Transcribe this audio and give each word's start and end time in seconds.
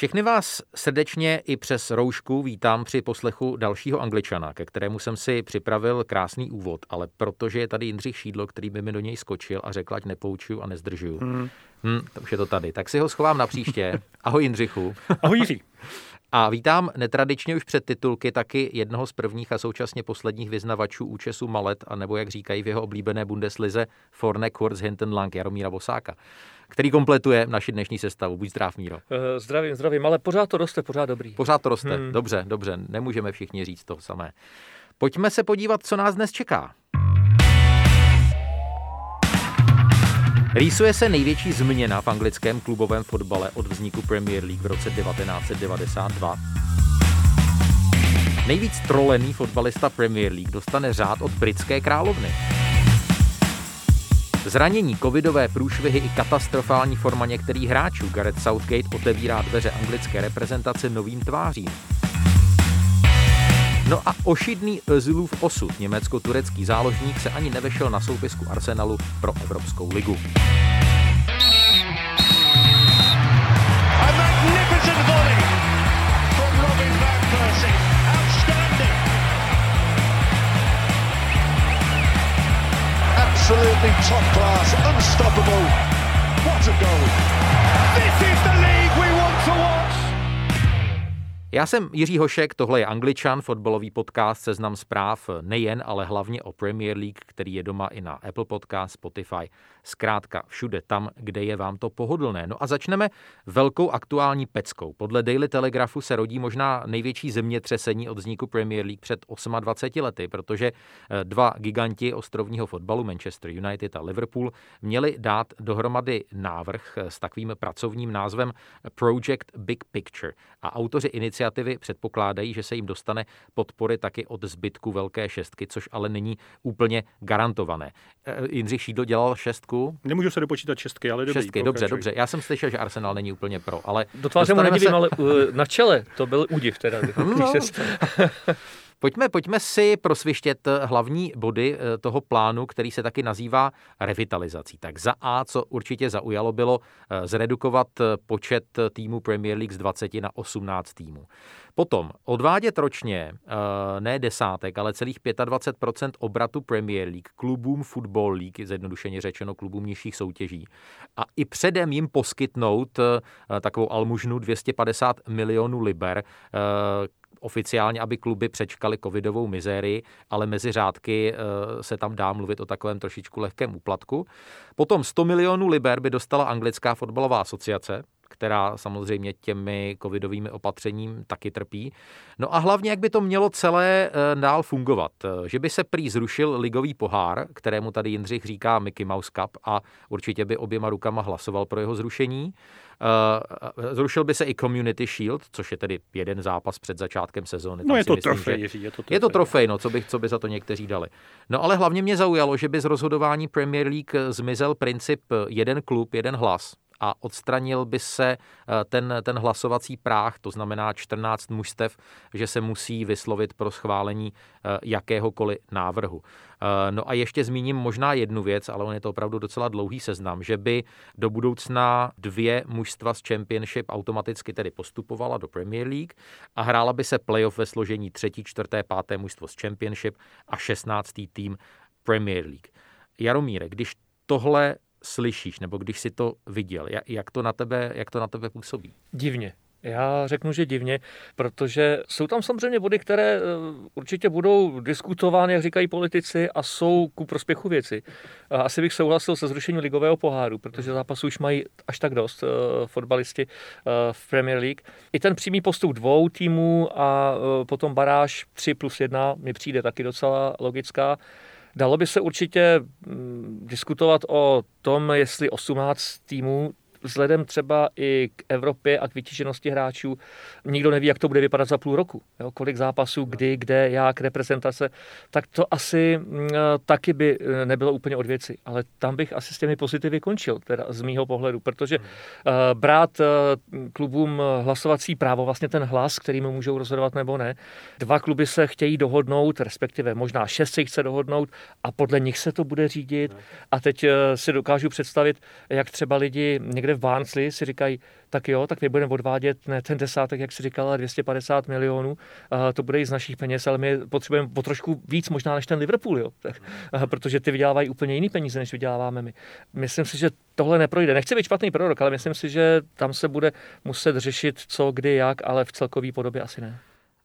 Všechny 0.00 0.22
vás 0.22 0.62
srdečně 0.74 1.42
i 1.44 1.56
přes 1.56 1.90
roušku 1.90 2.42
vítám 2.42 2.84
při 2.84 3.02
poslechu 3.02 3.56
dalšího 3.56 4.00
angličana, 4.00 4.54
ke 4.54 4.64
kterému 4.64 4.98
jsem 4.98 5.16
si 5.16 5.42
připravil 5.42 6.04
krásný 6.04 6.50
úvod, 6.50 6.86
ale 6.90 7.08
protože 7.16 7.60
je 7.60 7.68
tady 7.68 7.86
Jindřich 7.86 8.16
Šídlo, 8.16 8.46
který 8.46 8.70
by 8.70 8.82
mi 8.82 8.92
do 8.92 9.00
něj 9.00 9.16
skočil 9.16 9.60
a 9.64 9.72
řekl, 9.72 9.94
ať 9.94 10.04
nepoučuju 10.04 10.62
a 10.62 10.66
nezdržuju. 10.66 11.18
Hmm. 11.18 11.48
Hmm, 11.82 12.00
to 12.14 12.20
už 12.20 12.32
je 12.32 12.38
to 12.38 12.46
tady. 12.46 12.72
Tak 12.72 12.88
si 12.88 12.98
ho 12.98 13.08
schovám 13.08 13.38
na 13.38 13.46
příště. 13.46 14.02
Ahoj 14.24 14.42
Jindřichu. 14.42 14.94
Ahoj 15.22 15.38
Jiří. 15.38 15.62
A 16.32 16.50
vítám 16.50 16.90
netradičně 16.96 17.56
už 17.56 17.64
před 17.64 17.84
titulky 17.84 18.32
taky 18.32 18.70
jednoho 18.72 19.06
z 19.06 19.12
prvních 19.12 19.52
a 19.52 19.58
současně 19.58 20.02
posledních 20.02 20.50
vyznavačů 20.50 21.06
účesu 21.06 21.48
Malet, 21.48 21.84
a 21.88 21.96
nebo 21.96 22.16
jak 22.16 22.28
říkají 22.28 22.62
v 22.62 22.66
jeho 22.66 22.82
oblíbené 22.82 23.24
Bundeslize 23.24 23.86
Forne 24.10 24.50
Kurz 24.50 24.80
Hinten 24.80 25.12
Lang 25.14 25.34
Jaromíra 25.34 25.68
Vosáka, 25.68 26.14
který 26.70 26.90
kompletuje 26.90 27.46
naši 27.46 27.72
dnešní 27.72 27.98
sestavu. 27.98 28.36
Buď 28.36 28.50
zdrav, 28.50 28.76
Míro. 28.76 28.96
Uh, 28.96 29.00
zdravím, 29.38 29.74
zdravím, 29.74 30.06
ale 30.06 30.18
pořád 30.18 30.48
to 30.48 30.58
roste, 30.58 30.82
pořád 30.82 31.06
dobrý. 31.06 31.30
Pořád 31.30 31.62
to 31.62 31.68
roste, 31.68 31.96
hmm. 31.96 32.12
dobře, 32.12 32.44
dobře, 32.46 32.78
nemůžeme 32.88 33.32
všichni 33.32 33.64
říct 33.64 33.84
to 33.84 34.00
samé. 34.00 34.32
Pojďme 34.98 35.30
se 35.30 35.44
podívat, 35.44 35.82
co 35.82 35.96
nás 35.96 36.14
dnes 36.14 36.32
čeká. 36.32 36.74
Rýsuje 40.54 40.94
se 40.94 41.08
největší 41.08 41.52
změna 41.52 42.00
v 42.00 42.08
anglickém 42.08 42.60
klubovém 42.60 43.02
fotbale 43.02 43.50
od 43.54 43.66
vzniku 43.66 44.02
Premier 44.02 44.44
League 44.44 44.60
v 44.60 44.66
roce 44.66 44.90
1992. 44.90 46.36
Nejvíc 48.46 48.80
trolený 48.80 49.32
fotbalista 49.32 49.90
Premier 49.90 50.32
League 50.32 50.50
dostane 50.50 50.92
řád 50.92 51.22
od 51.22 51.30
britské 51.30 51.80
královny. 51.80 52.28
Zranění, 54.44 54.96
covidové 54.96 55.48
průšvihy 55.48 55.98
i 55.98 56.08
katastrofální 56.08 56.96
forma 56.96 57.26
některých 57.26 57.68
hráčů 57.68 58.08
Gareth 58.08 58.42
Southgate 58.42 58.96
otevírá 58.96 59.42
dveře 59.42 59.70
anglické 59.70 60.20
reprezentace 60.20 60.90
novým 60.90 61.20
tvářím. 61.20 61.68
No 63.88 64.02
a 64.06 64.14
ošidný 64.24 64.80
Özilův 64.86 65.42
osud, 65.42 65.80
německo-turecký 65.80 66.64
záložník, 66.64 67.20
se 67.20 67.30
ani 67.30 67.50
nevešel 67.50 67.90
na 67.90 68.00
soupisku 68.00 68.44
Arsenalu 68.50 68.98
pro 69.20 69.32
Evropskou 69.42 69.94
ligu. 69.94 70.16
Absolutely 83.82 84.10
top 84.10 84.34
class, 84.34 84.74
unstoppable. 84.92 85.64
What 86.44 86.60
a 86.68 86.74
goal! 86.76 87.06
This 87.96 88.28
is 88.28 88.38
the 88.44 88.52
league 88.60 88.92
we 89.00 89.08
want 89.18 89.44
to 89.46 89.52
watch. 89.56 89.89
Já 91.52 91.66
jsem 91.66 91.90
Jiří 91.92 92.18
Hošek, 92.18 92.54
tohle 92.54 92.80
je 92.80 92.86
Angličan, 92.86 93.42
fotbalový 93.42 93.90
podcast 93.90 94.42
Seznam 94.42 94.76
zpráv 94.76 95.30
nejen, 95.40 95.82
ale 95.86 96.04
hlavně 96.04 96.42
o 96.42 96.52
Premier 96.52 96.96
League, 96.96 97.18
který 97.26 97.54
je 97.54 97.62
doma 97.62 97.86
i 97.86 98.00
na 98.00 98.12
Apple 98.12 98.44
Podcast, 98.44 98.94
Spotify, 98.94 99.50
zkrátka 99.82 100.42
všude 100.46 100.82
tam, 100.86 101.08
kde 101.16 101.44
je 101.44 101.56
vám 101.56 101.76
to 101.76 101.90
pohodlné. 101.90 102.46
No 102.46 102.62
a 102.62 102.66
začneme 102.66 103.08
velkou 103.46 103.90
aktuální 103.90 104.46
peckou. 104.46 104.92
Podle 104.92 105.22
Daily 105.22 105.48
Telegraphu 105.48 106.00
se 106.00 106.16
rodí 106.16 106.38
možná 106.38 106.82
největší 106.86 107.30
zemětřesení 107.30 108.08
od 108.08 108.18
vzniku 108.18 108.46
Premier 108.46 108.86
League 108.86 109.00
před 109.00 109.26
28 109.60 110.02
lety, 110.02 110.28
protože 110.28 110.72
eh, 111.10 111.24
dva 111.24 111.54
giganti 111.58 112.14
ostrovního 112.14 112.66
fotbalu, 112.66 113.04
Manchester 113.04 113.50
United 113.50 113.96
a 113.96 114.00
Liverpool, 114.00 114.52
měli 114.82 115.16
dát 115.18 115.46
dohromady 115.60 116.24
návrh 116.32 116.98
s 116.98 117.18
takovým 117.18 117.52
pracovním 117.58 118.12
názvem 118.12 118.52
Project 118.94 119.56
Big 119.56 119.84
Picture. 119.84 120.32
A 120.62 120.76
autoři 120.76 121.08
iniciativy 121.08 121.39
iniciativy 121.40 121.78
předpokládají, 121.78 122.54
že 122.54 122.62
se 122.62 122.74
jim 122.74 122.86
dostane 122.86 123.24
podpory 123.54 123.98
taky 123.98 124.26
od 124.26 124.44
zbytku 124.44 124.92
velké 124.92 125.28
šestky, 125.28 125.66
což 125.66 125.88
ale 125.92 126.08
není 126.08 126.38
úplně 126.62 127.02
garantované. 127.20 127.92
Eh, 128.26 128.36
Jindřich 128.50 128.82
Šídlo 128.82 129.04
dělal 129.04 129.36
šestku? 129.36 129.98
Nemůžu 130.04 130.30
se 130.30 130.40
dopočítat 130.40 130.78
šestky, 130.78 131.10
ale 131.10 131.26
dobrý, 131.26 131.42
Šestky, 131.42 131.62
dobře, 131.62 131.88
dobře. 131.88 132.12
Já 132.16 132.26
jsem 132.26 132.42
slyšel, 132.42 132.70
že 132.70 132.78
Arsenal 132.78 133.14
není 133.14 133.32
úplně 133.32 133.60
pro, 133.60 133.80
ale... 133.84 134.06
Do 134.14 134.28
tváře 134.28 134.54
mu 134.54 134.62
nedivím, 134.62 134.88
se... 134.88 134.94
ale 134.94 135.08
uh, 135.18 135.28
na 135.52 135.66
čele 135.66 136.04
to 136.16 136.26
byl 136.26 136.46
údiv 136.50 136.78
teda. 136.78 136.98
no. 137.16 137.52
Pojďme, 139.02 139.28
pojďme 139.28 139.60
si 139.60 139.96
prosvištět 139.96 140.68
hlavní 140.84 141.32
body 141.36 141.76
eh, 141.78 141.98
toho 141.98 142.20
plánu, 142.20 142.66
který 142.66 142.90
se 142.90 143.02
taky 143.02 143.22
nazývá 143.22 143.70
revitalizací. 144.00 144.78
Tak 144.78 144.98
za 144.98 145.14
A, 145.20 145.44
co 145.44 145.64
určitě 145.64 146.10
zaujalo, 146.10 146.52
bylo 146.52 146.80
eh, 147.10 147.26
zredukovat 147.26 147.86
eh, 148.00 148.04
počet 148.26 148.64
týmů 148.92 149.20
Premier 149.20 149.58
League 149.58 149.72
z 149.72 149.78
20 149.78 150.14
na 150.14 150.30
18 150.34 150.94
týmů. 150.94 151.26
Potom 151.74 152.10
odvádět 152.24 152.78
ročně 152.78 153.32
ne 154.00 154.18
desátek, 154.18 154.78
ale 154.78 154.92
celých 154.92 155.18
25 155.44 156.16
obratu 156.18 156.60
Premier 156.60 157.08
League 157.08 157.28
klubům 157.36 157.82
Football 157.82 158.32
League, 158.32 158.66
zjednodušeně 158.66 159.20
řečeno 159.20 159.54
klubům 159.54 159.86
nižších 159.86 160.16
soutěží. 160.16 160.64
A 161.16 161.22
i 161.36 161.44
předem 161.44 161.92
jim 161.92 162.08
poskytnout 162.08 162.98
takovou 163.60 163.92
almužnu 163.92 164.38
250 164.38 165.16
milionů 165.28 165.80
liber, 165.80 166.24
oficiálně, 167.40 168.00
aby 168.00 168.16
kluby 168.16 168.48
přečkali 168.48 168.98
covidovou 168.98 169.46
mizérii, 169.46 170.02
ale 170.30 170.46
mezi 170.46 170.72
řádky 170.72 171.32
eh, 171.32 171.82
se 171.82 171.96
tam 171.96 172.16
dá 172.16 172.32
mluvit 172.32 172.60
o 172.60 172.66
takovém 172.66 172.98
trošičku 172.98 173.40
lehkém 173.40 173.76
úplatku. 173.76 174.26
Potom 174.76 175.04
100 175.04 175.24
milionů 175.24 175.68
liber 175.68 176.00
by 176.00 176.10
dostala 176.10 176.44
anglická 176.44 176.94
fotbalová 176.94 177.40
asociace, 177.40 178.02
která 178.30 178.76
samozřejmě 178.76 179.32
těmi 179.32 179.96
covidovými 180.02 180.50
opatřením 180.50 181.24
taky 181.26 181.50
trpí. 181.50 181.92
No 182.38 182.54
a 182.54 182.58
hlavně, 182.58 182.90
jak 182.90 182.98
by 182.98 183.10
to 183.10 183.20
mělo 183.20 183.50
celé 183.50 184.10
eh, 184.12 184.40
dál 184.40 184.62
fungovat. 184.62 185.12
Eh, 185.24 185.48
že 185.48 185.58
by 185.58 185.70
se 185.70 185.84
prý 185.84 186.10
zrušil 186.10 186.60
ligový 186.60 186.94
pohár, 186.94 187.46
kterému 187.54 187.90
tady 187.90 188.10
Jindřich 188.10 188.44
říká 188.44 188.78
Mickey 188.78 189.06
Mouse 189.06 189.30
Cup 189.34 189.58
a 189.64 189.80
určitě 190.08 190.44
by 190.44 190.56
oběma 190.56 190.90
rukama 190.90 191.22
hlasoval 191.22 191.66
pro 191.66 191.80
jeho 191.80 191.94
zrušení. 191.94 192.54
Eh, 193.02 193.94
zrušil 193.94 194.24
by 194.24 194.34
se 194.34 194.44
i 194.44 194.54
Community 194.54 195.06
Shield, 195.06 195.42
což 195.52 195.70
je 195.70 195.76
tedy 195.76 195.98
jeden 196.14 196.42
zápas 196.42 196.78
před 196.78 196.98
začátkem 196.98 197.46
sezóny. 197.46 197.82
No 197.86 197.96
je 197.96 198.04
to, 198.04 198.16
myslím, 198.16 198.34
trofej, 198.34 198.68
že... 198.68 198.78
je 198.78 198.90
to 198.90 198.96
trofej. 198.96 199.14
Je 199.14 199.20
to 199.20 199.28
trofej, 199.28 199.66
no, 199.66 199.78
co 199.78 199.90
by, 199.90 200.04
co 200.08 200.18
by 200.18 200.28
za 200.28 200.38
to 200.38 200.46
někteří 200.46 200.86
dali. 200.86 201.08
No 201.50 201.64
ale 201.64 201.76
hlavně 201.76 202.02
mě 202.02 202.16
zaujalo, 202.16 202.56
že 202.56 202.68
by 202.68 202.80
z 202.80 202.84
rozhodování 202.84 203.48
Premier 203.48 203.86
League 203.86 204.12
zmizel 204.28 204.74
princip 204.74 205.20
jeden 205.48 205.82
klub, 205.82 206.14
jeden 206.14 206.36
hlas 206.36 206.74
a 207.00 207.14
odstranil 207.20 207.84
by 207.84 207.98
se 207.98 208.36
eh, 208.36 208.84
ten, 208.84 209.14
ten 209.22 209.38
hlasovací 209.38 209.96
práh, 209.96 210.38
to 210.38 210.50
znamená 210.50 210.92
14 210.92 211.50
mužstev, 211.50 211.96
že 212.34 212.46
se 212.46 212.60
musí 212.60 213.04
vyslovit 213.04 213.54
pro 213.54 213.70
schválení 213.70 214.32
eh, 214.32 214.78
jakéhokoliv 214.84 215.58
návrhu. 215.72 216.22
Eh, 216.62 216.92
no 216.92 217.08
a 217.08 217.12
ještě 217.12 217.44
zmíním 217.44 217.76
možná 217.76 218.12
jednu 218.12 218.42
věc, 218.42 218.68
ale 218.68 218.84
on 218.84 218.94
je 218.94 219.00
to 219.00 219.10
opravdu 219.10 219.38
docela 219.38 219.68
dlouhý 219.68 220.00
seznam, 220.00 220.42
že 220.42 220.56
by 220.56 220.84
do 221.18 221.30
budoucna 221.30 222.12
dvě 222.18 222.64
mužstva 222.66 223.14
z 223.14 223.22
Championship 223.28 223.86
automaticky 223.88 224.52
tedy 224.52 224.70
postupovala 224.70 225.38
do 225.38 225.48
Premier 225.48 225.88
League 225.88 226.12
a 226.56 226.62
hrála 226.62 226.92
by 226.92 227.04
se 227.04 227.18
playoff 227.18 227.58
ve 227.58 227.66
složení 227.66 228.10
třetí, 228.10 228.44
čtvrté, 228.44 228.82
páté 228.82 229.18
mužstvo 229.18 229.48
z 229.48 229.54
Championship 229.60 230.16
a 230.48 230.56
šestnáctý 230.56 231.26
tým 231.26 231.58
Premier 232.02 232.46
League. 232.46 232.66
Jaromíre, 233.20 233.68
když 233.68 233.94
tohle 234.26 234.76
slyšíš, 235.02 235.60
nebo 235.60 235.78
když 235.78 236.00
si 236.00 236.10
to 236.10 236.34
viděl, 236.46 236.88
jak 237.06 237.30
to 237.30 237.42
na 237.42 237.52
tebe, 237.52 237.92
jak 237.94 238.10
to 238.10 238.20
na 238.20 238.26
tebe 238.26 238.50
působí? 238.50 238.94
Divně. 239.12 239.52
Já 239.82 240.26
řeknu, 240.26 240.52
že 240.52 240.66
divně, 240.66 241.00
protože 241.36 242.02
jsou 242.08 242.26
tam 242.26 242.42
samozřejmě 242.42 242.80
body, 242.80 242.98
které 242.98 243.36
eh, 243.36 243.40
určitě 243.94 244.28
budou 244.28 244.80
diskutovány, 244.80 245.52
jak 245.52 245.62
říkají 245.62 245.88
politici, 245.88 246.50
a 246.50 246.62
jsou 246.62 247.08
ku 247.14 247.24
prospěchu 247.24 247.68
věci. 247.68 248.02
Asi 248.50 248.80
bych 248.80 248.92
souhlasil 248.92 249.36
se 249.36 249.48
zrušením 249.48 249.80
ligového 249.80 250.16
poháru, 250.16 250.58
protože 250.58 250.92
zápasů 250.92 251.26
už 251.26 251.38
mají 251.38 251.64
až 251.86 251.98
tak 251.98 252.14
dost 252.14 252.42
uh, 252.42 252.48
fotbalisti 252.86 253.46
uh, 253.46 253.92
v 254.12 254.30
Premier 254.30 254.58
League. 254.58 254.80
I 255.12 255.20
ten 255.20 255.34
přímý 255.34 255.60
postup 255.60 255.92
dvou 255.92 256.28
týmů 256.28 256.88
a 257.00 257.34
potom 257.68 257.94
baráž 257.94 258.44
3 258.52 258.74
plus 258.74 259.00
1 259.00 259.34
mi 259.38 259.52
přijde 259.52 259.82
taky 259.82 260.02
docela 260.02 260.56
logická. 260.60 261.18
Dalo 261.76 261.96
by 261.96 262.06
se 262.06 262.20
určitě 262.20 262.80
mm, 263.06 263.60
diskutovat 263.62 264.22
o 264.28 264.62
tom, 264.82 265.10
jestli 265.10 265.50
18 265.50 266.18
týmů 266.18 266.72
vzhledem 267.02 267.44
třeba 267.44 267.88
i 267.96 268.30
k 268.36 268.42
Evropě 268.48 268.98
a 268.98 269.08
k 269.08 269.14
vytíženosti 269.14 269.70
hráčů, 269.70 270.18
nikdo 270.64 270.90
neví, 270.90 271.06
jak 271.06 271.18
to 271.18 271.28
bude 271.28 271.40
vypadat 271.40 271.68
za 271.68 271.78
půl 271.78 271.96
roku. 271.96 272.22
Jo, 272.40 272.50
kolik 272.50 272.76
zápasů, 272.76 273.24
kdy, 273.24 273.56
kde, 273.56 273.90
jak, 273.90 274.20
reprezentace, 274.20 274.90
tak 275.30 275.46
to 275.46 275.74
asi 275.74 276.18
mm, 276.18 276.48
taky 276.84 277.12
by 277.12 277.38
eh, 277.40 277.66
nebylo 277.66 277.92
úplně 277.92 278.16
od 278.16 278.26
věci. 278.26 278.58
Ale 278.64 278.84
tam 278.98 279.16
bych 279.16 279.32
asi 279.32 279.54
s 279.54 279.58
těmi 279.58 279.76
pozitivy 279.76 280.20
končil, 280.20 280.58
teda 280.58 280.84
z 280.88 281.02
mýho 281.02 281.26
pohledu, 281.26 281.60
protože 281.60 281.98
uh, 281.98 282.04
brát 282.74 283.20
uh, 283.20 283.26
klubům 283.92 284.42
hlasovací 284.62 285.16
právo, 285.16 285.44
vlastně 285.44 285.68
ten 285.68 285.82
hlas, 285.82 286.18
kterým 286.18 286.44
můžou 286.44 286.78
rozhodovat 286.78 287.14
nebo 287.14 287.38
ne, 287.38 287.54
dva 287.98 288.18
kluby 288.20 288.46
se 288.46 288.66
chtějí 288.66 288.96
dohodnout, 288.96 289.60
respektive 289.60 290.14
možná 290.14 290.46
šest 290.46 290.74
se 290.74 290.84
chce 290.84 291.02
dohodnout 291.02 291.48
a 291.82 291.92
podle 291.92 292.20
nich 292.20 292.38
se 292.38 292.52
to 292.52 292.64
bude 292.64 292.88
řídit. 292.88 293.36
A 293.70 293.80
teď 293.80 294.04
uh, 294.04 294.10
si 294.34 294.52
dokážu 294.52 294.88
představit, 294.88 295.40
jak 295.68 295.90
třeba 295.90 296.16
lidi 296.16 296.60
někde 296.62 296.89
někde 296.90 296.98
v 296.98 297.00
Barnsley 297.00 297.52
si 297.52 297.64
říkají, 297.64 298.00
tak 298.30 298.48
jo, 298.48 298.66
tak 298.66 298.80
my 298.80 298.88
budeme 298.88 299.12
odvádět 299.12 299.68
ne 299.68 299.82
ten 299.82 299.98
desátek, 299.98 300.40
jak 300.40 300.52
si 300.52 300.62
říkala, 300.62 300.96
250 300.96 301.68
milionů, 301.68 302.18
a 302.50 302.72
to 302.72 302.82
bude 302.82 303.00
i 303.00 303.06
z 303.06 303.10
našich 303.10 303.36
peněz, 303.36 303.66
ale 303.66 303.78
my 303.78 303.98
potřebujeme 304.08 304.48
po 304.48 304.62
trošku 304.62 305.02
víc 305.08 305.30
možná 305.30 305.54
než 305.54 305.66
ten 305.66 305.78
Liverpool, 305.78 306.18
jo, 306.18 306.30
tak, 306.40 306.62
a 306.92 307.06
protože 307.06 307.40
ty 307.40 307.50
vydělávají 307.50 307.88
úplně 307.88 308.14
jiný 308.14 308.28
peníze, 308.28 308.58
než 308.58 308.72
vyděláváme 308.72 309.22
my. 309.22 309.34
Myslím 309.72 310.04
si, 310.04 310.18
že 310.18 310.30
tohle 310.54 310.78
neprojde. 310.78 311.14
Nechci 311.14 311.34
být 311.34 311.42
špatný 311.42 311.70
prorok, 311.70 312.00
ale 312.00 312.10
myslím 312.10 312.34
si, 312.34 312.48
že 312.48 312.82
tam 312.94 313.12
se 313.12 313.28
bude 313.28 313.52
muset 313.84 314.16
řešit 314.16 314.58
co, 314.58 314.92
kdy, 314.92 315.14
jak, 315.14 315.38
ale 315.44 315.64
v 315.64 315.72
celkové 315.72 316.12
podobě 316.12 316.42
asi 316.42 316.60
ne. 316.60 316.78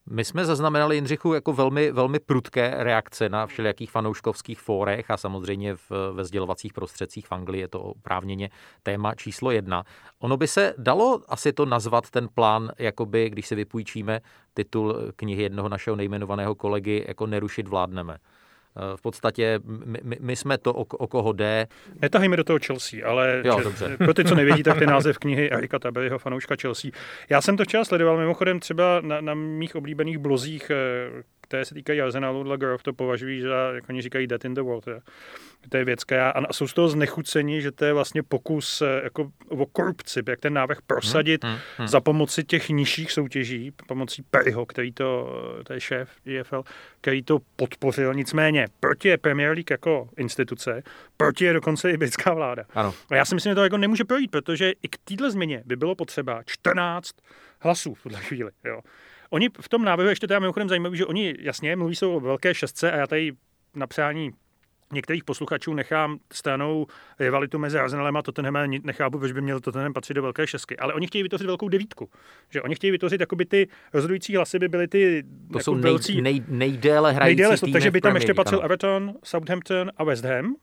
My 0.10 0.26
jsme 0.26 0.46
zaznamenali, 0.46 0.96
Jindřichu, 0.96 1.34
jako 1.34 1.54
velmi, 1.54 1.92
velmi 1.92 2.20
prudké 2.20 2.74
reakce 2.78 3.30
na 3.30 3.48
všelijakých 3.48 3.92
fanouškovských 3.92 4.60
fórech 4.60 5.12
a 5.12 5.18
samozřejmě 5.18 5.76
v, 5.76 5.92
ve 6.14 6.26
sdělovacích 6.26 6.74
prostředcích 6.74 7.28
v 7.28 7.32
Anglii 7.32 7.62
je 7.62 7.68
to 7.68 7.82
oprávněně 7.82 8.50
téma 8.84 9.16
číslo 9.16 9.52
jedna. 9.52 9.84
Ono 10.20 10.38
by 10.38 10.48
se 10.48 10.74
dalo 10.78 11.22
asi 11.28 11.54
to 11.54 11.66
nazvat 11.66 12.10
ten 12.10 12.28
plán, 12.34 12.72
jakoby, 12.80 13.30
když 13.30 13.48
si 13.48 13.56
vypůjčíme 13.56 14.22
titul 14.54 14.96
knihy 15.16 15.44
jednoho 15.44 15.70
našeho 15.70 15.96
nejmenovaného 15.96 16.56
kolegy, 16.56 17.06
jako 17.08 17.28
Nerušit 17.28 17.68
vládneme 17.68 18.18
v 18.96 19.02
podstatě 19.02 19.60
my, 20.04 20.18
my 20.20 20.36
jsme 20.36 20.58
to, 20.58 20.74
o, 20.74 20.84
o 20.84 21.08
koho 21.08 21.34
jde. 21.34 21.68
Netahejme 22.02 22.38
do 22.38 22.44
toho 22.44 22.60
Chelsea, 22.66 23.08
ale 23.10 23.42
jo, 23.46 23.60
dobře. 23.64 23.98
pro 23.98 24.14
ty, 24.14 24.26
co 24.26 24.36
nevědí, 24.36 24.64
tak 24.64 24.80
ten 24.80 24.90
název 24.96 25.18
knihy 25.18 25.52
Erika 25.52 25.80
Tabeliho, 25.80 26.20
fanouška 26.20 26.56
Chelsea. 26.62 26.92
Já 27.30 27.42
jsem 27.42 27.58
to 27.58 27.64
včera 27.64 27.86
sledoval, 27.86 28.18
mimochodem 28.18 28.60
třeba 28.60 29.02
na, 29.02 29.22
na 29.22 29.34
mých 29.34 29.76
oblíbených 29.76 30.18
blozích, 30.18 30.72
eh, 30.72 31.24
které 31.46 31.66
se 31.66 31.74
týkají 31.74 32.02
Arsenalu, 32.02 32.44
Lagerov 32.44 32.84
to 32.84 32.94
považují 32.94 33.42
za, 33.42 33.72
jak 33.76 33.90
oni 33.90 34.02
říkají, 34.02 34.28
dead 34.28 34.46
in 34.46 34.54
the 34.54 34.62
water 34.62 35.02
to 35.70 35.78
je 35.78 35.86
věc, 35.86 36.04
která, 36.04 36.30
a 36.30 36.54
jsou 36.54 36.68
z 36.68 36.74
toho 36.74 36.90
znechucení, 36.90 37.62
že 37.62 37.72
to 37.72 37.86
je 37.86 37.94
vlastně 37.94 38.24
pokus 38.24 38.82
eh, 38.82 39.02
jako 39.04 39.32
o 39.50 39.66
korupci, 39.66 40.22
jak 40.28 40.40
ten 40.40 40.54
návrh 40.54 40.82
prosadit 40.82 41.44
hmm, 41.44 41.54
hmm, 41.54 41.62
hmm. 41.78 41.88
za 41.88 42.02
pomoci 42.02 42.44
těch 42.44 42.70
nižších 42.70 43.12
soutěží, 43.12 43.72
pomocí 43.88 44.24
Perryho, 44.32 44.66
který 44.66 44.92
to, 44.92 45.30
to 45.64 45.74
je 45.74 45.82
šéf 45.82 46.10
EFL, 46.26 46.64
který 47.02 47.24
to 47.24 47.40
podpořil. 47.56 48.14
Nicméně 48.14 48.68
proti 48.80 49.08
je 49.08 49.18
Premier 49.18 49.52
League 49.52 49.72
jako 49.72 50.10
instituce, 50.18 50.84
proti 51.18 51.46
je 51.46 51.54
dokonce 51.54 51.92
i 51.92 51.98
britská 51.98 52.34
vláda. 52.34 52.64
Ano. 52.74 52.94
A 53.10 53.16
já 53.16 53.26
si 53.26 53.36
myslím, 53.36 53.52
že 53.52 53.56
to 53.56 53.64
jako 53.64 53.78
nemůže 53.78 54.04
projít, 54.04 54.32
protože 54.32 54.74
i 54.84 54.88
k 54.88 54.98
této 54.98 55.32
změně 55.32 55.64
by 55.66 55.76
bylo 55.76 55.96
potřeba 55.96 56.44
14 56.46 57.12
hlasů 57.60 57.94
v 57.94 58.04
tuhle 58.04 58.20
chvíli. 58.20 58.52
Jo. 58.64 58.82
Oni 59.30 59.50
v 59.62 59.70
tom 59.70 59.84
návrhu 59.84 60.10
ještě 60.10 60.28
teda 60.28 60.40
mimochodem 60.40 60.70
zajímavé, 60.70 60.96
že 60.96 61.06
oni 61.06 61.36
jasně 61.40 61.76
mluví 61.76 61.96
jsou 61.96 62.16
o 62.16 62.20
velké 62.20 62.56
šestce 62.56 62.92
a 62.92 62.96
já 62.96 63.08
tady 63.08 63.32
na 63.76 63.88
přání 63.88 64.32
některých 64.94 65.24
posluchačů 65.24 65.74
nechám 65.74 66.20
stranou 66.34 66.88
rivalitu 67.20 67.60
mezi 67.60 67.80
Arsenalem 67.80 68.18
a 68.18 68.22
Tottenhamem, 68.22 68.72
nechápu, 68.84 69.20
proč 69.20 69.32
by 69.32 69.42
měl 69.42 69.60
Tottenham 69.60 69.94
patřit 69.94 70.14
do 70.14 70.22
velké 70.22 70.48
šestky, 70.48 70.78
ale 70.78 70.94
oni 70.94 71.08
chtějí 71.08 71.24
vytvořit 71.24 71.48
velkou 71.48 71.70
devítku. 71.70 72.10
Že 72.50 72.62
oni 72.62 72.76
chtějí 72.76 72.92
vytvořit, 72.92 73.22
jakoby 73.22 73.46
ty 73.46 73.68
rozhodující 73.94 74.36
hlasy 74.36 74.60
by 74.60 74.68
byly 74.68 74.88
ty 74.88 75.24
to 75.24 75.58
jako 75.58 75.64
jsou 75.64 75.76
velcí, 75.76 76.22
nej, 76.22 76.44
nejdéle 76.48 77.12
hrající 77.12 77.42
nejdéle, 77.42 77.58
týmy 77.58 77.72
takže 77.72 77.92
by 77.92 78.02
tam 78.02 78.16
ještě 78.16 78.34
patřil 78.34 78.62
Everton, 78.64 79.14
Southampton 79.24 79.92
a 79.98 80.04
West 80.04 80.26
Ham. 80.26 80.56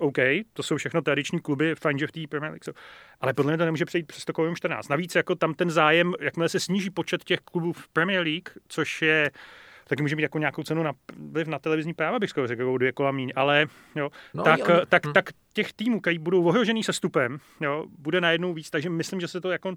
OK, 0.00 0.16
to 0.52 0.62
jsou 0.62 0.76
všechno 0.76 1.02
tradiční 1.02 1.40
kluby, 1.40 1.74
fajn, 1.74 1.98
že 1.98 2.06
v 2.06 2.12
té 2.12 2.20
Premier 2.28 2.52
League 2.52 2.64
jsou. 2.64 2.72
Ale 3.20 3.34
podle 3.34 3.52
mě 3.52 3.58
to 3.58 3.64
nemůže 3.64 3.84
přejít 3.84 4.06
přes 4.06 4.24
takovým 4.24 4.56
14. 4.56 4.88
Navíc 4.88 5.14
jako 5.14 5.34
tam 5.34 5.54
ten 5.54 5.70
zájem, 5.70 6.14
jakmile 6.20 6.48
se 6.48 6.60
sníží 6.60 6.90
počet 6.90 7.24
těch 7.24 7.40
klubů 7.40 7.72
v 7.72 7.88
Premier 7.88 8.22
League, 8.22 8.48
což 8.68 9.02
je 9.02 9.30
taky 9.90 10.02
může 10.02 10.16
mít 10.16 10.22
jako 10.22 10.38
nějakou 10.38 10.62
cenu 10.62 10.82
na 10.82 10.92
vliv 11.30 11.48
na 11.48 11.58
televizní 11.58 11.94
práva, 11.94 12.18
bych 12.18 12.30
skoro 12.30 12.46
řekl, 12.46 12.78
dvě 12.78 12.92
kola 12.92 13.10
míň, 13.10 13.32
ale 13.36 13.66
jo, 13.94 14.10
no, 14.34 14.44
tak, 14.44 14.58
jo. 14.58 14.80
tak, 14.88 15.06
hm. 15.06 15.12
tak 15.12 15.30
těch 15.52 15.72
týmů, 15.72 16.00
který 16.00 16.18
budou 16.18 16.44
ohrožený 16.44 16.84
se 16.84 16.92
stupem, 16.92 17.38
jo, 17.60 17.86
bude 17.98 18.20
najednou 18.20 18.52
víc, 18.52 18.70
takže 18.70 18.90
myslím, 18.90 19.20
že 19.20 19.28
se 19.28 19.40
to 19.40 19.50
jako 19.50 19.74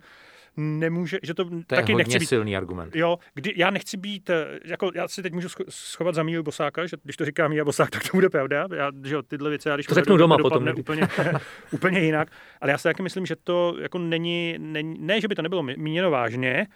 nemůže, 0.58 1.20
že 1.24 1.34
to, 1.34 1.46
to 1.46 1.62
taky 1.68 1.92
je 1.92 1.96
nechci 1.96 2.20
být, 2.20 2.26
silný 2.26 2.58
argument. 2.58 2.96
Jo, 2.96 3.20
kdy, 3.34 3.54
já 3.56 3.70
nechci 3.70 3.98
být, 3.98 4.30
eh, 4.30 4.60
jako 4.66 4.92
já 4.96 5.08
si 5.08 5.24
teď 5.24 5.34
můžu 5.34 5.48
schovat 5.70 6.16
za 6.16 6.24
Mílu 6.24 6.44
Bosáka, 6.44 6.86
že 6.86 6.98
když 7.04 7.18
to 7.18 7.26
říká 7.26 7.48
Míla 7.48 7.66
Bosák, 7.66 7.90
tak 7.90 8.04
to 8.04 8.18
bude 8.18 8.30
pravda. 8.30 8.68
Já, 8.76 8.92
že 9.04 9.16
jo, 9.16 9.22
tyhle 9.22 9.50
věci, 9.50 9.70
já 9.70 9.76
když 9.76 9.86
to 9.86 9.96
řeknu 9.96 10.18
doma 10.18 10.38
potom. 10.38 10.68
Úplně, 10.78 11.08
úplně 11.72 12.00
jinak. 12.00 12.28
Ale 12.62 12.72
já 12.72 12.78
si 12.78 12.84
taky 12.84 13.04
myslím, 13.04 13.26
že 13.26 13.36
to 13.36 13.76
jako 13.82 13.98
není, 13.98 14.56
není, 14.58 14.98
ne, 15.00 15.22
že 15.22 15.28
by 15.28 15.36
to 15.36 15.42
nebylo 15.42 15.64
míněno 15.64 16.12
vážně, 16.12 16.68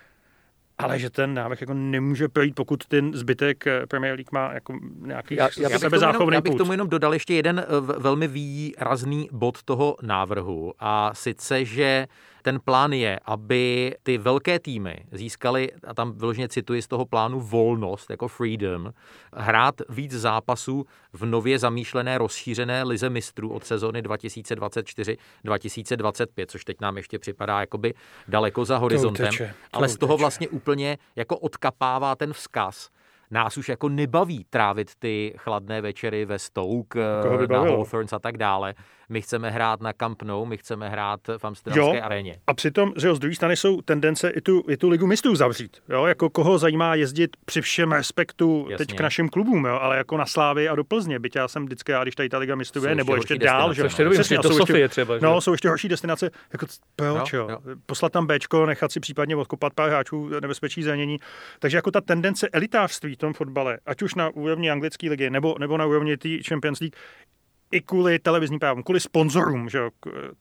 ale 0.77 0.99
že 0.99 1.09
ten 1.09 1.33
návrh 1.33 1.61
jako 1.61 1.73
nemůže 1.73 2.27
projít, 2.27 2.55
pokud 2.55 2.85
ten 2.85 3.13
zbytek 3.13 3.67
eh, 3.67 3.85
Premier 3.87 4.13
League 4.13 4.31
má 4.31 4.53
jako 4.53 4.79
nějaký 4.99 5.35
já, 5.35 5.49
já 5.59 5.79
sebezáchovný 5.79 6.35
Já 6.35 6.41
bych 6.41 6.55
tomu 6.55 6.71
jenom 6.71 6.89
dodal 6.89 7.13
ještě 7.13 7.33
jeden 7.33 7.59
eh, 7.59 7.65
velmi 7.99 8.27
výrazný 8.27 9.29
bod 9.31 9.63
toho 9.63 9.97
návrhu 10.01 10.73
a 10.79 11.13
sice, 11.13 11.65
že 11.65 12.07
ten 12.41 12.59
plán 12.65 12.93
je, 12.93 13.19
aby 13.25 13.95
ty 14.03 14.17
velké 14.17 14.59
týmy 14.59 14.95
získaly, 15.11 15.71
a 15.87 15.93
tam 15.93 16.11
vyloženě 16.11 16.47
cituji 16.47 16.81
z 16.81 16.87
toho 16.87 17.05
plánu, 17.05 17.39
volnost, 17.39 18.09
jako 18.09 18.27
freedom, 18.27 18.91
hrát 19.33 19.75
víc 19.89 20.11
zápasů 20.11 20.85
v 21.13 21.25
nově 21.25 21.59
zamýšlené 21.59 22.17
rozšířené 22.17 22.83
lize 22.83 23.09
mistrů 23.09 23.53
od 23.53 23.65
sezóny 23.65 24.01
2024-2025, 24.01 26.45
což 26.47 26.65
teď 26.65 26.81
nám 26.81 26.97
ještě 26.97 27.19
připadá 27.19 27.59
jakoby 27.59 27.93
daleko 28.27 28.65
za 28.65 28.77
horizontem, 28.77 29.25
to 29.25 29.29
uteče, 29.29 29.53
to 29.71 29.77
ale 29.77 29.89
z 29.89 29.97
toho 29.97 30.17
vlastně 30.17 30.47
úplně 30.47 30.97
jako 31.15 31.37
odkapává 31.37 32.15
ten 32.15 32.33
vzkaz, 32.33 32.89
nás 33.31 33.57
už 33.57 33.69
jako 33.69 33.89
nebaví 33.89 34.45
trávit 34.49 34.91
ty 34.99 35.33
chladné 35.37 35.81
večery 35.81 36.25
ve 36.25 36.39
Stoke, 36.39 36.99
na 37.49 37.59
Hawthorns 37.59 38.13
a 38.13 38.19
tak 38.19 38.37
dále. 38.37 38.73
My 39.09 39.21
chceme 39.21 39.51
hrát 39.51 39.81
na 39.81 39.93
Camp 39.93 40.23
Nou, 40.23 40.45
my 40.45 40.57
chceme 40.57 40.89
hrát 40.89 41.19
v 41.37 41.45
Amsterdamské 41.45 41.97
jo, 41.97 42.03
aréně. 42.03 42.39
A 42.47 42.53
přitom, 42.53 42.93
že 42.97 43.07
jo, 43.07 43.15
z 43.15 43.19
druhé 43.19 43.35
strany 43.35 43.55
jsou 43.55 43.81
tendence 43.81 44.29
i 44.29 44.41
tu, 44.41 44.63
i 44.69 44.77
tu 44.77 44.89
ligu 44.89 45.07
mistrů 45.07 45.35
zavřít. 45.35 45.77
Jo? 45.89 46.05
Jako 46.05 46.29
koho 46.29 46.57
zajímá 46.57 46.95
jezdit 46.95 47.37
při 47.45 47.61
všem 47.61 47.91
respektu 47.91 48.67
Jasně. 48.69 48.85
teď 48.85 48.97
k 48.97 49.01
našim 49.01 49.29
klubům, 49.29 49.65
jo? 49.65 49.79
ale 49.81 49.97
jako 49.97 50.17
na 50.17 50.25
Slávy 50.25 50.69
a 50.69 50.75
do 50.75 50.83
Plzně. 50.83 51.19
Byť 51.19 51.35
já 51.35 51.47
jsem 51.47 51.65
vždycky 51.65 51.91
rád, 51.91 52.03
když 52.03 52.15
tady 52.15 52.29
ta 52.29 52.37
liga 52.37 52.55
mistrů 52.55 52.85
je, 52.85 52.95
nebo 52.95 53.15
ještě 53.15 53.37
dál. 53.37 53.73
Že, 53.73 53.83
ještě 53.83 54.03
dobrý, 54.03 54.17
do 54.43 54.51
Sofie 54.53 54.89
třeba. 54.89 55.17
Že? 55.17 55.25
No, 55.25 55.41
jsou 55.41 55.51
ještě 55.51 55.69
horší 55.69 55.87
destinace. 55.87 56.31
Jako, 56.53 56.65
proč, 56.95 57.33
jo, 57.33 57.47
jo? 57.49 57.59
Poslat 57.85 58.11
tam 58.11 58.27
Bčko, 58.27 58.65
nechat 58.65 58.91
si 58.91 58.99
případně 58.99 59.35
odkopat 59.35 59.73
pár 59.73 59.89
hráčů 59.89 60.29
nebezpečí 60.41 60.83
zranění. 60.83 61.17
Takže 61.59 61.77
jako 61.77 61.91
ta 61.91 62.01
tendence 62.01 62.49
elitářství 62.49 63.15
v 63.15 63.17
tom 63.17 63.33
fotbale, 63.33 63.79
ať 63.85 64.01
už 64.01 64.15
na 64.15 64.29
úrovni 64.29 64.71
anglické 64.71 65.09
ligy 65.09 65.29
nebo, 65.29 65.55
nebo 65.59 65.77
na 65.77 65.85
úrovni 65.85 66.17
té 66.17 66.29
Champions 66.47 66.79
League, 66.79 66.95
i 67.71 67.81
kvůli 67.81 68.19
televizním 68.19 68.59
právům, 68.59 68.83
kvůli 68.83 68.99
sponzorům, 68.99 69.69
že, 69.69 69.79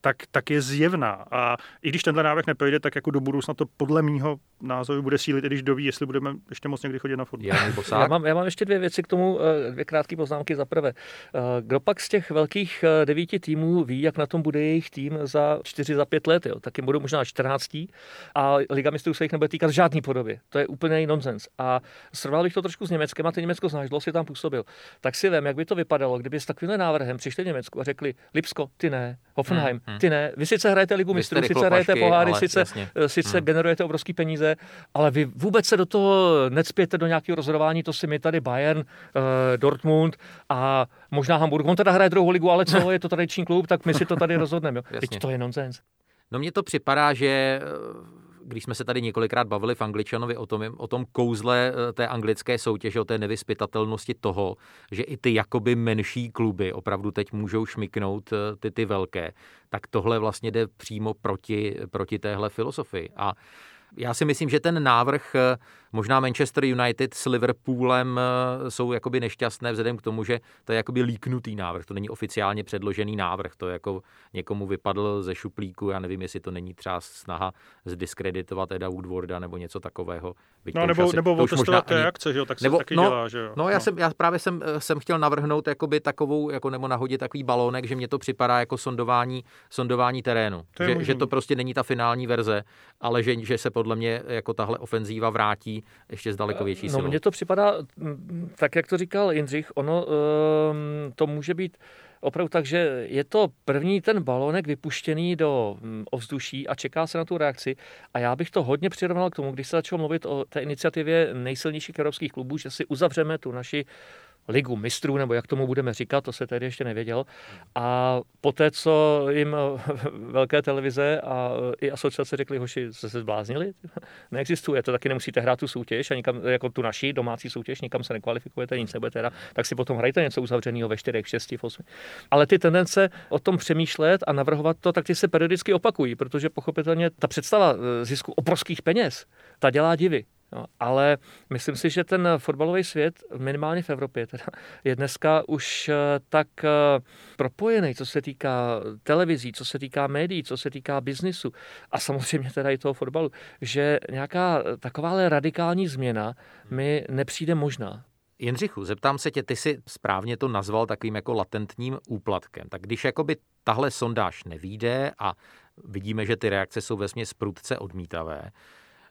tak, 0.01 0.15
tak 0.31 0.49
je 0.49 0.61
zjevná. 0.61 1.25
A 1.31 1.57
i 1.81 1.89
když 1.89 2.03
tenhle 2.03 2.23
návrh 2.23 2.47
nepojde, 2.47 2.79
tak 2.79 2.95
jako 2.95 3.11
do 3.11 3.19
budoucna 3.19 3.53
to 3.53 3.65
podle 3.77 4.01
mýho 4.01 4.39
názoru 4.61 5.01
bude 5.01 5.17
sílit, 5.17 5.43
i 5.43 5.47
když 5.47 5.63
doví, 5.63 5.85
jestli 5.85 6.05
budeme 6.05 6.33
ještě 6.49 6.67
moc 6.67 6.83
někdy 6.83 6.99
chodit 6.99 7.15
na 7.15 7.25
fotbal. 7.25 7.49
Já 8.01 8.07
mám, 8.07 8.25
já 8.25 8.35
mám 8.35 8.45
ještě 8.45 8.65
dvě 8.65 8.79
věci 8.79 9.03
k 9.03 9.07
tomu, 9.07 9.39
eh, 9.67 9.71
dvě 9.71 9.85
krátké 9.85 10.15
poznámky. 10.15 10.55
Za 10.55 10.65
prvé, 10.65 10.89
eh, 10.89 11.39
kdo 11.61 11.79
pak 11.79 11.99
z 11.99 12.09
těch 12.09 12.31
velkých 12.31 12.83
eh, 12.83 13.05
devíti 13.05 13.39
týmů 13.39 13.83
ví, 13.83 14.01
jak 14.01 14.17
na 14.17 14.25
tom 14.25 14.41
bude 14.41 14.59
jejich 14.59 14.89
tým 14.89 15.19
za 15.23 15.59
čtyři, 15.63 15.95
za 15.95 16.05
pět 16.05 16.27
let, 16.27 16.45
jo? 16.45 16.59
tak 16.59 16.77
jim 16.77 16.85
budou 16.85 16.99
možná 16.99 17.25
14. 17.25 17.87
a 18.35 18.57
Liga 18.69 18.91
mistrů 18.91 19.13
se 19.13 19.25
jich 19.25 19.31
nebude 19.31 19.47
týkat 19.47 19.67
v 19.67 19.73
žádný 19.73 20.01
podobě. 20.01 20.39
To 20.49 20.59
je 20.59 20.67
úplně 20.67 21.07
nonsens. 21.07 21.47
A 21.57 21.81
srovnal 22.13 22.43
bych 22.43 22.53
to 22.53 22.61
trošku 22.61 22.87
s 22.87 22.89
Německem 22.89 23.27
a 23.27 23.31
ty 23.31 23.41
Německo 23.41 23.69
znáš, 23.69 23.89
si 23.99 24.11
tam 24.11 24.25
působil. 24.25 24.63
Tak 25.01 25.15
si 25.15 25.29
vím, 25.29 25.45
jak 25.45 25.55
by 25.55 25.65
to 25.65 25.75
vypadalo, 25.75 26.17
kdyby 26.17 26.39
s 26.39 26.45
takovým 26.45 26.77
návrhem 26.77 27.16
sem 27.17 27.31
přišli 27.31 27.43
v 27.43 27.47
Německu 27.47 27.81
a 27.81 27.83
řekli, 27.83 28.13
Lipsko, 28.33 28.69
ty 28.77 28.89
ne, 28.89 29.17
Hoffenheim, 29.33 29.77
hmm, 29.77 29.83
hmm. 29.87 29.99
ty 29.99 30.09
ne, 30.09 30.31
vy 30.37 30.45
sice 30.45 30.71
hrajete 30.71 30.95
ligu 30.95 31.13
mistrů, 31.13 31.41
sice 31.41 31.65
hrajete 31.65 31.95
poháry, 31.95 32.33
sice, 32.33 32.63
eh, 32.95 33.09
sice 33.09 33.37
hmm. 33.37 33.45
generujete 33.45 33.83
obrovské 33.83 34.13
peníze, 34.13 34.55
ale 34.93 35.11
vy 35.11 35.25
vůbec 35.25 35.65
se 35.65 35.77
do 35.77 35.85
toho 35.85 36.35
necpěte 36.49 36.97
do 36.97 37.07
nějakého 37.07 37.35
rozhodování, 37.35 37.83
to 37.83 37.93
si 37.93 38.07
my 38.07 38.19
tady 38.19 38.39
Bayern, 38.39 38.79
uh, 38.79 38.83
Dortmund 39.57 40.17
a 40.49 40.85
možná 41.11 41.37
Hamburg. 41.37 41.65
On 41.65 41.75
teda 41.75 41.91
hraje 41.91 42.09
druhou 42.09 42.29
ligu, 42.29 42.51
ale 42.51 42.65
co, 42.65 42.91
je 42.91 42.99
to 42.99 43.09
tradiční 43.09 43.45
klub, 43.45 43.67
tak 43.67 43.85
my 43.85 43.93
si 43.93 44.05
to 44.05 44.15
tady 44.15 44.35
rozhodneme. 44.45 44.81
Teď 44.99 45.19
to 45.19 45.29
je 45.29 45.37
nonsens. 45.37 45.79
No 46.31 46.39
mně 46.39 46.51
to 46.51 46.63
připadá, 46.63 47.13
že 47.13 47.61
když 48.47 48.63
jsme 48.63 48.75
se 48.75 48.83
tady 48.83 49.01
několikrát 49.01 49.47
bavili 49.47 49.75
v 49.75 49.81
Angličanovi 49.81 50.37
o 50.37 50.45
tom, 50.45 50.63
o 50.77 50.87
tom 50.87 51.05
kouzle 51.11 51.73
eh, 51.73 51.93
té 51.93 52.07
anglické 52.07 52.57
soutěže, 52.57 53.01
o 53.01 53.05
té 53.05 53.17
nevyspytatelnosti 53.17 54.13
toho, 54.13 54.55
že 54.91 55.03
i 55.03 55.17
ty 55.17 55.33
jakoby 55.33 55.75
menší 55.75 56.31
kluby 56.31 56.73
opravdu 56.73 57.11
teď 57.11 57.31
můžou 57.31 57.65
šmiknout 57.65 58.33
eh, 58.33 58.55
ty, 58.59 58.71
ty 58.71 58.85
velké, 58.85 59.31
tak 59.69 59.87
tohle 59.87 60.19
vlastně 60.19 60.51
jde 60.51 60.67
přímo 60.67 61.13
proti, 61.13 61.77
proti 61.91 62.19
téhle 62.19 62.49
filozofii. 62.49 63.09
A 63.15 63.33
já 63.97 64.13
si 64.13 64.25
myslím, 64.25 64.49
že 64.49 64.59
ten 64.59 64.83
návrh 64.83 65.35
eh, 65.35 65.57
Možná 65.93 66.19
Manchester 66.19 66.65
United 66.65 67.13
s 67.13 67.25
Liverpoolem 67.25 68.19
eh, 68.19 68.71
jsou 68.71 68.91
jakoby 68.91 69.19
nešťastné 69.19 69.71
vzhledem 69.71 69.97
k 69.97 70.01
tomu, 70.01 70.23
že 70.23 70.39
to 70.65 70.71
je 70.71 70.77
jakoby 70.77 71.01
líknutý 71.01 71.55
návrh, 71.55 71.85
to 71.85 71.93
není 71.93 72.09
oficiálně 72.09 72.63
předložený 72.63 73.15
návrh, 73.15 73.55
to 73.55 73.69
jako 73.69 74.01
někomu 74.33 74.67
vypadl 74.67 75.23
ze 75.23 75.35
šuplíku, 75.35 75.89
já 75.89 75.99
nevím, 75.99 76.21
jestli 76.21 76.39
to 76.39 76.51
není 76.51 76.73
třeba 76.73 77.01
snaha 77.01 77.53
zdiskreditovat 77.85 78.71
Eda 78.71 78.89
Woodwarda 78.89 79.39
nebo 79.39 79.57
něco 79.57 79.79
takového. 79.79 80.35
Byť 80.65 80.75
no, 80.75 80.87
nebo, 80.87 81.03
asi, 81.03 81.15
nebo 81.15 81.35
otestovat 81.35 81.85
té 81.85 81.95
ani... 81.95 82.03
akce, 82.03 82.33
že 82.33 82.39
jo, 82.39 82.45
tak 82.45 82.59
se 82.59 82.65
nebo, 82.65 82.77
taky 82.77 82.95
no, 82.95 83.03
dělá, 83.03 83.27
že 83.27 83.39
jo. 83.39 83.53
No, 83.55 83.69
já, 83.69 83.77
no. 83.77 83.81
Jsem, 83.81 83.97
já 83.97 84.11
právě 84.17 84.39
jsem, 84.39 84.61
eh, 84.65 84.81
jsem 84.81 84.99
chtěl 84.99 85.19
navrhnout 85.19 85.67
jakoby 85.67 85.99
takovou, 85.99 86.49
jako 86.49 86.69
nebo 86.69 86.87
nahodit 86.87 87.19
takový 87.19 87.43
balónek, 87.43 87.85
že 87.87 87.95
mě 87.95 88.07
to 88.07 88.17
připadá 88.17 88.59
jako 88.59 88.77
sondování, 88.77 89.43
sondování 89.69 90.23
terénu. 90.23 90.63
Že, 90.85 91.03
že, 91.03 91.15
to 91.15 91.27
prostě 91.27 91.55
není 91.55 91.73
ta 91.73 91.83
finální 91.83 92.27
verze, 92.27 92.63
ale 93.01 93.23
že, 93.23 93.45
že 93.45 93.57
se 93.57 93.71
podle 93.71 93.95
mě 93.95 94.23
jako 94.27 94.53
tahle 94.53 94.77
ofenzíva 94.77 95.29
vrátí 95.29 95.83
ještě 96.09 96.33
s 96.33 96.35
daleko 96.35 96.63
větší 96.63 96.89
silou. 96.89 97.01
No 97.01 97.07
mně 97.07 97.19
to 97.19 97.31
připadá, 97.31 97.73
tak 98.55 98.75
jak 98.75 98.87
to 98.87 98.97
říkal 98.97 99.31
Jindřich, 99.31 99.71
ono 99.75 100.05
um, 100.05 100.13
to 101.15 101.27
může 101.27 101.53
být 101.53 101.77
opravdu 102.21 102.49
tak, 102.49 102.65
že 102.65 103.05
je 103.09 103.23
to 103.23 103.47
první 103.65 104.01
ten 104.01 104.23
balonek 104.23 104.67
vypuštěný 104.67 105.35
do 105.35 105.77
ovzduší 106.11 106.67
a 106.67 106.75
čeká 106.75 107.07
se 107.07 107.17
na 107.17 107.25
tu 107.25 107.37
reakci. 107.37 107.75
A 108.13 108.19
já 108.19 108.35
bych 108.35 108.51
to 108.51 108.63
hodně 108.63 108.89
přirovnal 108.89 109.29
k 109.29 109.35
tomu, 109.35 109.51
když 109.51 109.67
se 109.67 109.77
začalo 109.77 109.97
mluvit 109.97 110.25
o 110.25 110.45
té 110.45 110.59
iniciativě 110.59 111.29
nejsilnějších 111.33 111.99
evropských 111.99 112.31
klubů, 112.31 112.57
že 112.57 112.69
si 112.69 112.85
uzavřeme 112.85 113.37
tu 113.37 113.51
naši 113.51 113.85
ligu 114.47 114.75
mistrů, 114.75 115.17
nebo 115.17 115.33
jak 115.33 115.47
tomu 115.47 115.67
budeme 115.67 115.93
říkat, 115.93 116.23
to 116.23 116.33
se 116.33 116.47
tedy 116.47 116.65
ještě 116.65 116.83
nevěděl. 116.83 117.25
A 117.75 118.19
poté, 118.41 118.71
co 118.71 119.25
jim 119.29 119.55
velké 120.13 120.61
televize 120.61 121.21
a 121.21 121.51
i 121.81 121.91
asociace 121.91 122.37
řekli, 122.37 122.57
hoši, 122.57 122.93
jste 122.93 123.09
se 123.09 123.19
zbláznili? 123.19 123.73
Neexistuje, 124.31 124.83
to 124.83 124.91
taky 124.91 125.09
nemusíte 125.09 125.41
hrát 125.41 125.59
tu 125.59 125.67
soutěž, 125.67 126.11
a 126.11 126.15
nikam, 126.15 126.47
jako 126.47 126.69
tu 126.69 126.81
naší 126.81 127.13
domácí 127.13 127.49
soutěž, 127.49 127.81
nikam 127.81 128.03
se 128.03 128.13
nekvalifikujete, 128.13 128.79
nic 128.79 128.93
nebudete 128.93 129.19
hrát, 129.19 129.33
tak 129.53 129.65
si 129.65 129.75
potom 129.75 129.97
hrajte 129.97 130.21
něco 130.21 130.41
uzavřeného 130.41 130.89
ve 130.89 130.97
4, 130.97 131.21
6, 131.25 131.51
v 131.51 131.63
8. 131.63 131.85
Ale 132.31 132.47
ty 132.47 132.59
tendence 132.59 133.09
o 133.29 133.39
tom 133.39 133.57
přemýšlet 133.57 134.23
a 134.27 134.33
navrhovat 134.33 134.77
to, 134.79 134.91
tak 134.91 135.05
ty 135.05 135.15
se 135.15 135.27
periodicky 135.27 135.73
opakují, 135.73 136.15
protože 136.15 136.49
pochopitelně 136.49 137.09
ta 137.09 137.27
představa 137.27 137.73
e, 137.73 138.05
zisku 138.05 138.31
obrovských 138.31 138.81
peněz, 138.81 139.25
ta 139.59 139.69
dělá 139.69 139.95
divy. 139.95 140.25
No, 140.51 140.65
ale 140.79 141.17
myslím 141.49 141.75
si, 141.75 141.89
že 141.89 142.03
ten 142.03 142.29
fotbalový 142.37 142.83
svět, 142.83 143.23
minimálně 143.37 143.83
v 143.83 143.89
Evropě, 143.89 144.27
teda, 144.27 144.43
je 144.83 144.95
dneska 144.95 145.43
už 145.47 145.89
eh, 145.89 145.95
tak 146.29 146.47
eh, 146.63 146.69
propojený, 147.37 147.95
co 147.95 148.05
se 148.05 148.21
týká 148.21 148.81
televizí, 149.03 149.51
co 149.53 149.65
se 149.65 149.79
týká 149.79 150.07
médií, 150.07 150.43
co 150.43 150.57
se 150.57 150.69
týká 150.69 151.01
biznisu 151.01 151.51
a 151.91 151.99
samozřejmě 151.99 152.51
teda 152.51 152.69
i 152.69 152.77
toho 152.77 152.93
fotbalu, 152.93 153.31
že 153.61 153.99
nějaká 154.11 154.63
takováhle 154.79 155.29
radikální 155.29 155.87
změna 155.87 156.33
mi 156.69 157.05
nepřijde 157.09 157.55
možná. 157.55 158.05
Jindřichu, 158.39 158.85
zeptám 158.85 159.17
se 159.17 159.31
tě, 159.31 159.43
ty 159.43 159.55
si 159.55 159.81
správně 159.87 160.37
to 160.37 160.47
nazval 160.47 160.85
takovým 160.85 161.15
jako 161.15 161.33
latentním 161.33 161.97
úplatkem. 162.07 162.69
Tak 162.69 162.81
když 162.81 163.05
jakoby 163.05 163.37
tahle 163.63 163.91
sondáž 163.91 164.43
nevíde 164.43 165.11
a 165.19 165.33
vidíme, 165.83 166.25
že 166.25 166.35
ty 166.35 166.49
reakce 166.49 166.81
jsou 166.81 166.97
vesměs 166.97 167.33
prudce 167.33 167.77
odmítavé, 167.77 168.51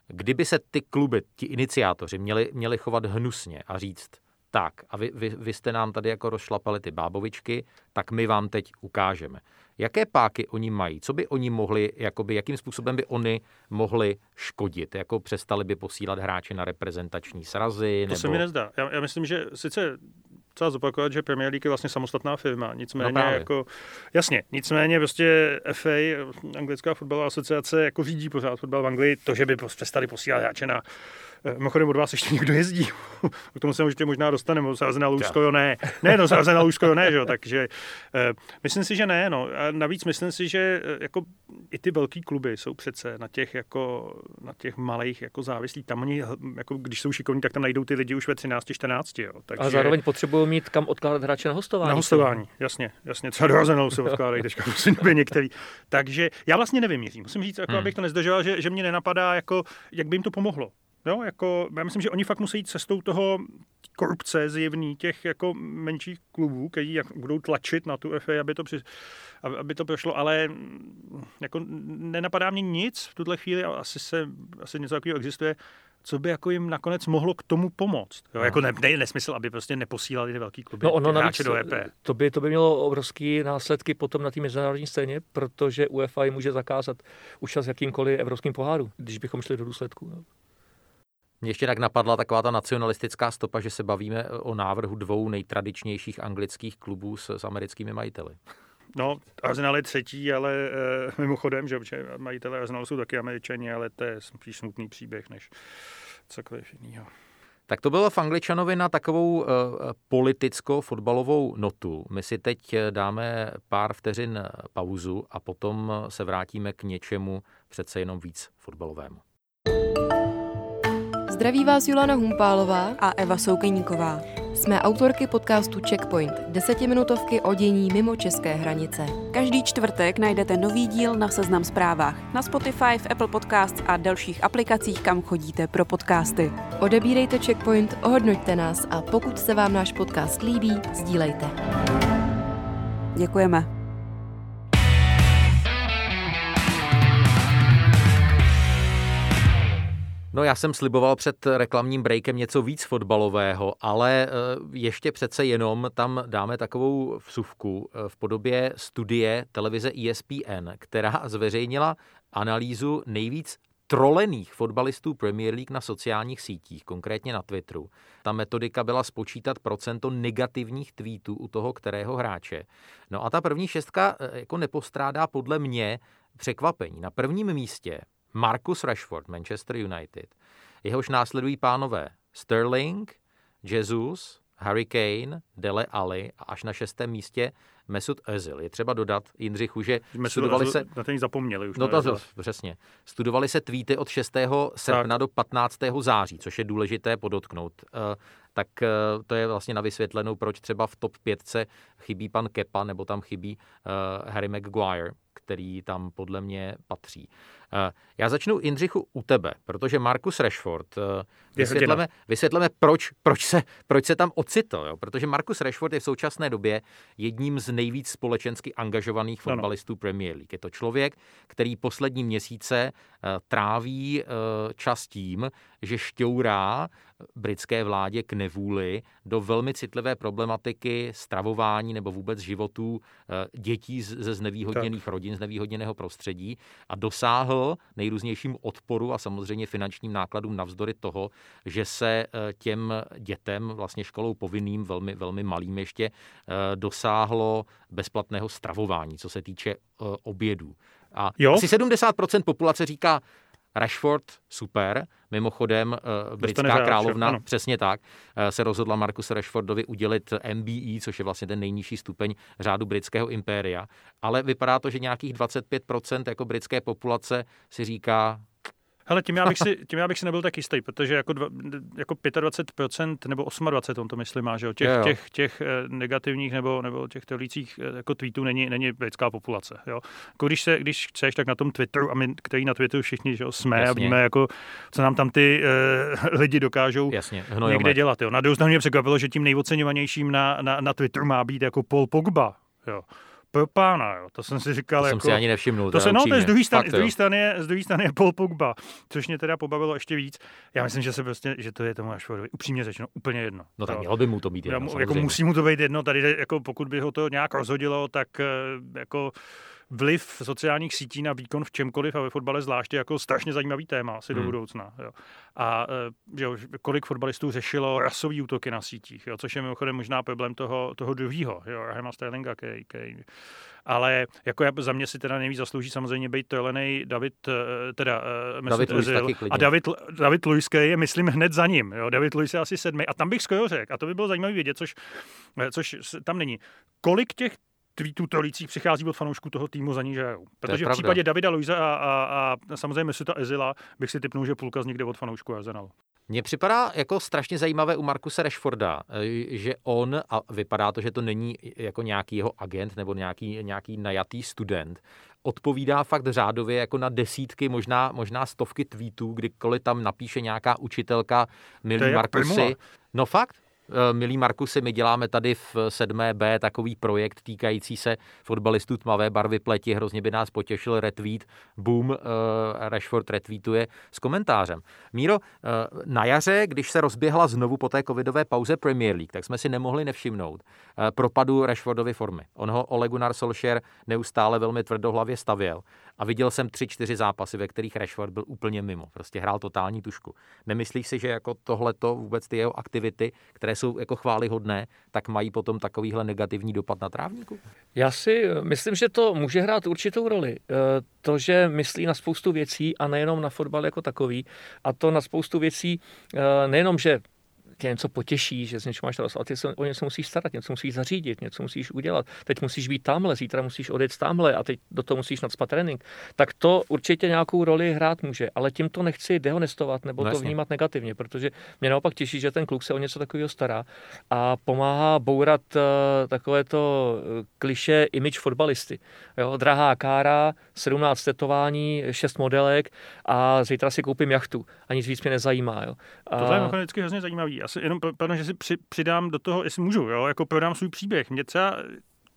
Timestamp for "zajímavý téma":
313.53-314.15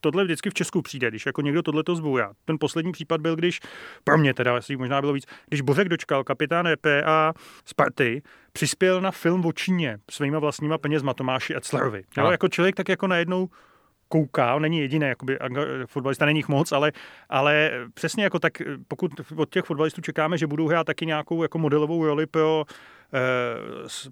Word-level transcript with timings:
tohle 0.01 0.25
vždycky 0.25 0.51
v 0.51 0.55
Česku 0.55 0.83
přijde, 0.83 1.11
když 1.11 1.27
jako 1.27 1.43
někdo 1.43 1.63
tohle 1.63 1.85
to 1.85 1.97
zbourá. 1.97 2.33
Ten 2.45 2.57
poslední 2.61 2.93
případ 2.93 3.21
byl, 3.21 3.37
když, 3.37 3.61
pro 4.05 4.19
mě 4.19 4.35
teda, 4.35 4.55
jestli 4.55 4.77
možná 4.77 5.01
bylo 5.01 5.13
víc, 5.13 5.27
když 5.49 5.61
Bořek 5.61 5.89
dočkal, 5.89 6.25
kapitán 6.25 6.67
RPA 6.67 7.33
Sparty, 7.65 8.23
přispěl 8.53 9.01
na 9.01 9.11
film 9.11 9.47
o 9.47 9.53
Číně 9.53 9.99
svýma 10.11 10.39
vlastníma 10.39 10.79
penězma 10.79 11.15
Tomáši 11.15 11.57
Etzlerovi. 11.57 12.03
Jo, 12.17 12.23
Ano. 12.23 12.31
jako 12.33 12.49
člověk 12.49 12.75
tak 12.77 12.89
jako 12.89 13.07
najednou 13.07 13.49
kouká, 14.09 14.55
on 14.55 14.63
není 14.63 14.79
jediný 14.79 15.07
jakoby, 15.07 15.39
fotbalista, 15.87 16.27
není 16.27 16.39
jich 16.39 16.49
moc, 16.49 16.73
ale, 16.73 16.93
ale 17.29 17.71
přesně 17.95 18.25
jako 18.25 18.39
tak, 18.39 18.53
pokud 18.89 19.13
od 19.37 19.51
těch 19.51 19.65
fotbalistů 19.65 20.01
čekáme, 20.01 20.39
že 20.39 20.47
budou 20.47 20.69
hrát 20.69 20.85
taky 20.85 21.07
nějakou 21.07 21.43
jako 21.43 21.59
modelovou 21.59 22.07
roli 22.07 22.27
pro 22.27 22.65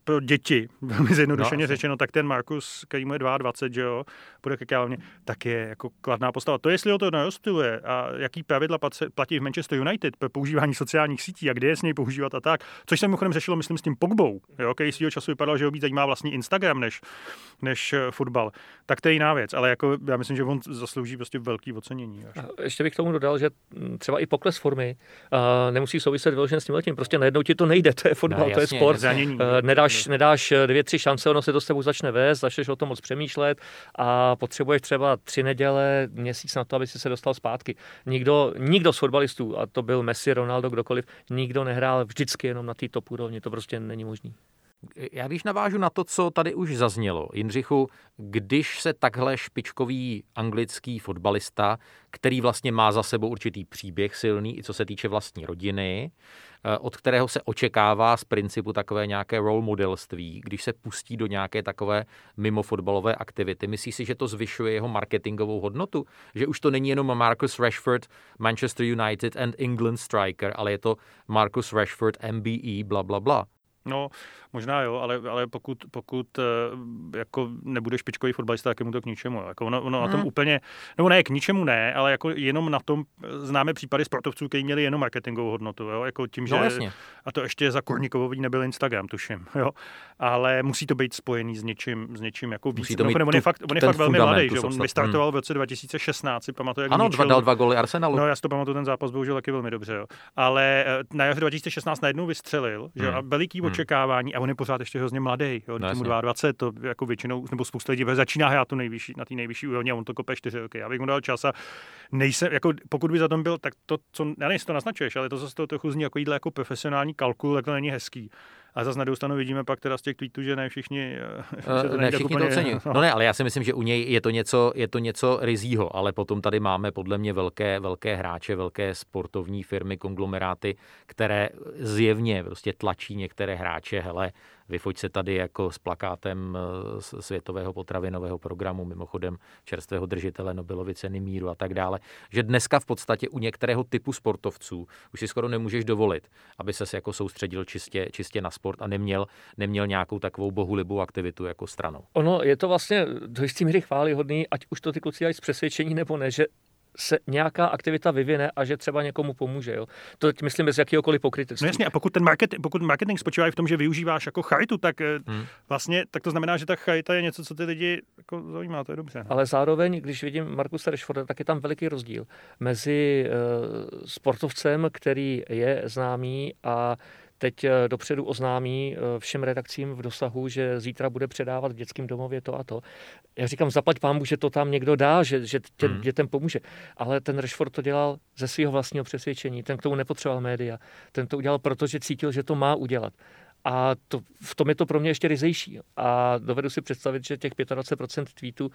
pro 0.04 0.20
děti, 0.20 0.68
velmi 0.82 1.14
zjednodušeně 1.14 1.62
no, 1.62 1.66
řečeno, 1.66 1.96
tak 1.96 2.12
ten 2.12 2.26
Markus, 2.26 2.84
který 2.88 3.04
mu 3.04 3.12
je 3.12 3.18
22, 3.18 3.68
že 3.74 3.80
jo, 3.80 4.04
bude 4.42 4.56
ke 4.56 4.66
kávně, 4.66 4.98
tak 5.24 5.46
je 5.46 5.66
jako 5.68 5.90
kladná 6.00 6.32
postava. 6.32 6.58
To, 6.58 6.70
jestli 6.70 6.90
ho 6.90 6.98
to 6.98 7.11
nerozptiluje 7.11 7.80
a 7.80 8.08
jaký 8.16 8.42
pravidla 8.42 8.78
platí 9.14 9.38
v 9.38 9.42
Manchester 9.42 9.78
United 9.78 10.16
pro 10.16 10.30
používání 10.30 10.74
sociálních 10.74 11.22
sítí 11.22 11.50
a 11.50 11.52
kde 11.52 11.68
je 11.68 11.76
s 11.76 11.82
něj 11.82 11.94
používat 11.94 12.34
a 12.34 12.40
tak, 12.40 12.61
což 12.87 13.00
se 13.00 13.08
mimochodem 13.08 13.32
řešilo, 13.32 13.56
myslím, 13.56 13.78
s 13.78 13.82
tím 13.82 13.96
Pogbou, 13.98 14.40
jo, 14.58 14.74
který 14.74 14.92
svýho 14.92 15.11
času 15.11 15.30
vypadal, 15.30 15.58
že 15.58 15.64
ho 15.64 15.70
víc 15.70 15.80
zajímá 15.80 16.06
vlastní 16.06 16.34
Instagram 16.34 16.80
než, 16.80 17.00
než 17.62 17.92
eh, 17.92 18.11
fotbal, 18.11 18.52
tak 18.87 19.00
to 19.00 19.08
je 19.08 19.12
jiná 19.12 19.34
věc, 19.34 19.54
ale 19.54 19.70
jako 19.70 19.96
já 20.08 20.16
myslím, 20.16 20.37
že 20.37 20.44
on 20.44 20.61
zaslouží 20.70 21.16
prostě 21.16 21.38
velký 21.38 21.72
ocenění. 21.72 22.24
Až. 22.26 22.44
Ještě 22.62 22.82
bych 22.82 22.92
k 22.92 22.96
tomu 22.96 23.12
dodal, 23.12 23.38
že 23.38 23.50
třeba 23.98 24.20
i 24.20 24.26
pokles 24.26 24.58
formy 24.58 24.96
uh, 25.32 25.74
nemusí 25.74 26.00
souviset 26.00 26.34
vyloženě 26.34 26.61
s 26.61 26.64
tím 26.64 26.74
letím. 26.74 26.96
Prostě 26.96 27.18
najednou 27.18 27.42
ti 27.42 27.54
to 27.54 27.66
nejde, 27.66 27.94
to 27.94 28.08
je 28.08 28.14
fotbal, 28.14 28.40
no, 28.40 28.48
jasně, 28.48 28.54
to 28.54 28.61
je 28.74 28.78
sport. 28.80 28.88
Zranění, 28.96 29.35
uh, 29.35 29.40
nedáš, 29.62 30.07
nedáš 30.07 30.53
dvě, 30.66 30.85
tři 30.85 30.98
šance, 30.98 31.31
ono 31.31 31.42
se 31.42 31.53
to 31.53 31.61
s 31.61 31.66
tebou 31.66 31.83
začne 31.83 32.11
vést, 32.11 32.40
začneš 32.40 32.68
o 32.68 32.77
tom 32.77 32.88
moc 32.88 33.01
přemýšlet 33.01 33.61
a 33.94 34.37
potřebuješ 34.37 34.83
třeba 34.83 35.16
tři 35.16 35.42
neděle, 35.42 36.09
měsíc 36.12 36.55
na 36.55 36.64
to, 36.64 36.77
aby 36.77 36.87
si 36.87 36.98
se 36.98 37.09
dostal 37.09 37.35
zpátky. 37.35 37.77
Nikdo, 38.07 38.55
nikdo 38.59 38.92
z 38.92 38.98
fotbalistů, 38.98 39.59
a 39.59 39.66
to 39.66 39.83
byl 39.83 40.03
Messi, 40.03 40.35
Ronaldo, 40.35 40.70
kdokoliv, 40.70 41.05
nikdo 41.31 41.64
nehrál 41.64 42.05
vždycky 42.05 42.46
jenom 42.46 42.66
na 42.66 42.74
té 42.74 42.88
top 42.88 43.11
úrovni, 43.11 43.40
to 43.40 43.51
prostě 43.51 43.81
není 43.81 44.05
možný. 44.05 44.35
Já 45.12 45.26
když 45.26 45.44
navážu 45.44 45.78
na 45.78 45.90
to, 45.90 46.04
co 46.04 46.30
tady 46.30 46.54
už 46.54 46.76
zaznělo, 46.76 47.28
Jindřichu, 47.34 47.88
když 48.16 48.80
se 48.80 48.92
takhle 48.92 49.38
špičkový 49.38 50.24
anglický 50.34 50.98
fotbalista, 50.98 51.78
který 52.10 52.40
vlastně 52.40 52.72
má 52.72 52.92
za 52.92 53.02
sebou 53.02 53.28
určitý 53.28 53.64
příběh 53.64 54.16
silný, 54.16 54.58
i 54.58 54.62
co 54.62 54.72
se 54.72 54.84
týče 54.84 55.08
vlastní 55.08 55.46
rodiny, 55.46 56.10
eh, 56.64 56.78
od 56.78 56.96
kterého 56.96 57.28
se 57.28 57.42
očekává 57.42 58.16
z 58.16 58.24
principu 58.24 58.72
takové 58.72 59.06
nějaké 59.06 59.38
role 59.38 59.62
modelství, 59.62 60.40
když 60.44 60.62
se 60.62 60.72
pustí 60.72 61.16
do 61.16 61.26
nějaké 61.26 61.62
takové 61.62 62.04
mimo 62.36 62.62
fotbalové 62.62 63.14
aktivity. 63.14 63.66
Myslíš 63.66 63.94
si, 63.94 64.04
že 64.04 64.14
to 64.14 64.28
zvyšuje 64.28 64.72
jeho 64.72 64.88
marketingovou 64.88 65.60
hodnotu? 65.60 66.06
Že 66.34 66.46
už 66.46 66.60
to 66.60 66.70
není 66.70 66.88
jenom 66.88 67.18
Marcus 67.18 67.58
Rashford, 67.58 68.06
Manchester 68.38 68.86
United 68.86 69.36
and 69.36 69.54
England 69.58 69.96
striker, 69.96 70.52
ale 70.56 70.70
je 70.70 70.78
to 70.78 70.96
Marcus 71.28 71.72
Rashford, 71.72 72.16
MBE, 72.32 72.84
bla, 72.84 73.02
bla, 73.02 73.20
bla. 73.20 73.46
No, 73.88 74.09
možná 74.53 74.83
jo, 74.83 74.94
ale, 74.94 75.20
ale 75.31 75.46
pokud, 75.46 75.79
pokud 75.90 76.38
eh, 76.38 76.42
jako 77.18 77.48
nebude 77.62 77.98
špičkový 77.98 78.33
fotbalista, 78.33 78.70
tak 78.70 78.81
je 78.81 78.85
mu 78.85 78.92
to 78.92 79.01
k 79.01 79.07
ničemu. 79.07 79.42
Jako 79.48 79.66
ono, 79.66 79.83
ono 79.83 79.98
hmm. 79.98 80.07
na 80.07 80.12
tom 80.12 80.20
hmm. 80.20 80.29
úplně, 80.29 80.61
nebo 80.98 81.09
ne, 81.09 81.22
k 81.22 81.31
ničemu 81.31 81.64
ne, 81.64 81.94
ale 81.94 82.11
jako 82.11 82.31
jenom 82.31 82.70
na 82.70 82.79
tom 82.81 83.05
známe 83.38 83.74
případy 83.74 84.05
sportovců, 84.05 84.48
kteří 84.48 84.64
měli 84.64 84.83
jenom 84.83 85.01
marketingovou 85.01 85.51
hodnotu. 85.51 85.85
Jo? 85.85 86.05
Jako 86.05 86.27
tím, 86.27 86.44
no, 86.44 86.59
že, 86.59 86.64
jasně. 86.64 86.92
A 87.24 87.33
to 87.33 87.42
ještě 87.42 87.70
za 87.70 87.81
Korníkovový 87.81 88.40
nebyl 88.40 88.62
Instagram, 88.62 89.09
tuším. 89.09 89.46
Jo? 89.55 89.70
Ale 90.18 90.62
musí 90.62 90.87
to 90.87 90.94
být 90.94 91.14
spojený 91.14 91.57
s 91.57 91.62
něčím, 91.62 92.16
s 92.16 92.20
něčím 92.20 92.53
jako 92.53 92.72
víc. 92.72 92.96
to 92.96 93.05
mít 93.05 93.16
on 93.20 93.35
je 93.35 93.40
fakt, 93.40 93.62
on 93.70 93.77
je 93.77 93.81
fakt 93.81 93.96
velmi 93.96 94.18
mladý. 94.18 94.48
Že? 94.48 94.61
On 94.61 94.83
vystartoval 94.83 95.29
hmm. 95.29 95.33
v 95.33 95.35
roce 95.35 95.55
2016, 95.55 96.44
si 96.44 96.53
pamatuju, 96.53 96.85
jak 96.85 96.92
Ano, 96.92 97.05
ničil, 97.05 97.27
dal 97.27 97.40
dva 97.40 97.55
goly 97.55 97.77
Arsenalu. 97.77 98.16
No, 98.16 98.27
já 98.27 98.37
si 98.37 98.42
to 98.42 98.48
pamatuju, 98.48 98.74
ten 98.74 98.85
zápas 98.85 99.11
bohužel 99.11 99.35
taky 99.35 99.51
velmi 99.51 99.70
dobře. 99.70 99.94
Jo? 99.94 100.07
Ale 100.37 100.85
eh, 100.87 101.05
na 101.14 101.24
jaře 101.24 101.40
2016 101.40 102.01
najednou 102.01 102.27
vystřelil, 102.27 102.90
že? 102.94 103.07
Hmm. 103.07 103.16
a 103.16 103.20
veliký 103.20 103.61
hmm 103.61 103.68
očekávání 103.78 104.34
a 104.34 104.40
on 104.40 104.48
je 104.48 104.54
pořád 104.54 104.80
ještě 104.80 104.98
hrozně 104.98 105.20
mladý, 105.20 105.62
jo, 105.68 105.78
no, 105.78 105.94
22, 105.94 106.52
to 106.56 106.72
jako 106.82 107.06
většinou, 107.06 107.44
nebo 107.50 107.64
spousta 107.64 107.92
lidí 107.92 108.04
začíná 108.12 108.48
hrát 108.48 108.68
tu 108.68 108.76
nejvyšší, 108.76 109.12
na 109.16 109.24
té 109.24 109.34
nejvyšší 109.34 109.66
úrovni 109.66 109.90
a 109.90 109.94
on 109.94 110.04
to 110.04 110.14
kope 110.14 110.36
4 110.36 110.58
roky. 110.58 110.78
Já 110.78 110.88
bych 110.88 111.00
mu 111.00 111.06
dal 111.06 111.20
čas 111.20 111.44
a 111.44 111.52
nejsem, 112.12 112.52
jako 112.52 112.72
pokud 112.88 113.10
by 113.10 113.18
za 113.18 113.28
tom 113.28 113.42
byl, 113.42 113.58
tak 113.58 113.74
to, 113.86 113.98
co, 114.12 114.26
já 114.38 114.48
nejsem 114.48 114.66
to 114.66 114.72
naznačuješ, 114.72 115.16
ale 115.16 115.28
to 115.28 115.36
zase 115.36 115.54
to 115.54 115.66
trochu 115.66 115.90
zní 115.90 116.02
jako, 116.02 116.18
jako 116.18 116.50
profesionální 116.50 117.14
kalkul, 117.14 117.54
tak 117.54 117.64
to 117.64 117.72
není 117.72 117.90
hezký. 117.90 118.30
A 118.78 118.84
zase 118.84 118.98
na 118.98 119.04
druhou 119.04 119.16
stranu 119.16 119.36
vidíme 119.36 119.64
pak 119.64 119.80
teda 119.80 119.98
z 119.98 120.02
těch 120.02 120.16
tweetů, 120.16 120.42
že 120.42 120.56
ne 120.56 120.68
všichni, 120.68 121.16
uh, 121.90 121.96
ne 121.96 122.10
všichni 122.10 122.36
to 122.36 122.46
ocení. 122.46 122.72
No. 122.86 122.92
no 122.92 123.00
ne, 123.00 123.12
ale 123.12 123.24
já 123.24 123.32
si 123.32 123.44
myslím, 123.44 123.62
že 123.62 123.74
u 123.74 123.82
něj 123.82 124.04
je 124.08 124.20
to 124.20 124.30
něco, 124.30 124.72
je 124.74 124.88
to 124.88 124.98
něco 124.98 125.38
rizího, 125.42 125.96
ale 125.96 126.12
potom 126.12 126.40
tady 126.40 126.60
máme 126.60 126.92
podle 126.92 127.18
mě 127.18 127.32
velké, 127.32 127.80
velké 127.80 128.16
hráče, 128.16 128.56
velké 128.56 128.94
sportovní 128.94 129.62
firmy, 129.62 129.96
konglomeráty, 129.96 130.76
které 131.06 131.48
zjevně 131.78 132.44
prostě 132.44 132.72
tlačí 132.72 133.16
některé 133.16 133.54
hráče, 133.54 134.00
hele, 134.00 134.32
vyfoť 134.68 134.98
se 134.98 135.09
tady 135.09 135.35
jako 135.35 135.70
s 135.70 135.78
plakátem 135.78 136.59
eh, 136.59 137.20
Světového 137.20 137.72
potravinového 137.72 138.38
programu, 138.38 138.85
mimochodem 138.85 139.37
čerstvého 139.64 140.07
držitele 140.07 140.54
Nobelovy 140.54 140.94
ceny 140.94 141.20
míru 141.20 141.48
a 141.48 141.54
tak 141.54 141.74
dále, 141.74 141.98
že 142.31 142.42
dneska 142.42 142.81
v 142.81 142.87
podstatě 142.87 143.28
u 143.28 143.38
některého 143.38 143.85
typu 143.85 144.12
sportovců 144.12 144.87
už 145.14 145.20
si 145.20 145.28
skoro 145.28 145.48
nemůžeš 145.48 145.85
dovolit, 145.85 146.28
aby 146.59 146.72
se 146.72 146.85
jako 146.96 147.12
soustředil 147.12 147.64
čistě, 147.64 148.09
čistě 148.12 148.40
na 148.40 148.50
sport 148.50 148.83
a 148.83 148.87
neměl, 148.87 149.26
neměl 149.57 149.87
nějakou 149.87 150.18
takovou 150.18 150.50
bohulibou 150.50 151.00
aktivitu 151.00 151.44
jako 151.44 151.66
stranou. 151.66 152.04
Ono 152.12 152.42
je 152.42 152.57
to 152.57 152.68
vlastně 152.68 153.07
do 153.26 153.42
jistý 153.42 153.64
míry 153.64 153.81
chválihodný, 153.81 154.48
ať 154.48 154.66
už 154.70 154.81
to 154.81 154.92
ty 154.92 155.00
kluci 155.00 155.24
z 155.33 155.40
přesvědčení 155.40 155.94
nebo 155.94 156.16
ne, 156.16 156.31
že 156.31 156.46
se 156.96 157.18
nějaká 157.27 157.66
aktivita 157.66 158.11
vyvine 158.11 158.51
a 158.57 158.64
že 158.64 158.77
třeba 158.77 159.03
někomu 159.03 159.35
pomůže. 159.35 159.74
Jo? 159.74 159.87
To 160.18 160.27
teď 160.27 160.42
myslím 160.42 160.66
bez 160.66 160.79
jakéhokoliv 160.79 161.20
pokrytectví. 161.20 161.64
No 161.64 161.68
jasně, 161.68 161.87
a 161.87 161.90
pokud 161.90 162.12
ten 162.12 162.24
marketing, 162.24 162.62
pokud 162.62 162.83
marketing 162.83 163.18
spočívá 163.18 163.51
v 163.51 163.55
tom, 163.55 163.68
že 163.68 163.77
využíváš 163.77 164.27
jako 164.27 164.42
charitu, 164.42 164.79
tak 164.79 165.01
eh, 165.01 165.18
hmm. 165.27 165.44
vlastně 165.68 166.05
tak 166.11 166.22
to 166.22 166.31
znamená, 166.31 166.57
že 166.57 166.66
ta 166.66 166.77
charita 166.77 167.14
je 167.14 167.22
něco, 167.22 167.44
co 167.44 167.55
ty 167.55 167.64
lidi 167.64 168.03
jako 168.16 168.53
zajímá, 168.53 168.85
to 168.85 168.92
je 168.92 168.96
dobře. 168.96 169.24
Ale 169.29 169.46
zároveň, 169.46 170.01
když 170.01 170.22
vidím 170.22 170.57
Markusa 170.57 170.90
Rashforda, 170.90 171.24
tak 171.24 171.38
je 171.38 171.44
tam 171.44 171.61
veliký 171.61 171.88
rozdíl 171.88 172.27
mezi 172.61 173.27
uh, 173.29 174.01
sportovcem, 174.07 174.88
který 174.92 175.42
je 175.48 175.83
známý 175.85 176.55
a 176.64 176.96
teď 177.38 177.64
eh, 177.64 177.70
dopředu 177.88 178.24
oznámí 178.24 178.96
eh, 178.96 179.01
všem 179.18 179.42
redakcím 179.42 179.92
v 179.92 180.03
dosahu, 180.03 180.48
že 180.48 180.81
zítra 180.81 181.11
bude 181.11 181.27
předávat 181.27 181.72
v 181.72 181.74
dětském 181.74 182.07
domově 182.07 182.40
to 182.40 182.55
a 182.55 182.64
to. 182.64 182.81
Já 183.38 183.46
říkám, 183.46 183.70
zaplať 183.70 183.98
pámu, 183.98 184.24
že 184.24 184.37
to 184.37 184.51
tam 184.51 184.70
někdo 184.70 184.96
dá, 184.96 185.22
že, 185.22 185.46
že 185.46 185.61
těm 185.77 185.92
hmm. 185.92 186.01
dětem 186.01 186.29
pomůže. 186.29 186.61
Ale 186.96 187.20
ten 187.20 187.38
Rashford 187.38 187.72
to 187.72 187.83
dělal 187.83 188.16
ze 188.37 188.48
svého 188.48 188.72
vlastního 188.72 189.05
přesvědčení. 189.05 189.62
Ten 189.62 189.77
k 189.77 189.83
tomu 189.83 189.94
nepotřeboval 189.94 190.40
média. 190.40 190.79
Ten 191.12 191.27
to 191.27 191.37
udělal, 191.37 191.59
protože 191.59 192.01
cítil, 192.01 192.33
že 192.33 192.42
to 192.42 192.55
má 192.55 192.74
udělat. 192.74 193.12
A 193.64 193.94
to, 194.09 194.21
v 194.42 194.55
tom 194.55 194.68
je 194.68 194.75
to 194.75 194.87
pro 194.87 195.01
mě 195.01 195.11
ještě 195.11 195.29
rizejší. 195.29 195.79
A 195.97 196.38
dovedu 196.38 196.71
si 196.71 196.81
představit, 196.81 197.25
že 197.27 197.37
těch 197.37 197.53
25% 197.53 198.25
tweetů 198.35 198.71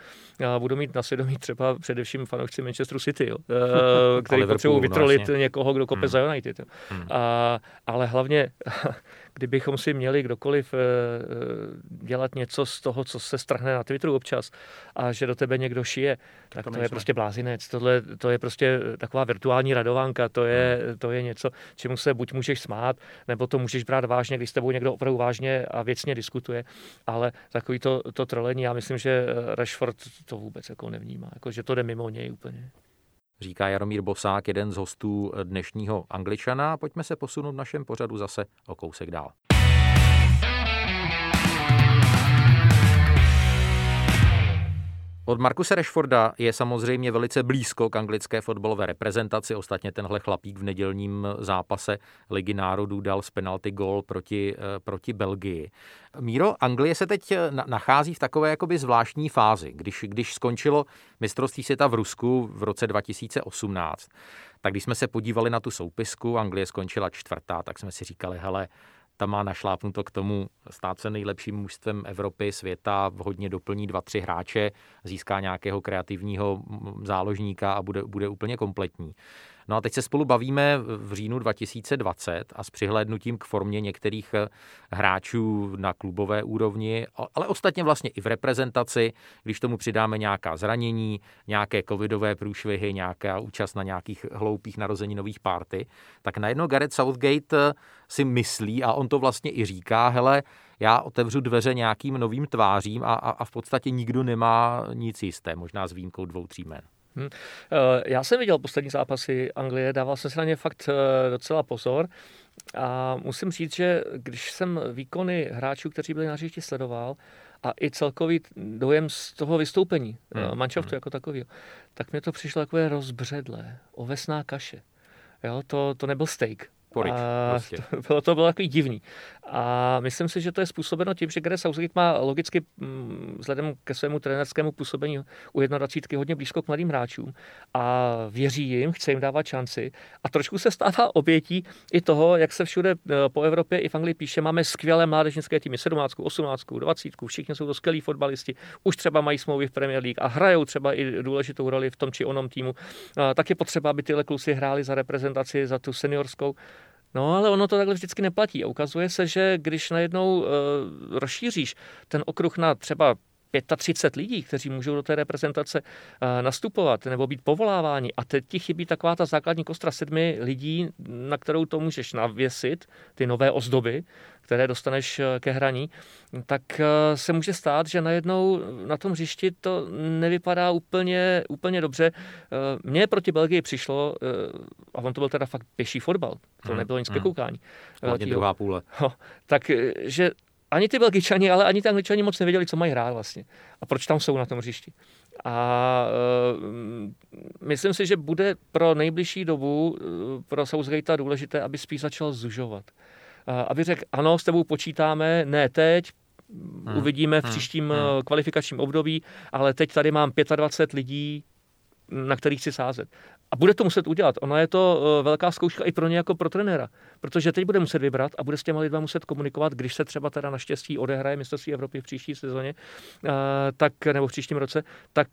budou 0.60 0.76
mít 0.76 0.96
na 0.96 1.04
svědomí 1.04 1.38
třeba 1.38 1.80
především 1.80 2.26
fanoušci 2.26 2.62
Manchesteru 2.62 3.00
City, 3.00 3.30
jo, 3.30 3.38
eh, 3.50 4.22
který 4.24 4.48
potřebují 4.48 4.82
vytrolit 4.82 5.18
vlastně. 5.18 5.38
někoho, 5.38 5.74
kdo 5.74 5.88
kope 5.88 6.00
hmm. 6.00 6.08
za 6.08 6.26
United. 6.26 6.60
Jo. 6.60 6.66
Hmm. 6.90 7.08
A, 7.12 7.60
ale 7.88 8.06
hlavně 8.06 8.52
kdybychom 9.34 9.78
si 9.78 9.94
měli 9.94 10.24
kdokoliv 10.24 10.74
eh, 10.74 10.78
eh, 10.78 12.06
dělat 12.06 12.36
něco 12.36 12.66
z 12.66 12.82
toho, 12.82 13.04
co 13.04 13.20
se 13.20 13.38
strhne 13.38 13.74
na 13.74 13.84
Twitteru 13.84 14.16
občas 14.16 14.52
a 14.96 15.12
že 15.12 15.28
do 15.28 15.36
tebe 15.36 15.58
někdo 15.58 15.84
šije, 15.84 16.18
tak 16.50 16.66
to, 16.66 16.72
to 16.72 16.82
je 16.82 16.90
prostě 16.90 17.14
blázinec. 17.14 17.68
Tohle 17.68 18.02
to 18.02 18.30
je 18.30 18.40
prostě 18.40 18.80
taková 18.98 19.24
virtuální 19.24 19.74
radovánka, 19.74 20.30
to 20.30 20.46
je, 20.46 20.82
hmm. 20.88 20.98
to 20.98 21.12
je 21.12 21.22
něco, 21.22 21.50
čemu 21.76 21.98
se 21.98 22.14
buď 22.14 22.34
můžeš 22.34 22.60
smát, 22.60 22.98
nebo 23.28 23.48
to 23.48 23.60
můžeš 23.60 23.84
brát 23.84 24.06
vážně, 24.06 24.38
když 24.38 24.50
s 24.50 24.54
tebou 24.54 24.72
někdo 24.72 24.94
opravdu 24.94 25.18
vážně 25.18 25.66
a 25.66 25.84
věcně 25.84 26.16
diskutuje, 26.16 26.64
ale 27.08 27.32
takový 27.52 27.80
to, 27.80 28.02
to 28.14 28.26
trolení, 28.26 28.64
já 28.64 28.74
myslím, 28.74 28.98
že 28.98 29.26
Rashford 29.56 29.96
to 30.26 30.38
vůbec 30.38 30.70
jako 30.70 30.90
nevnímá, 30.90 31.30
jako, 31.34 31.52
že 31.52 31.64
to 31.64 31.76
jde 31.76 31.84
mimo 31.84 32.10
něj 32.10 32.32
úplně 32.32 32.72
říká 33.42 33.68
Jaromír 33.68 34.02
Bosák, 34.02 34.48
jeden 34.48 34.72
z 34.72 34.78
hostů 34.78 35.32
dnešního 35.44 36.06
Angličana. 36.10 36.78
Pojďme 36.78 37.04
se 37.04 37.16
posunout 37.16 37.52
v 37.52 37.56
našem 37.56 37.86
pořadu 37.86 38.18
zase 38.18 38.46
o 38.68 38.76
kousek 38.76 39.12
dál. 39.12 39.32
Od 45.26 45.40
Markuse 45.40 45.76
Rashforda 45.76 46.34
je 46.38 46.54
samozřejmě 46.54 47.12
velice 47.12 47.44
blízko 47.44 47.90
k 47.90 47.96
anglické 47.96 48.42
fotbalové 48.42 48.86
reprezentaci. 48.86 49.56
Ostatně 49.56 49.92
tenhle 49.92 50.20
chlapík 50.20 50.60
v 50.60 50.64
nedělním 50.64 51.28
zápase 51.40 51.98
Ligy 52.30 52.54
národů 52.54 53.02
dal 53.02 53.22
z 53.22 53.30
penalty 53.30 53.72
gol 53.72 54.02
proti, 54.02 54.56
eh, 54.58 54.80
proti 54.80 55.14
Belgii. 55.14 55.72
Míro, 56.20 56.64
Anglie 56.64 56.96
se 56.96 57.08
teď 57.08 57.32
eh, 57.32 57.52
nachází 57.52 58.14
v 58.14 58.20
takové 58.20 58.50
jakoby 58.50 58.78
zvláštní 58.78 59.30
fázi. 59.30 59.72
Když, 59.76 60.06
když 60.08 60.34
skončilo 60.34 60.86
mistrovství 61.20 61.64
světa 61.64 61.88
v 61.88 61.94
Rusku 61.94 62.50
v 62.54 62.64
roce 62.64 62.88
2018, 62.88 64.08
tak 64.62 64.74
když 64.74 64.84
jsme 64.84 64.96
se 64.96 65.08
podívali 65.08 65.50
na 65.50 65.60
tu 65.60 65.72
soupisku, 65.72 66.38
Anglie 66.38 66.66
skončila 66.66 67.10
čtvrtá, 67.10 67.64
tak 67.64 67.80
jsme 67.80 67.92
si 67.92 68.06
říkali, 68.06 68.38
hele, 68.38 68.68
ta 69.18 69.26
má 69.26 69.44
našlápnuto 69.44 70.04
k 70.04 70.12
tomu 70.12 70.48
stát 70.70 71.00
se 71.00 71.10
nejlepším 71.10 71.56
mužstvem 71.56 72.04
Evropy, 72.06 72.52
světa, 72.52 73.12
hodně 73.18 73.50
doplní 73.50 73.88
dva, 73.88 74.02
tři 74.02 74.20
hráče, 74.20 74.72
získá 75.04 75.40
nějakého 75.40 75.82
kreativního 75.82 76.64
záložníka 77.04 77.74
a 77.74 77.82
bude, 77.82 78.04
bude 78.04 78.28
úplně 78.28 78.58
kompletní. 78.58 79.14
No 79.68 79.76
a 79.76 79.82
teď 79.82 79.94
se 79.94 80.02
spolu 80.02 80.26
bavíme 80.26 80.78
v 80.78 81.14
říjnu 81.14 81.40
2020 81.40 82.54
a 82.56 82.64
s 82.64 82.70
přihlédnutím 82.70 83.38
k 83.38 83.44
formě 83.44 83.82
některých 83.82 84.34
eh, 84.34 84.48
hráčů 84.92 85.76
na 85.76 85.94
klubové 85.94 86.44
úrovni, 86.44 87.08
ale 87.36 87.48
ostatně 87.48 87.84
vlastně 87.84 88.10
i 88.10 88.22
v 88.22 88.26
reprezentaci, 88.26 89.14
když 89.44 89.60
tomu 89.60 89.78
přidáme 89.78 90.18
nějaká 90.18 90.58
zranění, 90.58 91.20
nějaké 91.48 91.84
covidové 91.90 92.36
průšvihy, 92.36 92.94
nějaká 92.94 93.40
účast 93.40 93.76
na 93.76 93.84
nějakých 93.84 94.26
hloupých 94.32 94.78
nových 95.08 95.40
párty, 95.40 95.86
tak 96.22 96.38
najednou 96.38 96.68
Gareth 96.68 96.94
Southgate 96.94 97.70
eh, 97.70 97.74
si 98.08 98.26
myslí, 98.26 98.84
a 98.84 98.94
on 98.94 99.08
to 99.08 99.20
vlastně 99.20 99.52
i 99.52 99.66
říká, 99.66 100.10
hele, 100.10 100.44
já 100.80 101.02
otevřu 101.02 101.42
dveře 101.42 101.74
nějakým 101.74 102.18
novým 102.18 102.46
tvářím 102.46 103.04
a, 103.04 103.14
a, 103.14 103.30
a 103.30 103.46
v 103.46 103.52
podstatě 103.52 103.90
nikdo 103.90 104.24
nemá 104.24 104.88
nic 104.94 105.24
jisté, 105.24 105.56
možná 105.56 105.88
s 105.88 105.92
výjimkou 105.92 106.26
dvou, 106.26 106.48
tří 106.48 106.64
men. 106.64 106.82
Hmm. 107.16 107.30
Já 108.06 108.24
jsem 108.24 108.40
viděl 108.40 108.60
poslední 108.60 108.90
zápasy 108.90 109.52
Anglie, 109.54 109.94
dával 109.94 110.18
jsem 110.18 110.32
se 110.32 110.40
na 110.40 110.46
ně 110.46 110.56
fakt 110.56 110.90
eh, 110.90 111.30
docela 111.30 111.64
pozor 111.64 112.10
a 112.74 113.16
musím 113.16 113.52
říct, 113.52 113.76
že 113.76 114.04
když 114.18 114.52
jsem 114.52 114.80
výkony 114.92 115.50
hráčů, 115.54 115.90
kteří 115.90 116.14
byli 116.14 116.28
na 116.28 116.34
hřišti 116.34 116.62
sledoval 116.62 117.16
a 117.64 117.74
i 117.82 117.92
celkový 117.92 118.42
dojem 118.56 119.10
z 119.10 119.34
toho 119.34 119.58
vystoupení 119.58 120.18
hmm. 120.36 120.46
Eh, 120.52 120.56
manšaftu 120.56 120.90
hmm. 120.90 120.96
jako 120.96 121.10
takového, 121.10 121.46
tak 121.94 122.12
mě 122.12 122.22
to 122.22 122.32
přišlo 122.32 122.62
takové 122.62 122.90
rozbředlé, 122.90 123.78
ovesná 123.92 124.44
kaše. 124.44 124.82
Jo, 125.44 125.62
to, 125.68 125.94
to 125.98 126.08
nebyl 126.08 126.26
steak. 126.28 126.73
Porič, 126.94 127.14
a 127.14 127.50
prostě. 127.52 127.78
to, 127.90 128.02
bylo, 128.08 128.22
to 128.22 128.36
bylo 128.36 128.48
takový 128.48 128.68
divný. 128.68 129.02
A 129.48 130.00
myslím 130.00 130.30
si, 130.30 130.42
že 130.42 130.52
to 130.52 130.62
je 130.62 130.68
způsobeno 130.68 131.14
tím, 131.14 131.30
že 131.30 131.42
Gareth 131.42 131.62
Southgate 131.62 131.92
má 131.96 132.18
logicky 132.18 132.62
mm, 132.78 133.36
vzhledem 133.40 133.74
ke 133.84 133.94
svému 133.94 134.20
trenerskému 134.20 134.72
působení 134.72 135.20
u 135.54 135.62
21 135.62 136.18
hodně 136.18 136.36
blízko 136.36 136.62
k 136.62 136.68
mladým 136.68 136.90
hráčům 136.90 137.34
a 137.74 138.16
věří 138.30 138.70
jim, 138.70 138.92
chce 138.92 139.12
jim 139.12 139.20
dávat 139.20 139.46
šanci 139.46 139.92
a 140.24 140.30
trošku 140.30 140.58
se 140.58 140.72
stává 140.72 141.16
obětí 141.16 141.64
i 141.94 142.02
toho, 142.02 142.38
jak 142.38 142.54
se 142.54 142.66
všude 142.66 142.92
e, 142.92 142.96
po 143.30 143.42
Evropě 143.42 143.80
i 143.80 143.90
v 143.90 143.96
Anglii 143.96 144.14
píše, 144.14 144.42
máme 144.42 144.64
skvělé 144.64 145.06
mládežnické 145.06 145.60
týmy, 145.60 145.78
17, 145.78 146.14
18, 146.18 146.64
20, 146.80 147.14
všichni 147.28 147.56
jsou 147.56 147.66
to 147.66 147.74
skvělí 147.74 148.02
fotbalisti, 148.02 148.56
už 148.84 148.96
třeba 148.96 149.22
mají 149.22 149.38
smlouvy 149.38 149.68
v 149.68 149.72
Premier 149.72 150.04
League 150.04 150.18
a 150.22 150.28
hrajou 150.28 150.66
třeba 150.66 150.94
i 150.94 151.12
důležitou 151.22 151.70
roli 151.70 151.90
v 151.90 151.96
tom 151.96 152.12
či 152.12 152.26
onom 152.26 152.50
týmu. 152.50 152.76
Tak 153.36 153.50
je 153.50 153.56
potřeba, 153.56 153.90
aby 153.90 154.04
tyhle 154.04 154.24
kluci 154.24 154.54
hráli 154.54 154.84
za 154.84 154.96
reprezentaci, 154.96 155.68
za 155.68 155.80
tu 155.80 155.94
seniorskou. 155.94 156.56
No, 157.16 157.36
ale 157.36 157.50
ono 157.50 157.68
to 157.68 157.78
takhle 157.78 157.94
vždycky 157.94 158.22
neplatí. 158.22 158.64
A 158.64 158.68
ukazuje 158.68 159.10
se, 159.10 159.28
že 159.28 159.58
když 159.58 159.90
najednou 159.90 160.40
uh, 160.40 160.48
rozšíříš 161.12 161.76
ten 162.08 162.24
okruh 162.26 162.58
na 162.58 162.76
třeba 162.76 163.16
35 163.78 164.16
lidí, 164.16 164.44
kteří 164.44 164.70
můžou 164.70 164.96
do 164.96 165.04
té 165.04 165.16
reprezentace 165.16 165.82
uh, 165.82 165.88
nastupovat 166.42 167.06
nebo 167.06 167.28
být 167.28 167.42
povoláváni. 167.44 168.14
A 168.18 168.26
teď 168.26 168.46
ti 168.48 168.60
chybí 168.60 168.86
taková 168.86 169.16
ta 169.16 169.26
základní 169.26 169.64
kostra 169.64 169.92
sedmi 169.92 170.38
lidí, 170.42 170.90
na 171.08 171.38
kterou 171.38 171.66
to 171.66 171.80
můžeš 171.80 172.14
navěsit, 172.14 172.86
ty 173.16 173.28
nové 173.28 173.52
ozdoby, 173.52 174.04
které 174.44 174.68
dostaneš 174.68 175.20
eh, 175.20 175.40
ke 175.40 175.52
hraní, 175.52 175.90
tak 176.46 176.62
eh, 176.80 177.18
se 177.18 177.34
může 177.34 177.54
stát, 177.54 177.88
že 177.88 178.02
najednou 178.02 178.62
na 178.86 178.98
tom 178.98 179.12
hřišti 179.12 179.52
to 179.52 179.88
nevypadá 180.20 180.72
úplně, 180.72 181.44
úplně 181.50 181.82
dobře. 181.82 182.12
Eh, 182.16 182.80
mně 182.84 183.08
proti 183.08 183.32
Belgii 183.32 183.62
přišlo, 183.62 184.16
a 184.96 184.98
on 184.98 185.14
to 185.14 185.22
byl 185.22 185.30
teda 185.30 185.46
fakt 185.46 185.68
pěší 185.76 186.00
fotbal, 186.00 186.34
to 186.64 186.70
hmm. 186.70 186.78
nebylo 186.78 187.00
nic 187.00 187.10
hmm. 187.10 187.18
ke 187.18 187.24
koukání. 187.24 187.60
Hlavně 188.04 188.26
druhá 188.26 188.54
půle. 188.54 188.82
No, 189.02 189.14
tak, 189.46 189.72
že 190.00 190.32
ani 190.72 190.90
ty 190.90 191.00
Belgičani, 191.00 191.52
ale 191.52 191.66
ani 191.66 191.82
ty 191.82 191.90
Angličani 191.90 192.24
moc 192.24 192.40
nevěděli, 192.40 192.66
co 192.66 192.78
mají 192.78 192.92
hrát 192.92 193.14
vlastně 193.14 193.46
a 193.82 193.86
proč 193.86 194.06
tam 194.06 194.20
jsou 194.20 194.38
na 194.38 194.46
tom 194.46 194.58
hřišti. 194.58 194.94
A 195.46 196.08
uh, 196.62 197.68
myslím 197.68 197.94
si, 197.94 198.06
že 198.06 198.18
bude 198.18 198.56
pro 198.72 198.96
nejbližší 198.96 199.46
dobu 199.46 199.98
pro 200.48 200.66
Southgate 200.66 201.18
důležité, 201.18 201.62
aby 201.62 201.78
spíš 201.78 202.02
začal 202.02 202.34
zužovat. 202.34 202.84
Eh, 203.48 203.66
aby 203.68 203.84
řekl, 203.84 204.02
ano, 204.12 204.40
s 204.40 204.44
tebou 204.44 204.64
počítáme, 204.64 205.46
ne 205.46 205.70
teď, 205.70 206.12
hmm. 206.50 206.98
uvidíme 206.98 207.42
v 207.42 207.44
hmm. 207.44 207.52
příštím 207.52 207.90
hmm. 207.90 208.22
kvalifikačním 208.26 208.80
období, 208.80 209.24
ale 209.52 209.74
teď 209.74 209.94
tady 209.94 210.12
mám 210.12 210.32
25 210.56 210.98
lidí, 210.98 211.44
na 212.10 212.36
kterých 212.36 212.60
chci 212.60 212.72
sázet. 212.72 213.10
A 213.52 213.56
bude 213.56 213.74
to 213.74 213.84
muset 213.84 214.08
udělat. 214.08 214.36
Ono 214.42 214.58
je 214.58 214.68
to 214.68 215.04
eh, 215.20 215.24
velká 215.24 215.52
zkouška 215.52 215.84
i 215.84 215.92
pro 215.92 216.08
ně 216.08 216.18
jako 216.18 216.36
pro 216.36 216.50
trenéra, 216.50 216.88
protože 217.20 217.52
teď 217.52 217.66
bude 217.66 217.80
muset 217.80 218.02
vybrat 218.02 218.32
a 218.38 218.44
bude 218.44 218.58
s 218.58 218.64
těma 218.64 218.80
lidmi 218.80 219.00
muset 219.00 219.26
komunikovat, 219.26 219.74
když 219.74 219.94
se 219.94 220.06
třeba 220.06 220.30
teda 220.30 220.50
naštěstí 220.50 220.98
odehraje 220.98 221.38
mistrovství 221.38 221.74
Evropy 221.74 222.02
v 222.02 222.04
příští 222.04 222.36
sezóně, 222.36 222.74
tak, 223.78 223.94
nebo 224.14 224.28
v 224.28 224.32
příštím 224.32 224.58
roce, 224.58 224.84
tak 225.14 225.28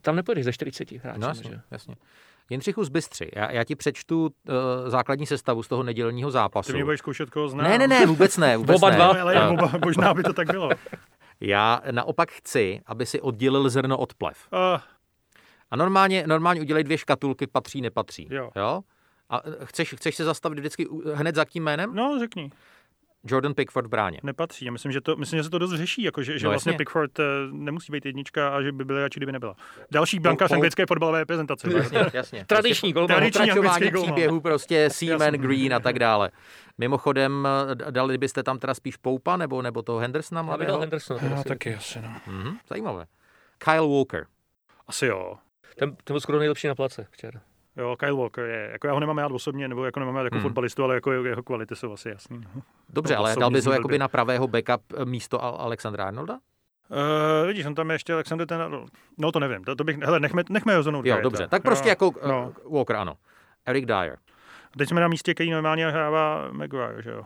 tam 0.00 0.16
nepůjdeš 0.16 0.44
ze 0.44 0.52
40 0.52 0.92
hráčů. 0.92 1.20
No, 1.20 1.28
jasně, 1.28 1.60
jasně. 1.70 1.94
Jindřichu 2.50 2.84
z 2.84 2.88
Bystři, 2.88 3.30
já, 3.36 3.52
já 3.52 3.64
ti 3.64 3.76
přečtu 3.76 4.22
uh, 4.22 4.54
základní 4.86 5.26
sestavu 5.26 5.62
z 5.62 5.68
toho 5.68 5.82
nedělního 5.82 6.30
zápasu. 6.30 6.66
Ty 6.66 6.72
mě 6.72 6.84
budeš 6.84 6.98
zkoušet, 7.00 7.30
koho 7.30 7.48
znám. 7.48 7.70
Ne, 7.70 7.78
ne, 7.78 7.88
ne, 7.88 8.06
vůbec 8.06 8.36
ne. 8.36 8.56
Vůbec 8.56 8.76
oba 8.76 8.90
ne. 8.90 8.96
dva, 8.96 9.06
ale 9.06 9.48
oba, 9.48 9.72
možná 9.84 10.14
by 10.14 10.22
to 10.22 10.32
tak 10.32 10.50
bylo. 10.50 10.70
Já 11.40 11.80
naopak 11.90 12.32
chci, 12.32 12.80
aby 12.86 13.06
si 13.06 13.20
oddělil 13.20 13.68
zrno 13.68 13.98
od 13.98 14.14
plev. 14.14 14.36
Uh. 14.52 14.80
A 15.70 15.76
normálně, 15.76 16.24
normálně 16.26 16.60
udělej 16.60 16.84
dvě 16.84 16.98
škatulky, 16.98 17.46
patří, 17.46 17.80
nepatří. 17.80 18.28
Jo. 18.30 18.50
jo? 18.56 18.80
A 19.30 19.42
chceš, 19.64 19.94
chceš 19.94 20.14
se 20.14 20.24
zastavit 20.24 20.58
vždycky 20.58 20.88
hned 21.14 21.34
za 21.34 21.44
tím 21.44 21.64
jménem? 21.64 21.94
No, 21.94 22.16
řekni. 22.18 22.50
Jordan 23.26 23.54
Pickford 23.54 23.86
v 23.86 23.90
bráně. 23.90 24.20
Nepatří. 24.22 24.64
Já 24.64 24.72
myslím, 24.72 24.92
že, 24.92 25.00
to, 25.00 25.16
myslím, 25.16 25.38
že 25.38 25.44
se 25.44 25.50
to 25.50 25.58
dost 25.58 25.74
řeší, 25.74 26.02
jako, 26.02 26.22
že, 26.22 26.38
že 26.38 26.46
no, 26.46 26.50
vlastně 26.50 26.72
Pickford 26.72 27.18
uh, 27.18 27.24
nemusí 27.50 27.92
být 27.92 28.06
jednička 28.06 28.48
a 28.48 28.62
že 28.62 28.72
by 28.72 28.84
byl 28.84 29.00
radši, 29.00 29.18
kdyby 29.18 29.32
nebyla. 29.32 29.56
Další 29.90 30.18
banka 30.18 30.46
no, 30.50 30.54
anglické 30.54 30.86
fotbalové 30.86 31.18
reprezentace. 31.18 31.68
Jasně, 31.74 31.98
jasně. 32.12 32.44
Tradiční 32.48 32.92
gol. 32.92 33.06
Tradiční 33.06 33.50
anglický 33.50 33.90
příběhu, 33.90 34.40
prostě 34.40 34.90
Seaman, 34.90 35.34
Green 35.34 35.74
a 35.74 35.80
tak 35.80 35.98
dále. 35.98 36.30
Mimochodem, 36.78 37.48
eh, 37.86 37.90
dali 37.90 38.18
byste 38.18 38.42
tam 38.42 38.58
teda 38.58 38.74
spíš 38.74 38.96
Poupa 38.96 39.36
nebo, 39.36 39.62
nebo 39.62 39.82
toho 39.82 39.98
Hendersona 39.98 40.42
mladého? 40.42 40.72
Já 40.72 40.80
Hendersona. 40.80 41.20
No, 41.36 41.44
taky 41.44 41.74
asi, 41.74 42.00
no. 42.00 42.08
Mm-hmm, 42.28 42.56
zajímavé. 42.68 43.06
Kyle 43.58 43.88
Walker. 43.88 44.26
Asi 44.86 45.06
jo. 45.06 45.36
Ten, 45.76 45.96
ten 45.96 46.14
byl 46.14 46.20
skoro 46.20 46.38
nejlepší 46.38 46.68
na 46.68 46.74
place 46.74 47.06
včera. 47.10 47.40
Jo, 47.76 47.96
Kyle 47.98 48.12
Walker 48.12 48.44
je, 48.44 48.68
jako 48.72 48.86
já 48.86 48.92
ho 48.92 49.00
nemám 49.00 49.18
rád 49.18 49.32
osobně, 49.32 49.68
nebo 49.68 49.84
jako 49.84 50.00
nemám 50.00 50.16
rád 50.16 50.24
jako 50.24 50.36
hmm. 50.36 50.42
fotbalistu, 50.42 50.84
ale 50.84 50.94
jako 50.94 51.12
jeho 51.12 51.42
kvality 51.42 51.76
jsou 51.76 51.92
asi 51.92 52.08
jasný. 52.08 52.44
Dobře, 52.88 53.16
ale 53.16 53.36
dal 53.36 53.50
bys 53.50 53.66
ho 53.66 53.72
jakoby 53.72 53.98
na 53.98 54.08
pravého 54.08 54.48
backup 54.48 54.82
eh, 54.96 55.04
místo 55.04 55.44
Alexandra 55.44 56.04
Arnolda? 56.04 56.38
Uh, 56.88 57.46
vidíš, 57.46 57.66
on 57.66 57.74
tam 57.74 57.90
je 57.90 57.94
ještě 57.94 58.12
Alexander 58.12 58.46
ten, 58.46 58.60
no 59.18 59.32
to 59.32 59.40
nevím, 59.40 59.64
to, 59.64 59.76
to 59.76 59.84
bych, 59.84 59.98
hele, 59.98 60.20
nechme, 60.20 60.42
nechme 60.50 60.76
ho 60.76 60.82
zonout. 60.82 61.06
Jo, 61.06 61.20
dobře, 61.22 61.48
tak 61.48 61.62
prostě 61.62 61.88
jo, 61.88 61.90
jako 61.90 62.08
uh, 62.08 62.28
no. 62.28 62.52
Walker, 62.70 62.96
ano. 62.96 63.14
Eric 63.66 63.86
Dyer. 63.86 64.18
Teď 64.78 64.88
jsme 64.88 65.00
na 65.00 65.08
místě, 65.08 65.34
který 65.34 65.50
normálně 65.50 65.90
hrává 65.90 66.48
Maguire, 66.52 67.02
že 67.02 67.10
jo? 67.10 67.22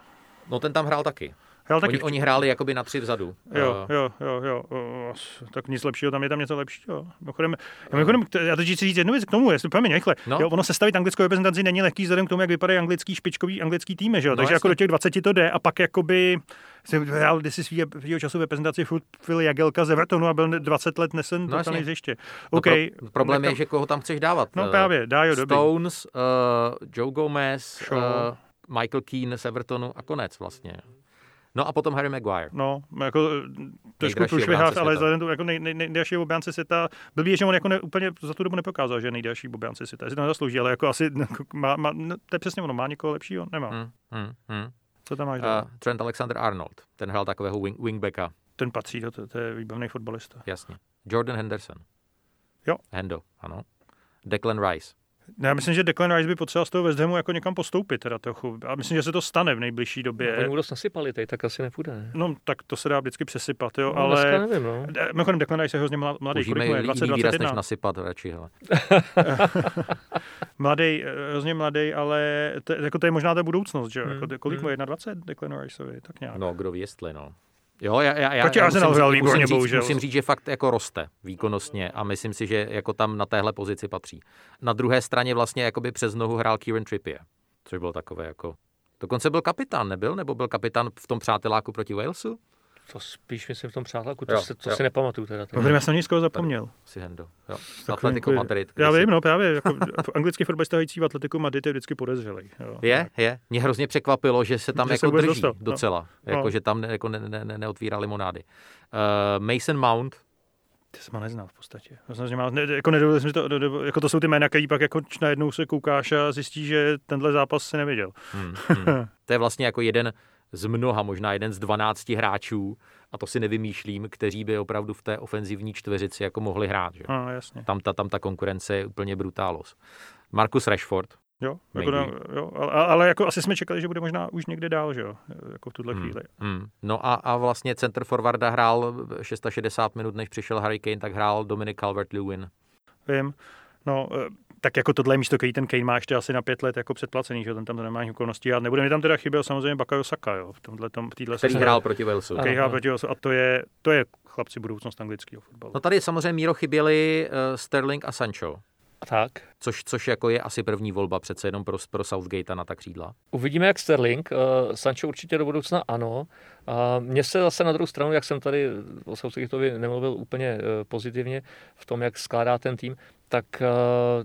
No 0.48 0.58
ten 0.58 0.72
tam 0.72 0.86
hrál 0.86 1.02
taky. 1.02 1.34
Hrál 1.68 1.80
taky 1.80 1.96
oni, 1.96 2.02
oni 2.02 2.18
hráli 2.18 2.48
jakoby 2.48 2.74
na 2.74 2.84
tři 2.84 3.00
vzadu. 3.00 3.36
Jo, 3.54 3.86
jo, 3.88 4.10
jo, 4.20 4.42
jo, 4.44 4.62
tak 5.52 5.68
nic 5.68 5.84
lepšího, 5.84 6.10
tam 6.10 6.22
je 6.22 6.28
tam 6.28 6.38
něco 6.38 6.56
lepšího. 6.56 7.06
Mimochodem, 7.20 7.54
mimochodem 7.92 8.22
já 8.46 8.56
teď 8.56 8.72
chci 8.72 8.86
říct 8.86 8.96
jednu 8.96 9.12
věc 9.12 9.24
k 9.24 9.30
tomu, 9.30 9.50
jestli 9.50 9.68
promiň, 9.68 9.92
rychle. 9.92 10.16
No. 10.26 10.38
Jo, 10.40 10.48
ono 10.48 10.64
sestavit 10.64 10.96
anglickou 10.96 11.22
reprezentaci 11.22 11.62
není 11.62 11.82
lehký 11.82 12.02
vzhledem 12.02 12.26
k 12.26 12.28
tomu, 12.28 12.40
jak 12.40 12.50
vypadají 12.50 12.78
anglický 12.78 13.14
špičkový 13.14 13.62
anglický 13.62 13.96
týmy, 13.96 14.22
že 14.22 14.28
jo? 14.28 14.32
No, 14.32 14.36
Takže 14.36 14.54
jasný. 14.54 14.54
jako 14.54 14.68
do 14.68 14.74
těch 14.74 14.88
20 14.88 15.22
to 15.22 15.32
jde 15.32 15.50
a 15.50 15.58
pak 15.58 15.78
jakoby 15.78 16.38
jsem 16.84 17.04
hrál 17.04 17.38
kdysi 17.38 17.64
svýho 17.64 18.20
času 18.20 18.38
v 18.38 18.40
reprezentaci 18.40 18.84
Phil 19.26 19.40
Jagelka 19.40 19.84
z 19.84 19.90
Evertonu 19.90 20.26
a 20.26 20.34
byl 20.34 20.48
20 20.48 20.98
let 20.98 21.14
nesen 21.14 21.46
no, 21.46 21.64
to 21.64 21.70
hřiště. 21.70 22.16
Okay. 22.50 22.90
No 22.90 22.98
pro, 22.98 23.10
problém 23.10 23.44
je, 23.44 23.54
že 23.54 23.66
koho 23.66 23.86
tam 23.86 24.00
chceš 24.00 24.20
dávat. 24.20 24.48
No 24.56 24.68
právě, 24.68 25.06
dá 25.06 25.24
jo, 25.24 25.36
Stones, 25.36 26.06
uh, 26.06 26.88
Joe 26.96 27.12
Gomez, 27.12 27.82
uh, 27.92 27.98
Michael 28.80 29.00
Keane 29.04 29.38
z 29.38 29.44
Evertonu 29.44 29.92
a 29.96 30.02
konec 30.02 30.38
vlastně. 30.38 30.72
No 31.54 31.68
a 31.68 31.72
potom 31.72 31.94
Harry 31.94 32.08
Maguire. 32.08 32.48
No, 32.52 32.82
jako 33.04 33.30
trošku 33.98 34.26
průšvihách, 34.28 34.76
ale 34.76 34.94
vzhledem 34.94 35.20
to 35.20 35.28
jako 35.28 35.44
nej, 35.44 35.58
nej, 35.58 35.74
nejdelší 35.74 36.16
obránce 36.16 36.52
světa, 36.52 36.88
je, 37.24 37.36
že 37.36 37.44
on 37.44 37.54
jako 37.54 37.68
ne, 37.68 37.80
úplně 37.80 38.10
za 38.22 38.34
tu 38.34 38.42
dobu 38.42 38.56
neprokázal, 38.56 39.00
že 39.00 39.10
nejdelší 39.10 39.48
obránce 39.48 39.86
světa, 39.86 40.06
jestli 40.06 40.16
to 40.16 40.22
nezaslouží, 40.22 40.58
ale 40.58 40.70
jako 40.70 40.86
asi 40.88 41.10
jako 41.18 41.44
má, 41.54 41.76
má, 41.76 41.92
no, 41.92 42.16
to 42.16 42.34
je 42.34 42.38
přesně 42.38 42.62
ono, 42.62 42.74
má 42.74 42.86
někoho 42.86 43.12
lepšího? 43.12 43.46
Nemá. 43.52 43.68
Hmm, 43.68 43.90
hmm, 44.10 44.32
hmm. 44.48 44.70
Co 45.04 45.16
tam 45.16 45.26
máš? 45.26 45.40
Uh, 45.40 45.70
Trent 45.78 46.00
Alexander 46.00 46.38
Arnold, 46.38 46.82
ten 46.96 47.10
hrál 47.10 47.24
takového 47.24 47.60
wing, 47.60 47.78
wingbacka. 47.78 48.30
Ten 48.56 48.70
patří, 48.70 49.00
to, 49.00 49.10
to, 49.10 49.26
to 49.26 49.38
je 49.38 49.54
výborný 49.54 49.88
fotbalista. 49.88 50.42
Jasně. 50.46 50.76
Jordan 51.06 51.36
Henderson. 51.36 51.76
Jo. 52.66 52.76
Hendo, 52.92 53.20
ano. 53.40 53.62
Declan 54.24 54.68
Rice. 54.68 54.94
Já 55.42 55.54
myslím, 55.54 55.74
že 55.74 55.84
Declan 55.84 56.14
Rice 56.14 56.28
by 56.28 56.34
potřeboval 56.34 56.66
z 56.66 56.70
toho 56.70 56.84
West 56.84 56.98
Hamu 56.98 57.16
jako 57.16 57.32
někam 57.32 57.54
postoupit 57.54 57.98
teda 57.98 58.18
trochu. 58.18 58.58
A 58.66 58.74
myslím, 58.74 58.96
že 58.96 59.02
se 59.02 59.12
to 59.12 59.22
stane 59.22 59.54
v 59.54 59.60
nejbližší 59.60 60.02
době. 60.02 60.36
No, 60.36 60.46
oni 60.46 60.56
dost 60.56 60.70
nasypali 60.70 61.12
teď, 61.12 61.28
tak 61.28 61.44
asi 61.44 61.62
nepůjde. 61.62 61.92
Ne? 61.92 62.10
No, 62.14 62.34
tak 62.44 62.62
to 62.62 62.76
se 62.76 62.88
dá 62.88 63.00
vždycky 63.00 63.24
přesypat, 63.24 63.78
jo, 63.78 63.92
no, 63.96 64.02
ale... 64.02 64.46
nevím, 64.46 64.62
no. 64.62 64.86
Mimochodem, 65.12 65.38
Declan 65.38 65.60
Rice 65.60 65.76
je 65.76 65.78
hrozně 65.78 65.96
mladý. 65.96 66.18
Použijeme 66.20 66.66
kolik 66.66 66.82
20, 66.82 67.06
21? 67.06 67.48
než 67.48 67.56
nasypat 67.56 67.98
radši, 67.98 68.30
hele. 68.30 68.48
mladý, 70.58 71.04
hrozně 71.30 71.54
mladý, 71.54 71.94
ale 71.94 72.52
to, 72.64 72.72
jako 72.72 72.98
to 72.98 73.06
je 73.06 73.10
možná 73.10 73.34
ta 73.34 73.42
budoucnost, 73.42 73.92
že 73.92 74.00
jo? 74.00 74.06
Hmm. 74.06 74.14
Jako, 74.14 74.38
kolik 74.38 74.60
mu 74.60 74.68
hmm. 74.68 74.80
je? 74.80 74.86
21 74.86 75.24
Declan 75.26 75.60
Riceovi, 75.60 76.00
tak 76.00 76.20
nějak. 76.20 76.36
No, 76.36 76.54
kdo 76.54 76.72
ví, 76.72 76.80
jestli, 76.80 77.12
no. 77.12 77.32
Jo, 77.82 78.00
já, 78.00 78.18
já, 78.18 78.34
já, 78.34 78.44
Proti 78.44 78.58
já 78.58 78.64
Arsenalu 78.64 78.90
musím, 78.90 78.96
hrál 78.96 79.10
musím, 79.10 79.24
výborně, 79.24 79.46
říct, 79.46 79.50
bohužel. 79.50 79.80
musím 79.80 79.98
říct, 79.98 80.12
že 80.12 80.22
fakt 80.22 80.48
jako 80.48 80.70
roste 80.70 81.08
výkonnostně 81.24 81.90
a 81.90 82.04
myslím 82.04 82.34
si, 82.34 82.46
že 82.46 82.66
jako 82.70 82.92
tam 82.92 83.16
na 83.16 83.26
téhle 83.26 83.52
pozici 83.52 83.88
patří. 83.88 84.20
Na 84.62 84.72
druhé 84.72 85.02
straně 85.02 85.34
vlastně 85.34 85.62
jakoby 85.62 85.92
přes 85.92 86.14
nohu 86.14 86.36
hrál 86.36 86.58
Kieran 86.58 86.84
Trippier, 86.84 87.20
což 87.64 87.78
bylo 87.78 87.92
takové 87.92 88.26
jako... 88.26 88.54
Dokonce 89.00 89.30
byl 89.30 89.42
kapitán, 89.42 89.88
nebyl? 89.88 90.16
Nebo 90.16 90.34
byl 90.34 90.48
kapitán 90.48 90.90
v 91.00 91.06
tom 91.06 91.18
přáteláku 91.18 91.72
proti 91.72 91.94
Walesu? 91.94 92.38
To 92.92 93.00
spíš 93.00 93.48
myslím 93.48 93.70
v 93.70 93.74
tom 93.74 93.84
přátelku, 93.84 94.26
to, 94.26 94.32
Jo, 94.32 94.40
si, 94.40 94.54
to 94.54 94.70
jo. 94.70 94.76
si 94.76 94.82
nepamatuju 94.82 95.26
teda. 95.26 95.46
No, 95.52 95.68
já 95.68 95.80
jsem 95.80 95.94
něj 95.94 96.02
zapomněl. 96.20 96.68
Si 96.84 97.00
Hendo. 97.00 97.26
Jo. 97.48 97.56
Atletico 97.92 98.30
jako- 98.30 98.36
Madrid. 98.38 98.72
Já 98.78 98.90
vím, 98.90 99.00
se- 99.00 99.06
no 99.10 99.20
právě. 99.20 99.52
Jako, 99.54 99.76
anglický 100.14 100.44
fotbalista 100.44 100.76
hrající 100.76 101.00
v 101.00 101.04
Atletiku 101.04 101.38
Madrid 101.38 101.66
je 101.66 101.72
vždycky 101.72 101.94
podezřelý. 101.94 102.50
Jo. 102.60 102.78
Je, 102.82 103.08
je. 103.16 103.38
Mě 103.50 103.62
hrozně 103.62 103.86
překvapilo, 103.88 104.44
že 104.44 104.58
se 104.58 104.72
tam 104.72 104.88
Že 104.88 104.98
se 104.98 105.06
jako 105.06 105.10
vůbec 105.10 105.24
drží 105.24 105.40
dostal, 105.40 105.52
no. 105.58 105.64
docela. 105.64 106.06
Jako, 106.26 106.42
No. 106.44 106.50
že 106.50 106.60
tam 106.60 106.80
ne, 106.80 106.88
jako 106.88 107.08
ne, 107.08 107.20
ne, 107.20 107.44
ne, 107.44 107.58
neotvírá 107.58 107.98
limonády. 107.98 108.44
Uh, 108.44 109.44
Mason 109.44 109.76
Mount, 109.76 110.16
Ty 110.90 110.98
jsem 111.00 111.14
ho 111.14 111.20
neznal 111.20 111.46
v 111.46 111.52
podstatě. 111.52 111.98
Že 112.28 112.36
má, 112.36 112.50
ne, 112.50 112.62
jako, 112.62 112.90
nedovedl 112.90 113.20
jsem 113.20 113.32
to, 113.32 113.48
do, 113.48 113.58
do, 113.58 113.84
jako 113.84 114.00
to 114.00 114.08
jsou 114.08 114.20
ty 114.20 114.28
jména, 114.28 114.48
který 114.48 114.66
pak 114.68 114.80
jako 114.80 115.00
najednou 115.22 115.52
se 115.52 115.66
koukáš 115.66 116.12
a 116.12 116.32
zjistíš, 116.32 116.66
že 116.66 116.96
tenhle 117.06 117.32
zápas 117.32 117.62
se 117.62 117.76
neviděl. 117.76 118.10
Hmm, 118.32 118.54
hmm. 118.68 118.84
To 119.24 119.32
je 119.32 119.38
vlastně 119.38 119.66
jako 119.66 119.80
jeden 119.80 120.12
z 120.52 120.66
mnoha, 120.66 121.02
možná 121.02 121.32
jeden 121.32 121.52
z 121.52 121.58
12 121.58 122.08
hráčů, 122.08 122.76
a 123.12 123.18
to 123.18 123.26
si 123.26 123.40
nevymýšlím, 123.40 124.08
kteří 124.10 124.44
by 124.44 124.58
opravdu 124.58 124.94
v 124.94 125.02
té 125.02 125.18
ofenzivní 125.18 125.72
čtveřici 125.74 126.22
jako 126.22 126.40
mohli 126.40 126.68
hrát. 126.68 126.94
Že? 126.94 127.04
A, 127.08 127.30
jasně. 127.30 127.64
Tam, 127.64 127.80
ta, 127.80 127.92
tam 127.92 128.08
ta 128.08 128.18
konkurence 128.18 128.76
je 128.76 128.86
úplně 128.86 129.16
brutálos. 129.16 129.74
Marcus 130.32 130.66
Rashford. 130.66 131.14
Jo, 131.40 131.58
jako, 131.74 131.90
na, 131.90 132.06
jo 132.36 132.50
ale, 132.54 132.72
ale, 132.86 133.08
jako 133.08 133.26
asi 133.26 133.42
jsme 133.42 133.56
čekali, 133.56 133.80
že 133.80 133.86
bude 133.88 134.00
možná 134.00 134.32
už 134.32 134.46
někde 134.46 134.68
dál, 134.68 134.94
že 134.94 135.00
jo, 135.00 135.16
jako 135.52 135.70
v 135.70 135.72
tuhle 135.72 135.94
Hmm, 135.94 136.02
chvíli. 136.02 136.20
hmm. 136.38 136.66
No 136.82 137.06
a, 137.06 137.14
a 137.14 137.36
vlastně 137.36 137.74
center 137.74 138.04
forwarda 138.04 138.50
hrál 138.50 139.06
660 139.22 139.94
minut, 139.96 140.14
než 140.14 140.28
přišel 140.28 140.60
Harry 140.60 140.78
Kane, 140.78 140.96
tak 140.96 141.14
hrál 141.14 141.44
Dominic 141.44 141.76
Calvert-Lewin. 141.76 142.48
Vím. 143.08 143.34
No, 143.86 144.08
eh, 144.12 144.28
tak 144.60 144.76
jako 144.76 144.92
tohle 144.92 145.14
je 145.14 145.18
místo, 145.18 145.36
který 145.36 145.52
ten 145.52 145.66
Kane 145.66 145.84
má 145.84 145.94
ještě 145.94 146.14
asi 146.14 146.32
na 146.32 146.42
pět 146.42 146.62
let 146.62 146.76
jako 146.76 146.94
předplacený, 146.94 147.44
že 147.44 147.50
jo, 147.50 147.54
ten 147.54 147.64
tam 147.64 147.76
to 147.76 147.82
nemá 147.82 148.00
ani 148.00 148.10
okolností. 148.10 148.52
A 148.52 148.58
nebude 148.60 148.82
mi 148.82 148.88
tam 148.88 149.02
teda 149.02 149.16
chyběl 149.16 149.42
samozřejmě 149.42 149.76
Bakayo 149.76 150.04
Saka, 150.04 150.34
jo, 150.34 150.52
v 150.52 150.60
tomhle 150.60 150.90
tom, 150.90 151.10
v 151.10 151.14
téhle 151.14 151.36
Který 151.36 151.54
hrál 151.54 151.80
proti 151.80 152.04
Walesu. 152.04 152.36
Který 152.36 152.54
hrál 152.54 152.70
proti 152.70 152.88
Walesu. 152.88 153.10
a 153.10 153.14
to 153.20 153.30
je, 153.30 153.64
to 153.82 153.90
je 153.90 154.04
chlapci 154.26 154.60
budoucnost 154.60 155.00
anglického 155.00 155.40
fotbalu. 155.40 155.72
No 155.74 155.80
tady 155.80 156.00
samozřejmě 156.00 156.32
Míro 156.32 156.54
chyběli 156.54 157.28
uh, 157.30 157.56
Sterling 157.56 158.04
a 158.04 158.12
Sancho, 158.12 158.56
Tak. 159.08 159.32
což, 159.60 159.84
což 159.84 160.08
jako 160.08 160.28
je 160.30 160.40
asi 160.40 160.62
první 160.62 160.92
volba 160.92 161.20
přece 161.20 161.48
jenom 161.48 161.64
pro, 161.64 161.78
pro 161.90 162.04
Southgate 162.04 162.54
na 162.54 162.64
ta 162.64 162.74
křídla. 162.74 163.14
Uvidíme, 163.30 163.66
jak 163.66 163.78
Sterling. 163.78 164.28
Uh, 164.32 164.72
Sancho 164.74 165.08
určitě 165.08 165.38
do 165.38 165.44
budoucna 165.44 165.82
ano. 165.88 166.26
A 166.66 166.98
mně 166.98 167.24
se 167.24 167.40
zase 167.40 167.64
na 167.64 167.72
druhou 167.72 167.86
stranu, 167.86 168.12
jak 168.12 168.24
jsem 168.24 168.40
tady 168.40 168.68
o 169.04 169.16
Southgateovi 169.16 169.78
nemluvil 169.78 170.12
úplně 170.12 170.54
uh, 170.54 170.62
pozitivně 170.88 171.42
v 171.76 171.86
tom, 171.86 172.02
jak 172.02 172.18
skládá 172.18 172.58
ten 172.58 172.76
tým, 172.76 172.96
tak 173.28 173.44
uh, 173.60 173.66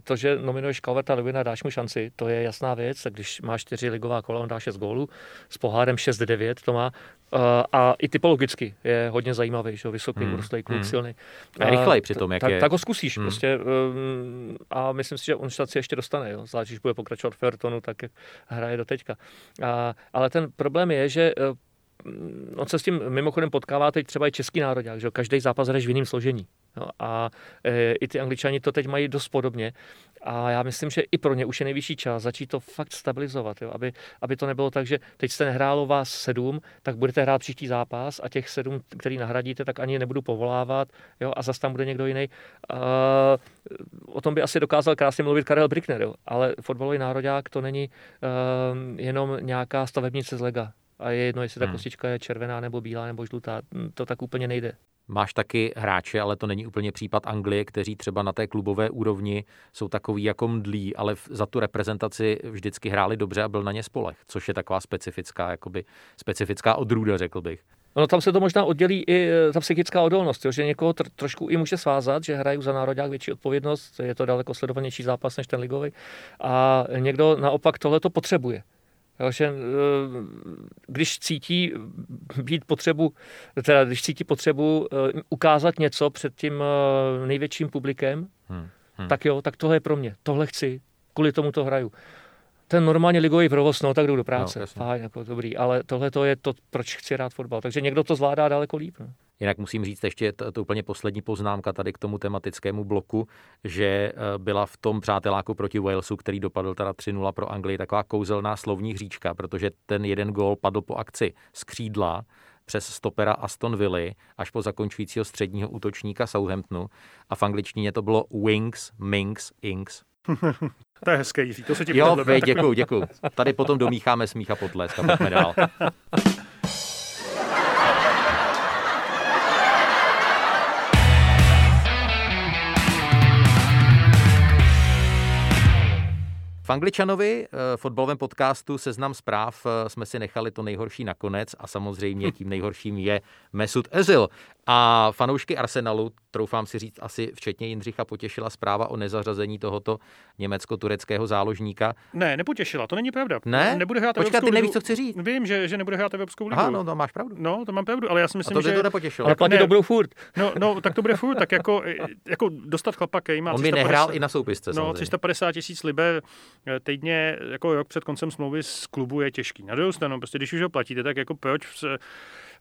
to, 0.03 0.15
že 0.15 0.37
nominuješ 0.39 0.81
Calverta 0.81 1.13
Lewina, 1.13 1.43
dáš 1.43 1.63
mu 1.63 1.71
šanci, 1.71 2.11
to 2.15 2.27
je 2.27 2.43
jasná 2.43 2.73
věc. 2.73 3.03
Tak 3.03 3.13
když 3.13 3.41
má 3.41 3.57
čtyři 3.57 3.89
ligová 3.89 4.21
kola, 4.21 4.39
on 4.39 4.47
dá 4.47 4.59
šest 4.59 4.77
gólů, 4.77 5.09
s 5.49 5.57
pohárem 5.57 5.95
6-9 5.95 6.53
to 6.65 6.73
má. 6.73 6.91
Uh, 7.33 7.39
a 7.71 7.93
i 7.99 8.09
typologicky 8.09 8.75
je 8.83 9.09
hodně 9.11 9.33
zajímavý, 9.33 9.77
že 9.77 9.89
vysoký, 9.89 10.23
Hmm, 10.23 10.33
urostlý 10.33 10.63
kluk, 10.63 10.75
hmm. 10.75 10.83
silný. 10.83 11.15
A 11.59 11.69
rychlej 11.69 12.01
přitom, 12.01 12.31
jak 12.31 12.41
tak, 12.41 12.51
je. 12.51 12.59
tak 12.59 12.71
ho 12.71 12.77
zkusíš 12.77 13.17
Hmm. 13.17 13.25
prostě 13.25 13.59
a 14.69 14.91
myslím 14.91 15.17
si, 15.17 15.25
že 15.25 15.35
on 15.35 15.49
šanci 15.49 15.77
ještě 15.77 15.95
dostane, 15.95 16.31
jo. 16.31 16.45
zvlášť 16.45 16.69
když 16.69 16.79
bude 16.79 16.93
pokračovat 16.93 17.35
v 17.35 17.43
Evertonu, 17.43 17.81
tak 17.81 18.01
jak 18.01 18.11
hraje 18.47 18.77
do 18.77 18.85
teďka. 18.85 19.15
A, 19.63 19.93
ale 20.13 20.29
ten 20.29 20.47
problém 20.55 20.91
je, 20.91 21.09
že 21.09 21.33
eh, 21.37 21.53
on 22.55 22.67
se 22.67 22.79
s 22.79 22.83
tím 22.83 23.09
mimochodem 23.09 23.49
potkává 23.49 23.91
teď 23.91 24.07
třeba 24.07 24.27
i 24.27 24.31
český 24.31 24.59
národák, 24.59 24.99
že 24.99 25.11
každý 25.11 25.39
zápas 25.39 25.67
hraješ 25.67 25.85
v 25.85 25.89
jiném 25.89 26.05
složení. 26.05 26.47
Jo? 26.77 26.87
A 26.99 27.29
e, 27.63 27.91
i 27.91 28.07
ty 28.07 28.19
angličani 28.19 28.59
to 28.59 28.71
teď 28.71 28.87
mají 28.87 29.07
dost 29.07 29.27
podobně. 29.27 29.73
A 30.21 30.49
já 30.49 30.63
myslím, 30.63 30.89
že 30.89 31.01
i 31.11 31.17
pro 31.17 31.33
ně 31.33 31.45
už 31.45 31.59
je 31.59 31.63
nejvyšší 31.63 31.95
čas 31.95 32.23
začít 32.23 32.47
to 32.47 32.59
fakt 32.59 32.93
stabilizovat, 32.93 33.61
jo? 33.61 33.71
Aby, 33.73 33.93
aby 34.21 34.35
to 34.35 34.47
nebylo 34.47 34.71
tak, 34.71 34.87
že 34.87 34.99
teď 35.17 35.31
jste 35.31 35.45
nehrálo 35.45 35.85
vás 35.85 36.09
sedm, 36.09 36.59
tak 36.83 36.97
budete 36.97 37.21
hrát 37.21 37.39
příští 37.39 37.67
zápas 37.67 38.21
a 38.23 38.29
těch 38.29 38.49
sedm, 38.49 38.81
který 38.97 39.17
nahradíte, 39.17 39.65
tak 39.65 39.79
ani 39.79 39.99
nebudu 39.99 40.21
povolávat 40.21 40.87
jo? 41.19 41.33
a 41.35 41.41
zase 41.41 41.59
tam 41.59 41.71
bude 41.71 41.85
někdo 41.85 42.05
jiný. 42.05 42.29
A, 42.69 43.37
o 44.05 44.21
tom 44.21 44.33
by 44.33 44.41
asi 44.41 44.59
dokázal 44.59 44.95
krásně 44.95 45.23
mluvit 45.23 45.45
Karel 45.45 45.67
Brickner, 45.67 46.01
jo? 46.01 46.13
ale 46.25 46.55
fotbalový 46.61 46.97
národák 46.97 47.49
to 47.49 47.61
není 47.61 47.89
um, 47.89 48.99
jenom 48.99 49.37
nějaká 49.41 49.87
stavebnice 49.87 50.37
z 50.37 50.41
lega. 50.41 50.73
A 51.03 51.09
je 51.11 51.19
jedno, 51.23 51.41
jestli 51.41 51.59
ta 51.59 51.65
Hmm. 51.65 51.73
kostička 51.73 52.09
je 52.09 52.19
červená 52.19 52.59
nebo 52.59 52.81
bílá 52.81 53.05
nebo 53.05 53.25
žlutá. 53.25 53.61
To 53.93 54.05
tak 54.05 54.21
úplně 54.21 54.47
nejde. 54.47 54.71
Máš 55.07 55.33
taky 55.33 55.73
hráče, 55.77 56.21
ale 56.21 56.35
to 56.35 56.47
není 56.47 56.67
úplně 56.67 56.91
případ 56.91 57.27
Anglie, 57.27 57.65
kteří 57.65 57.95
třeba 57.95 58.23
na 58.23 58.33
té 58.33 58.47
klubové 58.47 58.89
úrovni 58.89 59.43
jsou 59.73 59.87
takový 59.87 60.23
jako 60.23 60.47
mdlí, 60.47 60.95
ale 60.95 61.15
za 61.29 61.45
tu 61.45 61.59
reprezentaci 61.59 62.39
vždycky 62.49 62.89
hráli 62.89 63.17
dobře 63.17 63.43
a 63.43 63.49
byl 63.49 63.63
na 63.63 63.71
ně 63.71 63.83
spolech, 63.83 64.17
což 64.27 64.47
je 64.47 64.53
taková 64.53 64.79
specifická, 64.79 65.51
jakoby, 65.51 65.85
specifická 66.17 66.75
odrůda, 66.75 67.17
řekl 67.17 67.41
bych. 67.41 67.61
No 67.95 68.07
tam 68.07 68.21
se 68.21 68.31
to 68.31 68.39
možná 68.39 68.63
oddělí 68.63 69.03
i 69.07 69.29
e, 69.29 69.51
ta 69.51 69.59
psychická 69.59 70.01
odolnost, 70.01 70.45
jo? 70.45 70.51
že 70.51 70.65
někoho 70.65 70.91
tr- 70.91 71.09
trošku 71.15 71.47
i 71.49 71.57
může 71.57 71.77
svázat, 71.77 72.23
že 72.23 72.35
hrají 72.35 72.61
za 72.61 72.73
národák 72.73 73.09
větší 73.09 73.31
odpovědnost, 73.31 73.99
je 73.99 74.15
to 74.15 74.25
daleko 74.25 74.53
sledovanější 74.53 75.03
zápas 75.03 75.37
než 75.37 75.47
ten 75.47 75.59
ligový. 75.59 75.91
A 76.41 76.85
někdo 76.99 77.37
naopak 77.39 77.79
tohle 77.79 77.99
to 77.99 78.09
potřebuje. 78.09 78.63
Jo, 79.19 79.31
že, 79.31 79.45
e, 79.45 79.51
když 80.87 81.19
cítí 81.19 81.73
být 82.43 82.65
potřebu, 82.65 83.13
teda 83.65 83.85
když 83.85 84.01
cítí 84.01 84.23
potřebu 84.23 84.87
e, 84.91 85.21
ukázat 85.29 85.79
něco 85.79 86.09
před 86.09 86.35
tím 86.35 86.63
e, 87.23 87.27
největším 87.27 87.69
publikem, 87.69 88.27
Hmm. 88.47 88.67
Hmm. 88.95 89.07
tak 89.07 89.25
jo, 89.25 89.41
tak 89.41 89.57
tohle 89.57 89.75
je 89.75 89.79
pro 89.79 89.95
mě, 89.95 90.15
tohle 90.23 90.47
chci, 90.47 90.81
kvůli 91.13 91.31
tomu 91.31 91.51
to 91.51 91.63
hraju. 91.63 91.91
Ten 92.67 92.85
normálně 92.85 93.19
ligový 93.19 93.49
provoz, 93.49 93.81
no 93.81 93.93
tak 93.93 94.07
jdu 94.07 94.15
do 94.15 94.23
práce, 94.23 94.59
No, 94.59 94.65
fajn, 94.65 95.03
jako 95.03 95.23
dobrý, 95.23 95.57
ale 95.57 95.83
tohle 95.83 96.11
to 96.11 96.25
je 96.25 96.35
to, 96.35 96.53
proč 96.69 96.95
chci 96.95 97.13
hrát 97.13 97.33
fotbal. 97.33 97.61
Takže 97.61 97.81
někdo 97.81 98.03
to 98.03 98.15
zvládá 98.15 98.49
daleko 98.49 98.77
líp. 98.77 98.95
No. 98.99 99.07
Jinak 99.39 99.57
musím 99.57 99.85
říct 99.85 100.03
ještě 100.03 100.31
to, 100.31 100.51
to 100.51 100.61
úplně 100.61 100.83
poslední 100.83 101.21
poznámka 101.21 101.73
tady 101.73 101.93
k 101.93 101.97
tomu 101.97 102.17
tematickému 102.17 102.83
bloku, 102.83 103.27
že 103.63 103.85
eh, 103.85 104.13
byla 104.37 104.65
v 104.65 104.77
tom 104.77 105.01
přáteláku 105.01 105.55
proti 105.55 105.79
Walesu, 105.79 106.17
který 106.17 106.39
dopadl 106.39 106.75
teda 106.75 106.91
3-0 106.91 107.31
pro 107.31 107.51
Anglii, 107.51 107.77
taková 107.77 108.03
kouzelná 108.03 108.55
slovní 108.57 108.93
hříčka, 108.93 109.33
protože 109.33 109.71
ten 109.85 110.05
jeden 110.05 110.31
gól 110.31 110.55
padl 110.55 110.81
po 110.81 110.95
akci 110.95 111.33
z 111.53 111.63
křídla 111.63 112.25
přes 112.65 112.85
stopera 112.85 113.33
Aston 113.33 113.77
Villa 113.77 114.13
až 114.37 114.49
po 114.49 114.61
zakončujícího 114.61 115.25
středního 115.25 115.69
útočníka 115.69 116.27
Southamptonu 116.27 116.87
a 117.29 117.35
v 117.35 117.43
angličtině 117.43 117.91
to 117.91 118.01
bylo 118.01 118.25
Wings, 118.45 118.91
Minks, 118.99 119.51
Inks. 119.61 120.03
To 121.05 121.11
je 121.11 121.17
hezké, 121.17 121.43
Jiří, 121.43 121.63
to 121.63 121.75
se 121.75 121.85
ti 121.85 121.97
Jo, 121.97 122.17
děkuju, 122.45 122.73
děkuju. 122.73 123.03
Tady 123.35 123.53
potom 123.53 123.77
domícháme 123.77 124.27
smích 124.27 124.51
a 124.51 124.55
potlesk 124.55 124.99
a 124.99 125.03
pojďme 125.03 125.29
dál. 125.29 125.53
V 136.65 136.69
Angličanovi, 136.69 137.47
eh, 137.51 137.77
fotbalovém 137.77 138.17
podcastu 138.17 138.77
Seznam 138.77 139.13
zpráv, 139.13 139.65
eh, 139.65 139.89
jsme 139.89 140.05
si 140.05 140.19
nechali 140.19 140.51
to 140.51 140.63
nejhorší 140.63 141.03
nakonec 141.03 141.55
a 141.59 141.67
samozřejmě 141.67 142.31
tím 142.31 142.49
nejhorším 142.49 142.97
je 142.97 143.21
Mesut 143.53 143.87
Özil. 143.87 144.27
A 144.67 145.11
fanoušky 145.11 145.57
Arsenalu, 145.57 146.11
troufám 146.31 146.65
si 146.65 146.79
říct, 146.79 146.99
asi 147.01 147.31
včetně 147.35 147.67
Jindřicha 147.67 148.05
potěšila 148.05 148.49
zpráva 148.49 148.87
o 148.89 148.97
nezařazení 148.97 149.59
tohoto 149.59 149.97
německo-tureckého 150.39 151.27
záložníka. 151.27 151.93
Ne, 152.13 152.37
nepotěšila, 152.37 152.87
to 152.87 152.95
není 152.95 153.11
pravda. 153.11 153.39
Ne? 153.45 153.75
Nebude 153.75 153.99
hrát 153.99 154.15
Počkat, 154.15 154.27
Evropskou 154.29 154.45
ty 154.45 154.51
nevíš, 154.51 154.69
ligu. 154.69 154.73
co 154.73 154.79
chci 154.79 154.95
říct. 154.95 155.17
Vím, 155.17 155.45
že, 155.45 155.67
že 155.67 155.77
nebude 155.77 155.97
hrát 155.97 156.13
Evropskou 156.13 156.47
ligu. 156.47 156.59
Aha, 156.59 156.69
no 156.69 156.83
to 156.83 156.95
máš 156.95 157.11
pravdu. 157.11 157.35
No, 157.39 157.63
to 157.65 157.71
mám 157.71 157.85
pravdu, 157.85 158.11
ale 158.11 158.21
já 158.21 158.27
si 158.27 158.35
A 158.35 158.37
myslím, 158.37 158.53
to 158.53 158.61
by 158.61 158.69
že... 158.69 158.75
to 158.75 158.83
nepotěšilo. 158.83 159.25
Ale 159.25 159.35
platí 159.35 159.53
ne. 159.53 159.57
to 159.59 159.67
budou 159.67 159.81
furt. 159.81 160.09
No, 160.37 160.53
no, 160.59 160.81
tak 160.81 160.93
to 160.93 161.01
bude 161.01 161.15
furt, 161.15 161.35
tak 161.35 161.51
jako, 161.51 161.83
jako 162.27 162.49
dostat 162.65 162.95
chlapa, 162.95 163.21
který 163.21 163.41
má 163.41 163.53
On 163.53 163.61
by 163.61 163.71
350 163.71 163.83
nehrál 163.87 164.15
i 164.15 164.19
na 164.19 164.29
soupisce, 164.29 164.69
No, 164.69 164.73
samozřejmě. 164.75 164.93
350 164.93 165.51
tisíc 165.51 165.83
liber 165.83 166.21
týdně 166.83 167.37
jako 167.51 167.75
rok 167.75 167.87
před 167.87 168.03
koncem 168.03 168.31
smlouvy 168.31 168.63
z 168.63 168.87
klubu 168.87 169.21
je 169.21 169.31
těžký. 169.31 169.63
Na 169.63 169.75
druhou 169.75 169.91
stranu, 169.91 170.19
prostě 170.19 170.37
když 170.37 170.53
už 170.53 170.61
ho 170.61 170.69
platíte, 170.69 171.03
tak 171.03 171.17
jako 171.17 171.35
proč 171.35 171.85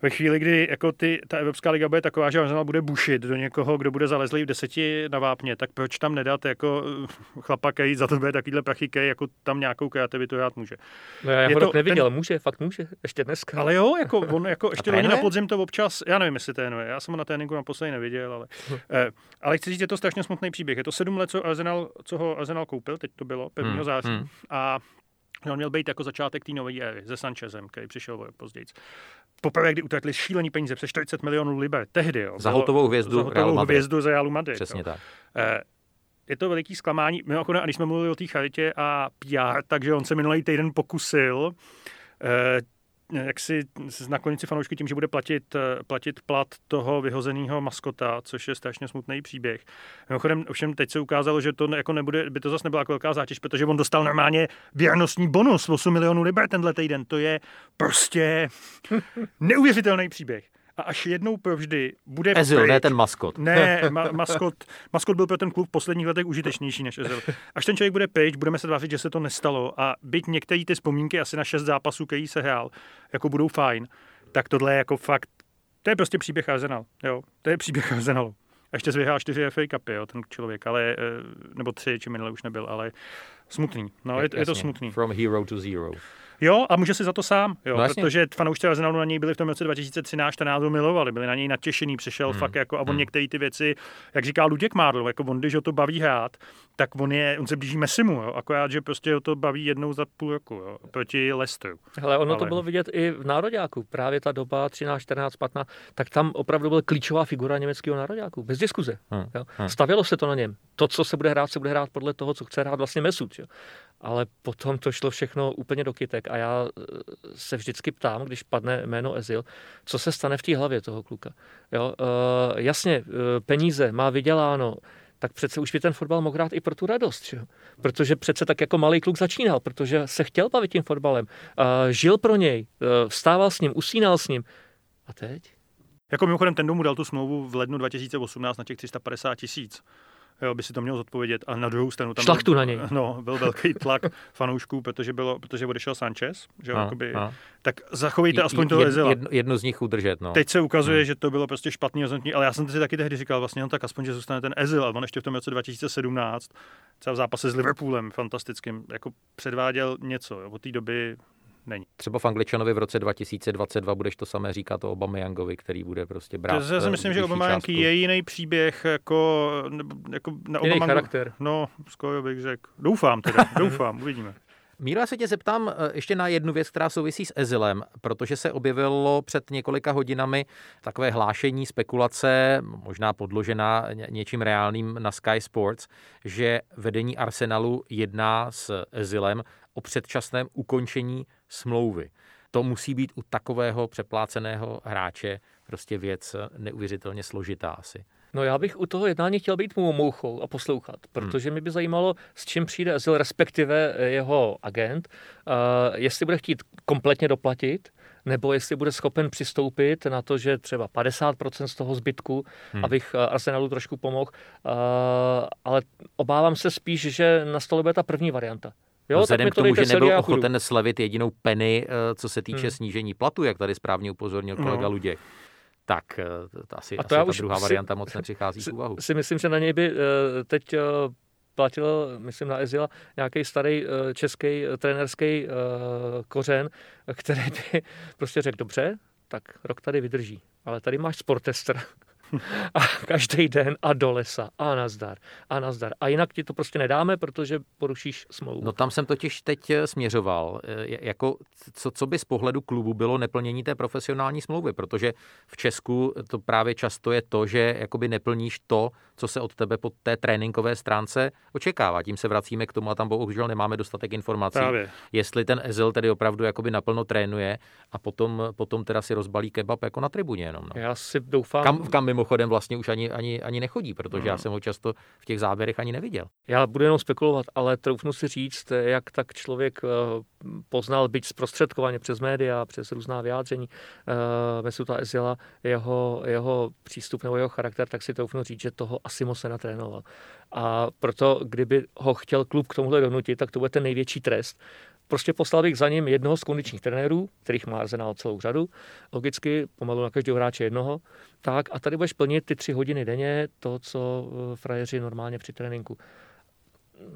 ve 0.02 0.10
chvíli, 0.10 0.38
kdy 0.38 0.66
jako 0.70 0.92
ty, 0.92 1.20
ta 1.28 1.38
Evropská 1.38 1.70
liga 1.70 1.88
bude 1.88 2.00
taková, 2.00 2.30
že 2.30 2.40
Arsenal 2.40 2.64
bude 2.64 2.82
bušit 2.82 3.22
do 3.22 3.36
někoho, 3.36 3.78
kdo 3.78 3.90
bude 3.90 4.08
zalezlý 4.08 4.42
v 4.42 4.46
deseti 4.46 5.04
na 5.12 5.18
vápně, 5.18 5.56
tak 5.56 5.70
proč 5.74 5.98
tam 5.98 6.14
nedat 6.14 6.44
jako 6.44 6.84
eh, 7.04 7.40
chlapa, 7.40 7.72
který 7.72 7.94
za 7.94 8.06
to 8.06 8.18
bude 8.18 8.32
takovýhle 8.32 8.62
prachy, 8.62 8.88
který 8.88 9.08
jako 9.08 9.26
tam 9.42 9.60
nějakou 9.60 9.88
kreativitu 9.88 10.36
hrát 10.36 10.56
může. 10.56 10.76
No, 11.24 11.30
já 11.30 11.40
Je 11.40 11.54
ho 11.54 11.60
to 11.60 11.70
neviděl, 11.74 12.10
může, 12.10 12.38
fakt 12.38 12.60
může, 12.60 12.88
ještě 13.02 13.24
dneska. 13.24 13.60
Ale 13.60 13.74
jo, 13.74 13.96
jako 13.96 14.18
on 14.18 14.46
jako 14.46 14.70
ještě 14.72 14.90
loni 14.90 15.08
na 15.08 15.16
podzim 15.16 15.46
to 15.46 15.58
občas, 15.58 16.02
já 16.06 16.18
nevím, 16.18 16.34
jestli 16.34 16.54
trénuje, 16.54 16.86
já 16.86 17.00
jsem 17.00 17.12
ho 17.12 17.18
na 17.18 17.24
tréninku 17.24 17.54
naposledy 17.54 17.92
neviděl, 17.92 18.32
ale, 18.32 18.46
eh, 18.90 19.10
ale 19.40 19.58
chci 19.58 19.70
říct, 19.70 19.80
je 19.80 19.88
to 19.88 19.96
strašně 19.96 20.22
smutný 20.22 20.50
příběh. 20.50 20.78
Je 20.78 20.84
to 20.84 20.92
sedm 20.92 21.16
let, 21.16 21.30
co, 21.30 21.46
Arsenal, 21.46 21.90
co 22.04 22.18
ho 22.18 22.38
Arsenal 22.38 22.66
koupil, 22.66 22.98
teď 22.98 23.10
to 23.16 23.24
bylo, 23.24 23.50
1. 23.56 23.72
Hmm, 23.72 23.84
září. 23.84 24.08
hmm. 24.08 24.26
A 24.50 24.78
On 25.50 25.57
měl 25.57 25.70
být 25.70 25.88
jako 25.88 26.05
začátek 26.05 26.44
té 26.44 26.52
nové 26.52 26.81
éry 26.81 27.02
se 27.07 27.16
Sanchezem, 27.16 27.68
který 27.68 27.87
přišel 27.87 28.28
později. 28.37 28.66
Poprvé, 29.40 29.72
kdy 29.72 29.83
utratili 29.83 30.12
šílený 30.12 30.50
peníze, 30.50 30.74
přes 30.74 30.90
40 30.90 31.22
milionů 31.22 31.59
liber, 31.59 31.87
tehdy. 31.92 32.20
Jo, 32.20 32.37
za 32.38 32.50
hotovou 32.50 32.88
hvězdu, 32.88 33.16
za 33.16 33.22
hotovou 33.22 33.55
Real 33.55 33.64
hvězdu 33.64 34.00
z 34.00 34.07
Realu 34.07 34.31
Madrid. 34.31 34.55
Přesně 34.55 34.81
jo. 34.81 34.85
tak. 34.85 35.00
Eh, 35.37 35.61
je 36.28 36.37
to 36.37 36.48
veliký 36.48 36.74
zklamání. 36.74 37.22
Mimochodem, 37.26 37.62
a 37.62 37.64
když 37.64 37.76
jsme 37.76 37.87
mluvili 37.87 38.11
o 38.11 38.14
té 38.14 38.26
charitě 38.26 38.72
a 38.76 39.09
PR, 39.18 39.62
takže 39.66 39.94
on 39.94 40.05
se 40.05 40.14
minulý 40.14 40.42
týden 40.42 40.70
pokusil 40.74 41.52
eh, 42.24 42.61
jak 43.12 43.40
si 43.40 43.61
naklonit 44.09 44.40
si 44.40 44.46
fanoušky 44.46 44.77
tím, 44.77 44.88
že 44.88 44.94
bude 44.94 45.09
platit, 45.09 45.55
eh, 45.55 45.83
platit 45.87 46.20
plat 46.27 46.46
toho 46.68 47.03
vyhozeného 47.03 47.61
maskota, 47.61 48.20
což 48.25 48.48
je 48.48 48.55
strašně 48.55 48.88
smutný 48.88 49.22
příběh. 49.22 49.64
Mimochodem, 50.09 50.44
ovšem 50.48 50.75
teď 50.75 50.90
se 50.90 51.01
ukázalo, 51.01 51.40
že 51.40 51.53
to 51.53 51.77
jako 51.77 51.92
nebude, 51.92 52.31
by 52.31 52.40
to 52.40 52.51
zase 52.51 52.66
nebyla 52.66 52.81
jako 52.81 52.92
velká 52.92 53.12
zátěž, 53.12 53.38
protože 53.38 53.66
on 53.66 53.77
dostal 53.77 54.05
normálně 54.05 54.48
věrnostní 54.75 55.31
bonus 55.31 55.68
8 55.68 55.92
milionů 55.92 56.22
liber 56.22 56.48
tenhle 56.48 56.75
týden. 56.75 57.05
To 57.05 57.18
je 57.18 57.40
prostě 57.77 58.48
neuvěřitelný 59.40 60.09
příběh 60.09 60.51
a 60.76 60.82
až 60.82 61.06
jednou 61.06 61.37
provždy 61.37 61.92
bude 62.06 62.32
Ezil, 62.37 62.58
pryč, 62.58 62.68
ne 62.68 62.80
ten 62.80 62.94
maskot. 62.94 63.38
Ne, 63.38 63.82
ma- 63.85 64.12
maskot, 64.12 64.54
maskot 64.92 65.16
byl 65.16 65.26
pro 65.26 65.37
ten 65.37 65.50
klub 65.50 65.68
v 65.68 65.70
posledních 65.70 66.06
letech 66.06 66.26
užitečnější 66.26 66.82
než 66.82 66.98
Ezil. 66.98 67.20
Až 67.54 67.64
ten 67.64 67.76
člověk 67.76 67.92
bude 67.92 68.09
pryč, 68.09 68.36
budeme 68.36 68.59
se 68.59 68.66
tvářit, 68.66 68.90
že 68.90 68.99
se 68.99 69.11
to 69.11 69.20
nestalo 69.20 69.80
a 69.80 69.94
byť 70.03 70.26
některé 70.26 70.64
ty 70.64 70.74
vzpomínky 70.74 71.20
asi 71.20 71.36
na 71.36 71.44
šest 71.44 71.62
zápasů, 71.62 72.07
který 72.07 72.28
se 72.28 72.42
hrál, 72.42 72.70
jako 73.12 73.28
budou 73.28 73.49
fajn, 73.49 73.88
tak 74.32 74.49
tohle 74.49 74.72
je 74.72 74.78
jako 74.78 74.97
fakt, 74.97 75.28
to 75.82 75.90
je 75.90 75.97
prostě 75.97 76.18
příběh 76.18 76.49
Arsenal, 76.49 76.84
jo, 77.05 77.22
to 77.42 77.51
je 77.51 77.57
příběh 77.57 77.92
Arsenalu. 77.92 78.34
A 78.72 78.76
ještě 78.76 78.92
zvyhrál 78.92 79.20
čtyři 79.20 79.51
FA 79.51 79.62
Cupy, 79.70 79.92
jo, 79.92 80.07
ten 80.07 80.22
člověk, 80.30 80.66
ale, 80.66 80.97
eh, 80.99 81.05
nebo 81.55 81.72
tři, 81.72 81.99
či 81.99 82.11
minule 82.11 82.30
už 82.30 82.42
nebyl, 82.42 82.66
ale 82.66 82.92
smutný. 83.49 83.86
No, 84.05 84.20
je, 84.20 84.28
je 84.36 84.47
to 84.47 84.55
smutný. 84.55 84.90
From 84.90 85.12
hero 85.12 85.44
to 85.44 85.59
zero. 85.59 85.90
Jo, 86.43 86.66
a 86.68 86.76
může 86.76 86.95
si 86.95 87.05
za 87.05 87.12
to 87.12 87.22
sám, 87.22 87.57
jo, 87.64 87.76
No 87.76 87.88
no 87.88 87.95
protože 87.95 88.26
fanoušci 88.34 88.66
Arsenalu 88.66 88.99
na 88.99 89.05
něj 89.05 89.18
byli 89.18 89.34
v 89.34 89.36
tom 89.36 89.49
roce 89.49 89.64
2013-14 89.64 90.70
milovali, 90.70 91.12
byli 91.12 91.26
na 91.26 91.34
něj 91.34 91.49
natěšený, 91.49 91.97
přišel 91.97 92.30
hmm. 92.30 92.38
fakt 92.38 92.55
jako, 92.55 92.78
a 92.78 92.80
on 92.80 92.88
hmm. 92.88 92.99
některé 92.99 93.28
ty 93.28 93.38
věci, 93.38 93.74
jak 94.14 94.24
říká 94.24 94.45
Luděk 94.45 94.74
Mádl, 94.74 95.05
jako 95.07 95.24
on, 95.24 95.38
když 95.38 95.55
ho 95.55 95.61
to 95.61 95.72
baví 95.72 96.01
hrát, 96.01 96.36
tak 96.76 97.01
on, 97.01 97.12
je, 97.12 97.36
on 97.38 97.47
se 97.47 97.57
blíží 97.57 97.76
Messimu, 97.76 98.12
jo, 98.12 98.32
akorát, 98.32 98.70
že 98.70 98.80
prostě 98.80 99.14
ho 99.14 99.20
to 99.20 99.36
baví 99.36 99.64
jednou 99.64 99.93
za 99.93 100.05
půl 100.16 100.32
roku, 100.32 100.55
jo, 100.55 100.78
proti 100.90 101.32
Leicesteru. 101.32 101.78
Hele, 102.01 102.18
ono 102.18 102.30
Ale... 102.30 102.38
to 102.38 102.47
bylo 102.47 102.62
vidět 102.62 102.88
i 102.93 103.11
v 103.11 103.26
nároďáku, 103.26 103.82
právě 103.82 104.20
ta 104.20 104.32
doba 104.32 104.68
13, 104.68 105.03
14, 105.03 105.36
15, 105.36 105.68
tak 105.95 106.11
tam 106.11 106.30
opravdu 106.34 106.68
byl 106.68 106.82
klíčová 106.82 107.24
figura 107.24 107.59
německého 107.59 107.97
nároďáku, 107.97 108.43
bez 108.43 108.59
diskuze. 108.59 108.99
Hmm. 109.11 109.24
Jo. 109.34 109.45
Hmm. 109.57 109.68
Stavělo 109.68 110.05
se 110.05 110.16
to 110.16 110.26
na 110.26 110.34
něm. 110.34 110.57
To, 110.76 110.88
co 110.88 111.05
se 111.05 111.16
bude 111.16 111.30
hrát, 111.30 111.47
se 111.47 111.59
bude 111.59 111.70
hrát 111.70 111.88
podle 111.93 112.14
toho, 112.14 112.34
co 112.34 112.45
chce 112.45 112.61
hrát 112.61 112.74
vlastně 112.74 113.03
Mesut. 113.03 113.38
Jo 113.38 113.47
ale 114.03 114.26
potom 114.42 114.78
to 114.78 114.92
šlo 114.92 115.11
všechno 115.11 115.53
úplně 115.53 115.84
do 115.84 115.92
kytek 115.92 116.30
a 116.30 116.36
já 116.36 116.68
eh, 116.78 116.82
se 117.34 117.57
vždycky 117.57 117.92
ptám, 117.92 118.24
když 118.24 118.42
padne 118.42 118.82
jméno 118.86 119.14
Ezil, 119.14 119.44
co 119.84 119.98
se 119.98 120.12
stane 120.12 120.36
v 120.36 120.42
té 120.42 120.57
hlavě 120.57 120.80
toho 120.80 121.03
kluka. 121.03 121.30
Jo, 121.72 121.94
uh, 122.00 122.59
jasně, 122.61 123.05
uh, 123.07 123.14
peníze 123.46 123.92
má 123.92 124.11
vyděláno, 124.11 124.76
tak 125.18 125.32
přece 125.32 125.61
už 125.61 125.72
by 125.72 125.80
ten 125.80 125.92
fotbal 125.92 126.20
mohl 126.20 126.34
hrát 126.34 126.53
i 126.53 126.61
pro 126.61 126.74
tu 126.74 126.86
radost. 126.86 127.24
Že? 127.24 127.40
Protože 127.82 128.16
přece 128.16 128.46
tak 128.46 128.61
jako 128.61 128.78
malý 128.78 129.00
kluk 129.00 129.18
začínal, 129.18 129.61
protože 129.61 130.07
se 130.07 130.24
chtěl 130.24 130.48
bavit 130.48 130.72
tím 130.72 130.82
fotbalem, 130.82 131.26
uh, 131.59 131.64
žil 131.90 132.18
pro 132.18 132.36
něj, 132.36 132.66
uh, 132.80 133.09
vstával 133.09 133.50
s 133.50 133.61
ním, 133.61 133.72
usínal 133.74 134.18
s 134.18 134.28
ním. 134.28 134.44
A 135.07 135.12
teď? 135.12 135.55
Jako 136.12 136.26
mimochodem 136.26 136.55
ten 136.55 136.66
domů 136.66 136.82
dal 136.82 136.94
tu 136.94 137.05
smlouvu 137.05 137.48
v 137.48 137.55
lednu 137.55 137.78
2018 137.78 138.57
na 138.57 138.64
těch 138.64 138.76
350 138.76 139.34
tisíc 139.34 139.82
jo, 140.43 140.55
by 140.55 140.62
si 140.62 140.72
to 140.72 140.80
měl 140.80 140.97
zodpovědět. 140.97 141.45
A 141.47 141.57
na 141.57 141.68
druhou 141.68 141.91
stranu 141.91 142.14
tam 142.14 142.24
Šlachtu 142.24 142.51
byl, 142.51 142.57
na 142.57 142.64
něj. 142.64 142.80
No, 142.91 143.22
byl 143.22 143.39
velký 143.39 143.74
tlak 143.74 144.03
fanoušků, 144.33 144.83
protože, 144.83 145.12
bylo, 145.12 145.39
protože 145.39 145.66
odešel 145.66 145.95
Sanchez. 145.95 146.47
Že, 146.62 146.72
a, 146.72 146.83
jakoby, 146.83 147.14
a. 147.14 147.33
Tak 147.62 147.80
zachovejte 147.93 148.43
aspoň 148.43 148.68
toho 148.68 148.83
Ezila. 148.83 149.09
Jedno, 149.09 149.28
jedno, 149.30 149.59
z 149.59 149.62
nich 149.62 149.83
udržet. 149.83 150.20
No. 150.20 150.33
Teď 150.33 150.49
se 150.49 150.61
ukazuje, 150.61 150.97
hmm. 150.97 151.05
že 151.05 151.14
to 151.14 151.30
bylo 151.30 151.47
prostě 151.47 151.70
špatný 151.70 152.03
rozhodnutí, 152.03 152.35
ale 152.35 152.45
já 152.45 152.53
jsem 152.53 152.68
si 152.68 152.78
taky 152.78 152.97
tehdy 152.97 153.16
říkal, 153.16 153.39
vlastně 153.39 153.62
no, 153.62 153.68
tak 153.68 153.85
aspoň, 153.85 154.05
že 154.05 154.14
zůstane 154.14 154.41
ten 154.41 154.55
Ezil. 154.57 154.85
A 154.85 154.89
on 154.89 155.03
ještě 155.03 155.20
v 155.20 155.22
tom 155.22 155.35
roce 155.35 155.51
2017, 155.51 156.49
třeba 156.99 157.14
v 157.14 157.16
zápase 157.16 157.51
s 157.51 157.55
Liverpoolem 157.55 158.11
fantastickým, 158.11 158.85
jako 158.93 159.11
předváděl 159.37 159.97
něco. 160.01 160.41
Jo. 160.41 160.51
Od 160.51 160.62
té 160.62 160.72
doby 160.72 161.16
není. 161.66 161.84
Třeba 161.96 162.18
v 162.18 162.24
Angličanovi 162.24 162.72
v 162.72 162.78
roce 162.78 162.98
2022 162.98 163.94
budeš 163.94 164.16
to 164.16 164.26
samé 164.26 164.52
říkat 164.52 164.84
o 164.84 164.96
Yangovi, 165.16 165.56
který 165.56 165.84
bude 165.84 166.06
prostě 166.06 166.38
brát. 166.38 166.70
Já 166.72 166.80
si 166.80 166.90
myslím, 166.90 167.12
že 167.12 167.20
Young 167.20 167.68
je 167.68 167.92
jiný 167.92 168.22
příběh 168.22 168.84
jako, 168.84 169.52
jako 170.12 170.32
na 170.48 170.60
Jiný 170.62 170.80
charakter. 170.80 171.32
No, 171.40 171.68
skoro 171.88 172.22
bych 172.22 172.40
řekl. 172.40 172.70
Doufám 172.78 173.22
teda, 173.22 173.44
doufám, 173.58 174.02
uvidíme. 174.02 174.34
Míro, 174.78 175.00
já 175.00 175.06
se 175.06 175.16
tě 175.16 175.28
zeptám 175.28 175.68
eh, 175.68 175.90
ještě 175.94 176.16
na 176.16 176.28
jednu 176.28 176.52
věc, 176.52 176.70
která 176.70 176.90
souvisí 176.90 177.26
s 177.26 177.32
Ezilem, 177.36 177.82
protože 178.00 178.36
se 178.36 178.52
objevilo 178.52 179.22
před 179.22 179.50
několika 179.50 179.92
hodinami 179.92 180.46
takové 180.80 181.10
hlášení, 181.10 181.66
spekulace, 181.66 182.60
možná 182.62 183.12
podložená 183.12 183.88
něčím 184.10 184.42
reálným 184.42 184.96
na 184.98 185.12
Sky 185.12 185.40
Sports, 185.40 185.86
že 186.24 186.60
vedení 186.76 187.16
Arsenalu 187.16 187.82
jedná 187.90 188.50
s 188.50 188.84
Ezilem 188.92 189.42
o 189.74 189.80
předčasném 189.80 190.46
ukončení 190.52 191.26
smlouvy. 191.53 192.11
To 192.50 192.62
musí 192.62 192.94
být 192.94 193.12
u 193.14 193.22
takového 193.22 193.88
přepláceného 193.88 194.80
hráče 194.84 195.40
prostě 195.66 195.98
věc 195.98 196.36
neuvěřitelně 196.59 197.22
složitá 197.22 197.70
asi. 197.70 198.05
No 198.34 198.44
já 198.44 198.59
bych 198.59 198.80
u 198.80 198.86
toho 198.86 199.07
jednání 199.07 199.38
chtěl 199.38 199.57
být 199.57 199.76
mou 199.76 199.92
mouchou 199.92 200.42
a 200.42 200.46
poslouchat, 200.46 200.96
protože 201.12 201.48
hmm. 201.48 201.55
mě 201.55 201.61
by 201.61 201.70
zajímalo, 201.70 202.14
s 202.34 202.44
čím 202.44 202.66
přijde 202.66 202.94
Ezil, 202.94 203.18
respektive 203.18 203.94
jeho 203.98 204.57
agent, 204.62 205.09
uh, 205.09 205.55
jestli 205.94 206.26
bude 206.26 206.38
chtít 206.38 206.62
kompletně 206.84 207.28
doplatit, 207.28 207.88
nebo 208.24 208.53
jestli 208.53 208.76
bude 208.76 208.92
schopen 208.92 209.30
přistoupit 209.30 210.07
na 210.07 210.22
to, 210.22 210.38
že 210.38 210.59
třeba 210.59 210.88
50% 210.88 211.64
z 211.64 211.74
toho 211.74 211.94
zbytku, 211.94 212.44
hmm. 212.72 212.84
abych 212.84 213.14
Arsenalu 213.14 213.68
trošku 213.68 213.96
pomohl, 213.96 214.30
uh, 214.64 214.72
ale 215.64 215.82
obávám 216.16 216.57
se 216.57 216.70
spíš, 216.70 217.00
že 217.00 217.44
na 217.44 217.61
stole 217.61 217.82
bude 217.82 217.94
ta 217.94 218.03
první 218.03 218.30
varianta. 218.30 218.72
Jo, 219.09 219.18
no 219.18 219.22
vzhledem 219.22 219.50
k 219.50 219.55
tomu, 219.55 219.74
že 219.74 219.86
nebyl 219.86 220.18
ochoten 220.18 220.61
slevit 220.61 221.00
jedinou 221.00 221.30
penny, 221.42 221.86
eh, 221.88 222.14
co 222.14 222.28
se 222.28 222.42
týče 222.42 222.61
hmm. 222.61 222.70
snížení 222.70 223.14
platu, 223.14 223.44
jak 223.44 223.59
tady 223.59 223.74
správně 223.74 224.11
upozornil 224.11 224.57
kolega 224.57 224.82
no. 224.82 224.90
Luděk, 224.90 225.18
tak 225.84 226.18
eh, 226.18 226.26
to 226.66 226.78
asi, 226.78 226.98
a 226.98 227.03
to 227.03 227.16
asi 227.16 227.26
ta 227.26 227.32
druhá 227.38 227.57
si, 227.57 227.62
varianta 227.62 227.94
moc 227.94 228.14
nepřichází 228.14 228.61
v 228.61 228.68
úvahu. 228.68 228.96
Si 229.00 229.14
myslím, 229.14 229.38
že 229.38 229.48
na 229.48 229.59
něj 229.59 229.72
by 229.72 229.90
eh, 229.90 229.94
teď 230.44 230.74
platil, 231.55 232.14
myslím 232.18 232.48
na 232.48 232.59
Ezila, 232.59 232.88
nějaký 233.16 233.44
starý 233.44 233.84
český 234.14 234.64
trenerský 234.78 235.46
kořen, 236.28 236.70
který 237.14 237.42
by 237.50 237.82
prostě 238.16 238.42
řekl, 238.42 238.57
dobře, 238.57 238.98
tak 239.28 239.42
rok 239.64 239.80
tady 239.80 240.00
vydrží, 240.00 240.42
ale 240.64 240.80
tady 240.80 240.98
máš 240.98 241.16
sportester, 241.16 241.80
a 242.74 242.80
každý 243.07 243.49
den 243.49 243.76
a 243.83 243.93
do 243.93 244.12
lesa 244.12 244.51
a 244.59 244.74
nazdar 244.74 245.18
a 245.51 245.61
nazdar. 245.61 245.93
A 246.01 246.09
jinak 246.09 246.33
ti 246.33 246.45
to 246.45 246.55
prostě 246.55 246.78
nedáme, 246.78 247.16
protože 247.16 247.61
porušíš 247.78 248.26
smlouvu. 248.30 248.64
No 248.64 248.72
tam 248.72 248.91
jsem 248.91 249.07
totiž 249.07 249.43
teď 249.43 249.70
eh, 249.70 249.87
směřoval, 249.87 250.61
eh, 250.64 251.07
jako 251.07 251.37
co, 251.72 251.91
co 251.91 252.07
by 252.07 252.18
z 252.18 252.24
pohledu 252.24 252.61
klubu 252.61 252.95
bylo 252.95 253.18
neplnění 253.18 253.64
té 253.64 253.74
profesionální 253.74 254.43
smlouvy, 254.43 254.72
protože 254.72 255.12
v 255.47 255.57
Česku 255.57 256.14
to 256.28 256.39
právě 256.39 256.74
často 256.74 257.12
je 257.12 257.22
to, 257.22 257.47
že 257.47 257.76
jakoby 257.78 258.09
neplníš 258.09 258.61
to, 258.66 258.91
co 259.16 259.28
se 259.28 259.41
od 259.41 259.55
tebe 259.55 259.78
po 259.78 259.91
té 260.03 260.16
tréninkové 260.16 260.76
stránce 260.76 261.30
očekává. 261.53 262.03
Tím 262.03 262.16
se 262.16 262.28
vracíme 262.28 262.66
k 262.66 262.72
tomu 262.72 262.91
a 262.91 262.95
tam 262.95 263.09
bohužel 263.09 263.49
nemáme 263.49 263.76
dostatek 263.76 264.12
informací. 264.12 264.59
Právě. 264.59 264.91
Jestli 265.12 265.45
ten 265.45 265.61
Ezil 265.64 265.93
tedy 265.93 266.11
opravdu 266.11 266.45
jakoby 266.45 266.70
naplno 266.70 267.05
trénuje 267.05 267.59
a 267.93 267.99
potom, 267.99 268.43
potom 268.57 268.85
teda 268.85 269.03
si 269.03 269.14
rozbalí 269.14 269.51
kebab 269.51 269.83
jako 269.83 270.01
na 270.01 270.09
tribuně 270.09 270.45
jenom. 270.45 270.64
No. 270.74 270.80
Já 270.80 270.95
si 270.95 271.20
doufám. 271.20 271.64
Kam, 271.64 271.87
kam 271.87 272.07
mimochodem 272.23 272.49
vlastně 272.49 272.77
už 272.77 272.89
ani, 272.89 273.11
ani, 273.11 273.43
ani 273.43 273.61
nechodí, 273.61 273.95
protože 273.95 274.23
no. 274.23 274.29
já 274.29 274.39
jsem 274.39 274.53
ho 274.53 274.61
často 274.61 274.93
v 275.18 275.25
těch 275.25 275.41
záběrech 275.41 275.81
ani 275.81 275.93
neviděl. 275.93 276.27
Já 276.49 276.66
budu 276.66 276.85
jenom 276.85 276.99
spekulovat, 276.99 277.47
ale 277.55 277.77
troufnu 277.77 278.12
si 278.12 278.29
říct, 278.29 278.70
jak 278.70 279.11
tak 279.11 279.33
člověk 279.35 279.81
eh, 279.85 279.89
poznal, 280.68 281.09
byť 281.09 281.25
zprostředkovaně 281.25 281.99
přes 281.99 282.20
média, 282.20 282.66
přes 282.66 282.93
různá 282.93 283.20
vyjádření 283.20 283.68
uh, 283.68 284.64
Mesuta 284.64 284.97
Ezila, 284.97 285.37
jeho, 285.64 286.23
jeho 286.27 286.70
přístup 286.83 287.23
nebo 287.23 287.37
jeho 287.37 287.49
charakter, 287.49 287.89
tak 287.89 288.03
si 288.03 288.14
troufnu 288.14 288.43
říct, 288.43 288.61
že 288.61 288.70
toho 288.70 288.99
asi 289.05 289.25
moc 289.25 289.43
nenatrénoval. 289.43 290.03
A 290.53 290.89
proto, 291.01 291.41
kdyby 291.45 291.85
ho 291.97 292.14
chtěl 292.14 292.45
klub 292.45 292.66
k 292.66 292.75
tomuhle 292.75 293.01
donutit, 293.01 293.37
tak 293.37 293.51
to 293.51 293.59
bude 293.59 293.70
ten 293.70 293.83
největší 293.83 294.20
trest. 294.20 294.61
Prostě 295.12 295.32
poslal 295.32 295.62
bych 295.62 295.78
za 295.78 295.88
ním 295.88 296.08
jednoho 296.08 296.36
z 296.36 296.44
kondičních 296.44 296.80
trenérů, 296.80 297.28
kterých 297.42 297.66
má 297.66 297.78
Arsenal 297.78 298.14
celou 298.14 298.40
řadu, 298.40 298.68
logicky 299.12 299.66
pomalu 299.76 300.02
na 300.02 300.10
každého 300.10 300.36
hráče 300.36 300.64
jednoho, 300.64 301.00
tak 301.40 301.68
a 301.72 301.80
tady 301.80 301.96
budeš 301.96 302.12
plnit 302.12 302.44
ty 302.44 302.56
tři 302.56 302.72
hodiny 302.72 303.04
denně, 303.04 303.48
to, 303.58 303.78
co 303.78 304.28
eh, 304.52 304.56
frajeři 304.56 305.00
normálně 305.00 305.38
při 305.38 305.52
tréninku 305.52 305.98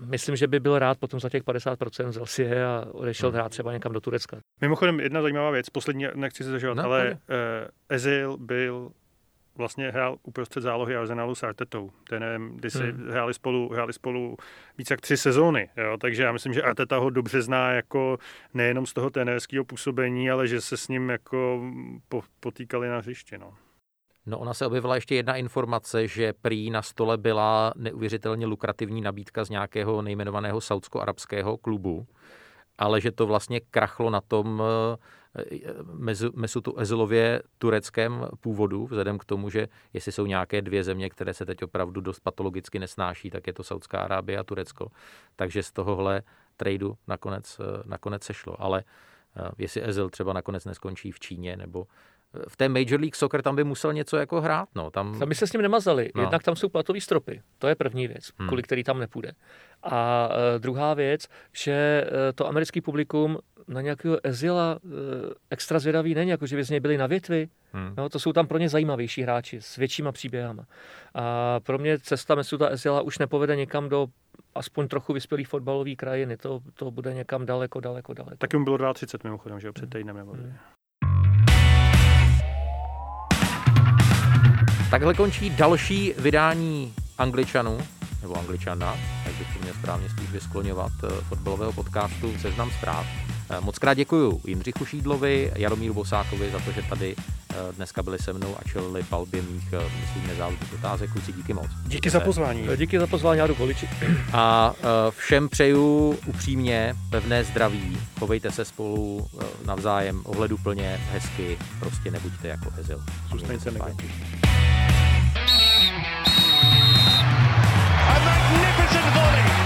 myslím, 0.00 0.36
že 0.36 0.46
by 0.46 0.60
byl 0.60 0.78
rád 0.78 0.98
potom 0.98 1.20
za 1.20 1.28
těch 1.28 1.42
50% 1.42 2.10
z 2.10 2.30
si 2.30 2.62
a 2.62 2.86
odešel 2.92 3.30
hmm. 3.30 3.34
hrát 3.34 3.48
třeba 3.48 3.72
někam 3.72 3.92
do 3.92 4.00
Turecka. 4.00 4.38
Mimochodem, 4.60 5.00
jedna 5.00 5.22
zajímavá 5.22 5.50
věc, 5.50 5.70
poslední, 5.70 6.06
nechci 6.14 6.44
se 6.44 6.50
zažívat, 6.50 6.74
no, 6.74 6.84
ale 6.84 7.10
uh, 7.10 7.18
Ezil 7.88 8.36
byl 8.36 8.90
vlastně 9.56 9.90
hrál 9.90 10.16
uprostřed 10.22 10.60
zálohy 10.60 10.96
Arsenalu 10.96 11.34
s 11.34 11.42
Artetou. 11.42 11.90
Ten, 12.08 12.24
kdy 12.54 12.70
si 12.70 12.92
hmm. 12.92 13.10
hráli, 13.10 13.34
spolu, 13.34 13.68
hráli 13.72 13.92
spolu 13.92 14.36
více 14.78 14.94
jak 14.94 15.00
tři 15.00 15.16
sezóny. 15.16 15.68
Jo? 15.76 15.96
Takže 16.00 16.22
já 16.22 16.32
myslím, 16.32 16.52
že 16.52 16.62
Arteta 16.62 16.96
ho 16.96 17.10
dobře 17.10 17.42
zná 17.42 17.72
jako 17.72 18.18
nejenom 18.54 18.86
z 18.86 18.92
toho 18.92 19.10
trenérského 19.10 19.64
působení, 19.64 20.30
ale 20.30 20.48
že 20.48 20.60
se 20.60 20.76
s 20.76 20.88
ním 20.88 21.10
jako 21.10 21.60
po, 22.08 22.22
potýkali 22.40 22.88
na 22.88 22.98
hřišti. 22.98 23.38
No. 23.38 23.54
No 24.26 24.38
ona 24.38 24.54
se 24.54 24.66
objevila 24.66 24.94
ještě 24.94 25.14
jedna 25.14 25.36
informace, 25.36 26.08
že 26.08 26.32
prý 26.32 26.70
na 26.70 26.82
stole 26.82 27.18
byla 27.18 27.72
neuvěřitelně 27.76 28.46
lukrativní 28.46 29.00
nabídka 29.00 29.44
z 29.44 29.50
nějakého 29.50 30.02
nejmenovaného 30.02 30.60
saudsko-arabského 30.60 31.56
klubu, 31.56 32.06
ale 32.78 33.00
že 33.00 33.12
to 33.12 33.26
vlastně 33.26 33.60
krachlo 33.60 34.10
na 34.10 34.20
tom 34.20 34.62
eh, 34.62 34.96
Mesutu 36.34 36.78
Ezilově 36.78 37.42
tureckém 37.58 38.26
původu, 38.40 38.86
vzhledem 38.86 39.18
k 39.18 39.24
tomu, 39.24 39.50
že 39.50 39.68
jestli 39.92 40.12
jsou 40.12 40.26
nějaké 40.26 40.62
dvě 40.62 40.84
země, 40.84 41.10
které 41.10 41.34
se 41.34 41.46
teď 41.46 41.62
opravdu 41.62 42.00
dost 42.00 42.20
patologicky 42.20 42.78
nesnáší, 42.78 43.30
tak 43.30 43.46
je 43.46 43.52
to 43.52 43.62
Saudská 43.62 43.98
Arábie 43.98 44.38
a 44.38 44.44
Turecko. 44.44 44.90
Takže 45.36 45.62
z 45.62 45.72
tohohle 45.72 46.22
tradu 46.56 46.96
nakonec, 47.06 47.60
eh, 47.60 47.82
nakonec 47.84 48.24
sešlo. 48.24 48.62
Ale 48.62 48.84
eh, 49.36 49.50
jestli 49.58 49.84
Ezil 49.84 50.10
třeba 50.10 50.32
nakonec 50.32 50.64
neskončí 50.64 51.12
v 51.12 51.20
Číně 51.20 51.56
nebo 51.56 51.86
v 52.48 52.56
té 52.56 52.68
Major 52.68 53.00
League 53.00 53.14
Soccer 53.14 53.42
tam 53.42 53.56
by 53.56 53.64
musel 53.64 53.92
něco 53.92 54.16
jako 54.16 54.40
hrát. 54.40 54.68
No. 54.74 54.90
Tam... 54.90 55.18
tam 55.18 55.28
by 55.28 55.34
se 55.34 55.46
s 55.46 55.52
ním 55.52 55.62
nemazali. 55.62 56.10
No. 56.14 56.22
Jednak 56.22 56.42
tam 56.42 56.56
jsou 56.56 56.68
platový 56.68 57.00
stropy. 57.00 57.42
To 57.58 57.68
je 57.68 57.74
první 57.74 58.08
věc, 58.08 58.32
hmm. 58.38 58.48
kvůli 58.48 58.62
který 58.62 58.84
tam 58.84 58.98
nepůjde. 58.98 59.32
A 59.82 60.28
uh, 60.28 60.60
druhá 60.60 60.94
věc, 60.94 61.28
že 61.52 62.04
to 62.34 62.46
americký 62.46 62.80
publikum 62.80 63.38
na 63.68 63.80
nějakého 63.80 64.18
Ezila 64.22 64.78
uh, 64.84 64.90
extra 65.50 65.78
zvědavý 65.78 66.14
není, 66.14 66.30
jako 66.30 66.46
že 66.46 66.56
by 66.56 66.64
z 66.64 66.70
něj 66.70 66.80
byli 66.80 66.98
na 66.98 67.06
větvi. 67.06 67.48
Hmm. 67.72 67.94
No, 67.96 68.08
to 68.08 68.18
jsou 68.18 68.32
tam 68.32 68.46
pro 68.46 68.58
ně 68.58 68.68
zajímavější 68.68 69.22
hráči 69.22 69.60
s 69.60 69.76
většíma 69.76 70.12
příběhama. 70.12 70.64
A 71.14 71.60
pro 71.60 71.78
mě 71.78 71.98
cesta 71.98 72.34
Mesuta 72.34 72.68
Ezila 72.68 73.02
už 73.02 73.18
nepovede 73.18 73.56
někam 73.56 73.88
do 73.88 74.06
aspoň 74.54 74.88
trochu 74.88 75.12
vyspělý 75.12 75.44
fotbalový 75.44 75.96
krajiny. 75.96 76.36
To, 76.36 76.60
to 76.74 76.90
bude 76.90 77.14
někam 77.14 77.46
daleko, 77.46 77.80
daleko, 77.80 78.14
daleko. 78.14 78.36
Taky 78.36 78.56
mu 78.56 78.64
bylo 78.64 78.94
32 78.94 79.28
mimochodem, 79.28 79.60
že 79.60 79.66
jo, 79.66 79.72
před 79.72 79.90
týdnem. 79.90 80.16
Hmm. 80.16 80.54
Takhle 84.90 85.14
končí 85.14 85.50
další 85.50 86.14
vydání 86.18 86.94
Angličanů, 87.18 87.78
nebo 88.22 88.38
Angličana, 88.38 88.96
jak 89.24 89.34
bych 89.34 89.60
měl 89.60 89.74
správně 89.74 90.08
spíš 90.08 90.30
vyskloňovat, 90.30 90.92
eh, 91.04 91.08
fotbalového 91.28 91.72
podcastu 91.72 92.38
Seznam 92.38 92.70
zpráv. 92.70 93.25
Eh, 93.50 93.60
moc 93.60 93.78
krát 93.78 93.94
děkuji 93.94 94.40
Jindřichu 94.46 94.84
Šídlovi, 94.84 95.52
Jaromíru 95.56 95.94
Bosákovi 95.94 96.50
za 96.50 96.58
to, 96.58 96.72
že 96.72 96.82
tady 96.82 97.16
eh, 97.18 97.54
dneska 97.72 98.02
byli 98.02 98.18
se 98.18 98.32
mnou 98.32 98.56
a 98.58 98.68
čelili 98.68 99.02
palbě 99.02 99.42
mých, 99.42 99.74
myslím, 100.00 100.26
nezávislých 100.26 100.74
otázek. 100.74 101.12
Kluci, 101.12 101.32
díky 101.32 101.54
moc. 101.54 101.66
Díky 101.86 102.10
za 102.10 102.20
pozvání. 102.20 102.68
Díky 102.76 102.98
za 102.98 103.06
pozvání, 103.06 103.38
Jadu 103.38 103.54
Količi. 103.54 103.88
A 104.32 104.74
všem 105.10 105.48
přeju 105.48 106.18
upřímně 106.26 106.94
pevné 107.10 107.44
zdraví, 107.44 107.98
chovejte 108.18 108.50
se 108.50 108.64
spolu 108.64 109.26
navzájem 109.66 110.22
ohleduplně, 110.24 111.00
hezky, 111.12 111.58
prostě 111.80 112.10
nebuďte 112.10 112.48
jako 112.48 112.72
Ezil. 112.78 113.02
Zůstaňte 113.30 113.70
negativní. 113.70 114.12
magnificent 118.26 119.14
volley 119.14 119.65